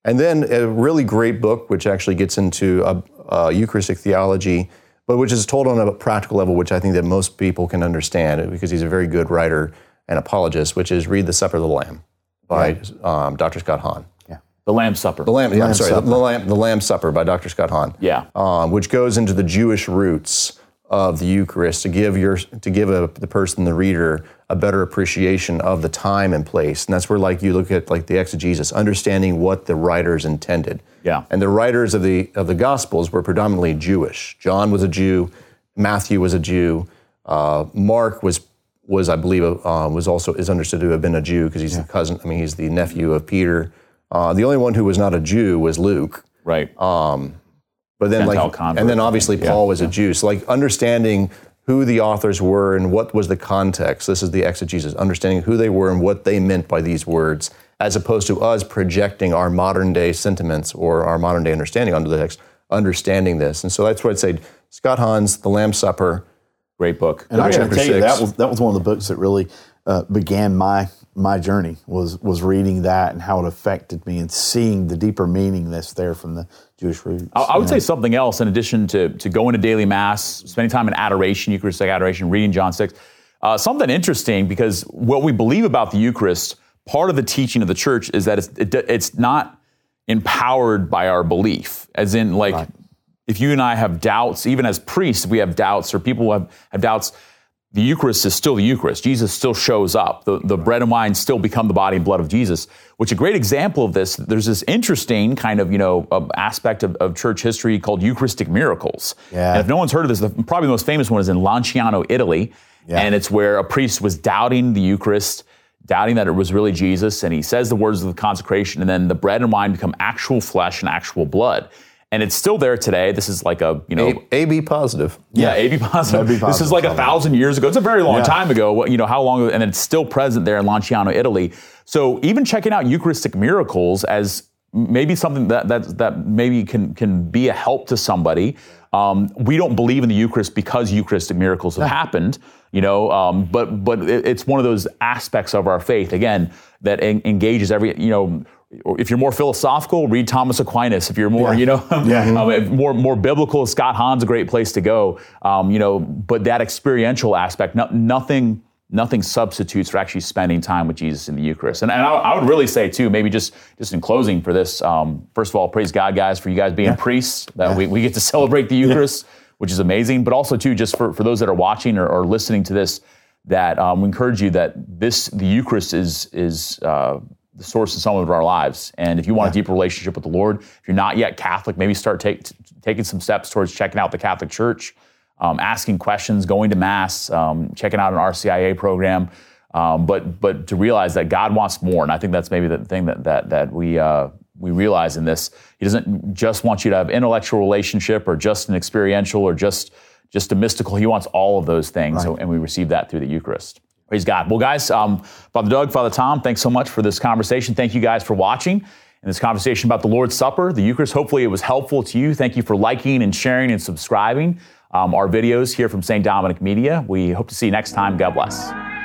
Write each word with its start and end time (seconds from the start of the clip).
And 0.06 0.18
then 0.18 0.50
a 0.50 0.66
really 0.66 1.04
great 1.04 1.42
book, 1.42 1.68
which 1.68 1.86
actually 1.86 2.14
gets 2.14 2.38
into 2.38 2.82
a, 2.84 3.02
a 3.28 3.52
Eucharistic 3.52 3.98
theology, 3.98 4.70
but 5.06 5.18
which 5.18 5.30
is 5.30 5.44
told 5.44 5.66
on 5.66 5.78
a 5.78 5.92
practical 5.92 6.38
level, 6.38 6.54
which 6.54 6.72
I 6.72 6.80
think 6.80 6.94
that 6.94 7.04
most 7.04 7.36
people 7.36 7.68
can 7.68 7.82
understand 7.82 8.50
because 8.50 8.70
he's 8.70 8.80
a 8.80 8.88
very 8.88 9.06
good 9.06 9.28
writer 9.28 9.74
and 10.08 10.18
apologist, 10.18 10.74
which 10.74 10.90
is 10.90 11.06
Read 11.06 11.26
the 11.26 11.34
Supper 11.34 11.58
of 11.58 11.62
the 11.62 11.68
Lamb 11.68 12.02
by 12.48 12.68
yeah. 12.68 13.26
um, 13.26 13.36
Dr. 13.36 13.58
Scott 13.58 13.80
Hahn. 13.80 14.06
The 14.64 14.72
Lamb 14.72 14.94
Supper. 14.94 15.24
The 15.24 15.30
Lamb, 15.30 15.52
yeah, 15.54 15.66
I'm 15.66 15.74
sorry, 15.74 15.92
the, 15.92 16.00
the, 16.00 16.16
Lamb, 16.16 16.46
the 16.46 16.54
Lamb 16.54 16.80
Supper 16.80 17.10
by 17.10 17.24
Dr. 17.24 17.48
Scott 17.48 17.70
Hahn. 17.70 17.94
Yeah. 18.00 18.26
Um, 18.34 18.70
which 18.70 18.90
goes 18.90 19.18
into 19.18 19.32
the 19.32 19.42
Jewish 19.42 19.88
roots 19.88 20.60
of 20.90 21.20
the 21.20 21.26
Eucharist 21.26 21.82
to 21.82 21.88
give 21.88 22.18
your 22.18 22.36
to 22.36 22.70
give 22.70 22.90
a, 22.90 23.08
the 23.14 23.26
person, 23.26 23.64
the 23.64 23.74
reader, 23.74 24.24
a 24.48 24.56
better 24.56 24.82
appreciation 24.82 25.60
of 25.60 25.82
the 25.82 25.88
time 25.88 26.32
and 26.32 26.44
place. 26.44 26.84
And 26.84 26.94
that's 26.94 27.08
where 27.08 27.18
like 27.18 27.42
you 27.42 27.52
look 27.52 27.70
at 27.70 27.88
like 27.88 28.06
the 28.06 28.18
exegesis, 28.18 28.72
understanding 28.72 29.40
what 29.40 29.66
the 29.66 29.76
writers 29.76 30.24
intended. 30.24 30.82
Yeah. 31.04 31.24
And 31.30 31.40
the 31.40 31.48
writers 31.48 31.94
of 31.94 32.02
the 32.02 32.30
of 32.34 32.48
the 32.48 32.56
Gospels 32.56 33.12
were 33.12 33.22
predominantly 33.22 33.72
Jewish. 33.74 34.36
John 34.40 34.72
was 34.72 34.82
a 34.82 34.88
Jew, 34.88 35.30
Matthew 35.76 36.20
was 36.20 36.34
a 36.34 36.40
Jew, 36.40 36.88
uh, 37.24 37.66
Mark 37.72 38.24
was 38.24 38.40
was 38.88 39.08
I 39.08 39.14
believe 39.14 39.44
uh, 39.44 39.88
was 39.90 40.08
also 40.08 40.34
is 40.34 40.50
understood 40.50 40.80
to 40.80 40.90
have 40.90 41.00
been 41.00 41.14
a 41.14 41.22
Jew 41.22 41.46
because 41.46 41.62
he's 41.62 41.76
yeah. 41.76 41.82
the 41.82 41.88
cousin. 41.88 42.18
I 42.22 42.26
mean, 42.26 42.40
he's 42.40 42.56
the 42.56 42.68
nephew 42.68 43.12
of 43.12 43.26
Peter. 43.26 43.72
Uh, 44.10 44.32
the 44.34 44.44
only 44.44 44.56
one 44.56 44.74
who 44.74 44.84
was 44.84 44.98
not 44.98 45.14
a 45.14 45.20
Jew 45.20 45.58
was 45.58 45.78
Luke. 45.78 46.24
Right. 46.44 46.76
Um, 46.80 47.40
but 47.98 48.10
then, 48.10 48.26
Gentile 48.26 48.44
like, 48.46 48.52
convert, 48.54 48.80
and 48.80 48.88
then 48.88 48.98
obviously 48.98 49.36
Paul 49.36 49.68
was 49.68 49.80
a. 49.80 49.86
Jew. 49.86 50.14
So, 50.14 50.26
like, 50.26 50.42
understanding 50.48 51.30
who 51.66 51.84
the 51.84 52.00
authors 52.00 52.40
were 52.40 52.74
and 52.74 52.90
what 52.90 53.14
was 53.14 53.28
the 53.28 53.36
context. 53.36 54.06
This 54.06 54.22
is 54.22 54.30
the 54.30 54.42
exegesis, 54.42 54.94
understanding 54.94 55.42
who 55.42 55.56
they 55.56 55.68
were 55.68 55.90
and 55.90 56.00
what 56.00 56.24
they 56.24 56.40
meant 56.40 56.66
by 56.66 56.80
these 56.80 57.06
words, 57.06 57.50
as 57.78 57.94
opposed 57.94 58.26
to 58.28 58.40
us 58.40 58.64
projecting 58.64 59.32
our 59.32 59.50
modern 59.50 59.92
day 59.92 60.12
sentiments 60.12 60.74
or 60.74 61.04
our 61.04 61.18
modern 61.18 61.44
day 61.44 61.52
understanding 61.52 61.94
onto 61.94 62.10
the 62.10 62.16
text, 62.16 62.40
understanding 62.70 63.38
this. 63.38 63.62
And 63.62 63.70
so 63.70 63.84
that's 63.84 64.02
what 64.02 64.10
I'd 64.10 64.18
say. 64.18 64.38
Scott 64.70 64.98
Hahn's 64.98 65.36
The 65.36 65.48
Lamb 65.48 65.72
Supper. 65.72 66.24
Great 66.78 66.98
book. 66.98 67.26
And 67.30 67.40
I 67.40 67.50
got 67.50 67.68
to 67.68 67.76
tell 67.76 67.84
you, 67.84 68.00
that 68.00 68.20
was, 68.20 68.32
that 68.34 68.48
was 68.48 68.60
one 68.60 68.74
of 68.74 68.82
the 68.82 68.84
books 68.84 69.08
that 69.08 69.16
really 69.16 69.48
uh, 69.86 70.02
began 70.04 70.56
my 70.56 70.88
my 71.20 71.38
journey 71.38 71.76
was 71.86 72.18
was 72.20 72.42
reading 72.42 72.82
that 72.82 73.12
and 73.12 73.22
how 73.22 73.44
it 73.44 73.46
affected 73.46 74.04
me 74.06 74.18
and 74.18 74.30
seeing 74.30 74.88
the 74.88 74.96
deeper 74.96 75.26
meaning 75.26 75.70
that's 75.70 75.92
there 75.92 76.14
from 76.14 76.34
the 76.34 76.48
Jewish 76.78 77.04
roots. 77.04 77.24
I, 77.34 77.42
I 77.42 77.58
would 77.58 77.68
say 77.68 77.78
something 77.80 78.14
else 78.14 78.40
in 78.40 78.48
addition 78.48 78.86
to 78.88 79.10
to 79.10 79.28
going 79.28 79.52
to 79.52 79.58
daily 79.58 79.84
mass, 79.84 80.24
spending 80.46 80.70
time 80.70 80.88
in 80.88 80.94
adoration, 80.94 81.52
Eucharistic 81.52 81.88
adoration, 81.88 82.30
reading 82.30 82.52
John 82.52 82.72
six. 82.72 82.94
Uh, 83.42 83.56
something 83.56 83.88
interesting 83.90 84.48
because 84.48 84.82
what 84.82 85.22
we 85.22 85.32
believe 85.32 85.64
about 85.64 85.90
the 85.90 85.98
Eucharist, 85.98 86.56
part 86.86 87.10
of 87.10 87.16
the 87.16 87.22
teaching 87.22 87.62
of 87.62 87.68
the 87.68 87.74
church 87.74 88.10
is 88.12 88.24
that 88.24 88.38
it's 88.38 88.48
it, 88.56 88.74
it's 88.74 89.14
not 89.16 89.60
empowered 90.08 90.90
by 90.90 91.08
our 91.08 91.22
belief, 91.22 91.86
as 91.94 92.14
in 92.14 92.34
like. 92.34 92.54
Right. 92.54 92.68
If 93.26 93.38
you 93.40 93.52
and 93.52 93.62
I 93.62 93.76
have 93.76 94.00
doubts, 94.00 94.44
even 94.44 94.66
as 94.66 94.80
priests, 94.80 95.24
we 95.24 95.38
have 95.38 95.54
doubts, 95.54 95.94
or 95.94 96.00
people 96.00 96.32
have, 96.32 96.50
have 96.72 96.80
doubts, 96.80 97.12
the 97.72 97.82
Eucharist 97.82 98.26
is 98.26 98.34
still 98.34 98.56
the 98.56 98.64
Eucharist. 98.64 99.04
Jesus 99.04 99.32
still 99.32 99.54
shows 99.54 99.94
up. 99.94 100.24
The, 100.24 100.40
the 100.42 100.56
bread 100.56 100.82
and 100.82 100.90
wine 100.90 101.14
still 101.14 101.38
become 101.38 101.68
the 101.68 101.74
body 101.74 101.96
and 101.96 102.04
blood 102.04 102.18
of 102.18 102.28
Jesus, 102.28 102.66
which 102.96 103.12
a 103.12 103.14
great 103.14 103.36
example 103.36 103.84
of 103.84 103.92
this, 103.92 104.16
there's 104.16 104.46
this 104.46 104.64
interesting 104.64 105.36
kind 105.36 105.60
of, 105.60 105.70
you 105.70 105.78
know, 105.78 106.08
aspect 106.36 106.82
of, 106.82 106.96
of, 106.96 107.14
church 107.14 107.42
history 107.42 107.78
called 107.78 108.02
Eucharistic 108.02 108.48
miracles. 108.48 109.14
Yeah. 109.30 109.52
And 109.52 109.60
if 109.60 109.68
no 109.68 109.76
one's 109.76 109.92
heard 109.92 110.04
of 110.04 110.08
this, 110.08 110.18
the, 110.18 110.30
probably 110.42 110.66
the 110.66 110.72
most 110.72 110.84
famous 110.84 111.10
one 111.10 111.20
is 111.20 111.28
in 111.28 111.36
Lanciano, 111.36 112.04
Italy. 112.08 112.52
Yeah. 112.88 113.02
And 113.02 113.14
it's 113.14 113.30
where 113.30 113.58
a 113.58 113.64
priest 113.64 114.00
was 114.00 114.18
doubting 114.18 114.72
the 114.72 114.80
Eucharist, 114.80 115.44
doubting 115.86 116.16
that 116.16 116.26
it 116.26 116.32
was 116.32 116.52
really 116.52 116.72
Jesus. 116.72 117.22
And 117.22 117.32
he 117.32 117.42
says 117.42 117.68
the 117.68 117.76
words 117.76 118.02
of 118.02 118.08
the 118.08 118.20
consecration, 118.20 118.80
and 118.82 118.90
then 118.90 119.06
the 119.06 119.14
bread 119.14 119.42
and 119.42 119.52
wine 119.52 119.70
become 119.70 119.94
actual 120.00 120.40
flesh 120.40 120.82
and 120.82 120.88
actual 120.88 121.24
blood 121.24 121.68
and 122.12 122.22
it's 122.22 122.34
still 122.34 122.58
there 122.58 122.76
today. 122.76 123.12
This 123.12 123.28
is 123.28 123.44
like 123.44 123.60
a 123.60 123.82
you 123.88 123.96
know 123.96 124.08
a- 124.32 124.34
AB 124.34 124.62
positive. 124.62 125.18
Yeah, 125.32 125.54
AB 125.54 125.78
positive. 125.78 126.26
Positive. 126.26 126.48
This 126.48 126.60
is 126.60 126.72
like 126.72 126.84
a 126.84 126.94
thousand 126.94 127.34
years 127.34 127.58
ago. 127.58 127.68
It's 127.68 127.76
a 127.76 127.80
very 127.80 128.02
long 128.02 128.18
yeah. 128.18 128.24
time 128.24 128.50
ago. 128.50 128.84
You 128.86 128.96
know 128.96 129.06
how 129.06 129.22
long? 129.22 129.50
And 129.50 129.62
it's 129.62 129.78
still 129.78 130.04
present 130.04 130.44
there 130.44 130.58
in 130.58 130.66
Lanciano, 130.66 131.14
Italy. 131.14 131.52
So 131.84 132.20
even 132.22 132.44
checking 132.44 132.72
out 132.72 132.86
Eucharistic 132.86 133.34
miracles 133.34 134.04
as 134.04 134.48
maybe 134.72 135.14
something 135.14 135.48
that 135.48 135.68
that 135.68 135.98
that 135.98 136.26
maybe 136.26 136.64
can 136.64 136.94
can 136.94 137.30
be 137.30 137.48
a 137.48 137.52
help 137.52 137.86
to 137.88 137.96
somebody. 137.96 138.56
Um, 138.92 139.28
we 139.36 139.56
don't 139.56 139.76
believe 139.76 140.02
in 140.02 140.08
the 140.08 140.14
Eucharist 140.16 140.56
because 140.56 140.90
Eucharistic 140.90 141.36
miracles 141.36 141.76
have 141.76 141.88
happened, 141.88 142.38
you 142.72 142.80
know. 142.80 143.10
Um, 143.12 143.44
but 143.44 143.84
but 143.84 144.02
it's 144.08 144.48
one 144.48 144.58
of 144.58 144.64
those 144.64 144.88
aspects 145.00 145.54
of 145.54 145.68
our 145.68 145.78
faith 145.78 146.12
again 146.12 146.52
that 146.80 147.00
en- 147.02 147.22
engages 147.24 147.70
every 147.70 147.96
you 148.00 148.10
know 148.10 148.44
if 148.70 149.10
you're 149.10 149.18
more 149.18 149.32
philosophical, 149.32 150.06
read 150.06 150.28
Thomas 150.28 150.60
Aquinas. 150.60 151.10
If 151.10 151.18
you're 151.18 151.30
more, 151.30 151.52
yeah. 151.52 151.58
you 151.58 151.66
know, 151.66 151.86
yeah. 152.06 152.28
um, 152.40 152.76
more 152.76 152.94
more 152.94 153.16
biblical, 153.16 153.66
Scott 153.66 153.96
Hahn's 153.96 154.22
a 154.22 154.26
great 154.26 154.48
place 154.48 154.72
to 154.72 154.80
go. 154.80 155.18
Um, 155.42 155.70
you 155.70 155.78
know, 155.78 155.98
but 155.98 156.44
that 156.44 156.60
experiential 156.60 157.36
aspect, 157.36 157.74
no, 157.74 157.88
nothing 157.90 158.62
nothing 158.92 159.22
substitutes 159.22 159.88
for 159.90 159.98
actually 159.98 160.20
spending 160.20 160.60
time 160.60 160.88
with 160.88 160.96
Jesus 160.96 161.28
in 161.28 161.36
the 161.36 161.42
Eucharist. 161.42 161.82
And, 161.82 161.92
and 161.92 162.00
I, 162.00 162.10
I, 162.10 162.38
would 162.38 162.48
really 162.48 162.66
say 162.66 162.88
too, 162.88 163.08
maybe 163.08 163.30
just 163.30 163.54
just 163.78 163.92
in 163.92 164.00
closing 164.00 164.42
for 164.42 164.52
this, 164.52 164.82
um, 164.82 165.26
first 165.34 165.52
of 165.52 165.56
all, 165.56 165.68
praise 165.68 165.92
God, 165.92 166.16
guys, 166.16 166.38
for 166.38 166.50
you 166.50 166.56
guys 166.56 166.72
being 166.72 166.88
yeah. 166.88 166.96
priests 166.96 167.46
that 167.56 167.76
we, 167.76 167.86
we 167.86 168.02
get 168.02 168.14
to 168.14 168.20
celebrate 168.34 168.68
the 168.68 168.76
Eucharist, 168.76 169.26
which 169.58 169.70
is 169.70 169.78
amazing. 169.78 170.24
But 170.24 170.32
also 170.32 170.56
too, 170.56 170.74
just 170.74 170.96
for, 170.96 171.12
for 171.12 171.22
those 171.22 171.40
that 171.40 171.48
are 171.48 171.54
watching 171.54 171.98
or, 171.98 172.06
or 172.06 172.26
listening 172.26 172.64
to 172.64 172.72
this, 172.72 173.00
that 173.44 173.78
um, 173.78 174.00
we 174.00 174.06
encourage 174.06 174.42
you 174.42 174.50
that 174.50 174.74
this 174.76 175.26
the 175.28 175.46
Eucharist 175.46 175.94
is 175.94 176.26
is 176.32 176.78
uh, 176.80 177.20
the 177.60 177.66
source 177.66 177.92
and 177.92 178.00
some 178.00 178.16
of 178.16 178.30
our 178.30 178.42
lives. 178.42 178.90
And 178.96 179.20
if 179.20 179.26
you 179.26 179.34
want 179.34 179.48
yeah. 179.48 179.50
a 179.50 179.62
deeper 179.62 179.72
relationship 179.72 180.14
with 180.14 180.24
the 180.24 180.30
Lord, 180.30 180.62
if 180.62 180.80
you're 180.86 180.94
not 180.94 181.18
yet 181.18 181.36
Catholic, 181.36 181.76
maybe 181.76 181.92
start 181.92 182.18
take, 182.18 182.42
t- 182.44 182.56
taking 182.80 183.04
some 183.04 183.20
steps 183.20 183.50
towards 183.50 183.72
checking 183.72 184.00
out 184.00 184.10
the 184.10 184.18
Catholic 184.18 184.50
Church, 184.50 184.96
um, 185.38 185.60
asking 185.60 185.98
questions, 185.98 186.46
going 186.46 186.70
to 186.70 186.76
Mass, 186.76 187.28
um, 187.28 187.70
checking 187.74 188.00
out 188.00 188.14
an 188.14 188.18
RCIA 188.18 188.74
program. 188.76 189.28
Um, 189.74 190.06
but 190.06 190.40
but 190.40 190.66
to 190.68 190.76
realize 190.76 191.14
that 191.14 191.28
God 191.28 191.54
wants 191.54 191.82
more, 191.82 192.02
and 192.02 192.10
I 192.10 192.18
think 192.18 192.32
that's 192.32 192.50
maybe 192.50 192.66
the 192.66 192.78
thing 192.78 193.04
that 193.04 193.22
that 193.24 193.50
that 193.50 193.72
we 193.72 193.98
uh, 193.98 194.28
we 194.58 194.70
realize 194.70 195.16
in 195.16 195.24
this. 195.24 195.50
He 195.78 195.84
doesn't 195.84 196.34
just 196.34 196.64
want 196.64 196.84
you 196.84 196.90
to 196.90 196.96
have 196.96 197.10
intellectual 197.10 197.60
relationship 197.60 198.26
or 198.26 198.36
just 198.36 198.68
an 198.68 198.74
experiential 198.74 199.42
or 199.42 199.54
just 199.54 199.92
just 200.30 200.50
a 200.50 200.54
mystical. 200.56 200.96
He 200.96 201.06
wants 201.06 201.26
all 201.26 201.58
of 201.58 201.66
those 201.66 201.90
things, 201.90 202.16
right. 202.16 202.24
so, 202.24 202.36
and 202.36 202.48
we 202.48 202.58
receive 202.58 202.88
that 202.88 203.10
through 203.10 203.20
the 203.20 203.26
Eucharist. 203.26 203.80
Praise 204.10 204.24
God. 204.24 204.50
Well, 204.50 204.58
guys, 204.58 204.90
um, 204.90 205.22
Father 205.52 205.70
Doug, 205.70 205.92
Father 205.92 206.10
Tom, 206.10 206.40
thanks 206.40 206.60
so 206.60 206.68
much 206.68 206.90
for 206.90 207.00
this 207.00 207.20
conversation. 207.20 207.76
Thank 207.76 207.94
you 207.94 208.00
guys 208.00 208.24
for 208.24 208.34
watching 208.34 208.80
in 208.80 209.28
this 209.28 209.38
conversation 209.38 209.86
about 209.86 210.02
the 210.02 210.08
Lord's 210.08 210.34
Supper, 210.34 210.72
the 210.72 210.82
Eucharist. 210.82 211.12
Hopefully, 211.12 211.44
it 211.44 211.46
was 211.46 211.60
helpful 211.60 212.02
to 212.02 212.18
you. 212.18 212.34
Thank 212.34 212.56
you 212.56 212.64
for 212.64 212.74
liking 212.74 213.22
and 213.22 213.32
sharing 213.32 213.70
and 213.70 213.80
subscribing 213.80 214.58
um, 214.90 215.14
our 215.14 215.28
videos 215.28 215.72
here 215.72 215.88
from 215.88 216.02
St. 216.02 216.24
Dominic 216.24 216.60
Media. 216.60 217.04
We 217.06 217.30
hope 217.30 217.46
to 217.50 217.54
see 217.54 217.66
you 217.66 217.72
next 217.72 217.92
time. 217.92 218.16
God 218.16 218.34
bless. 218.34 218.99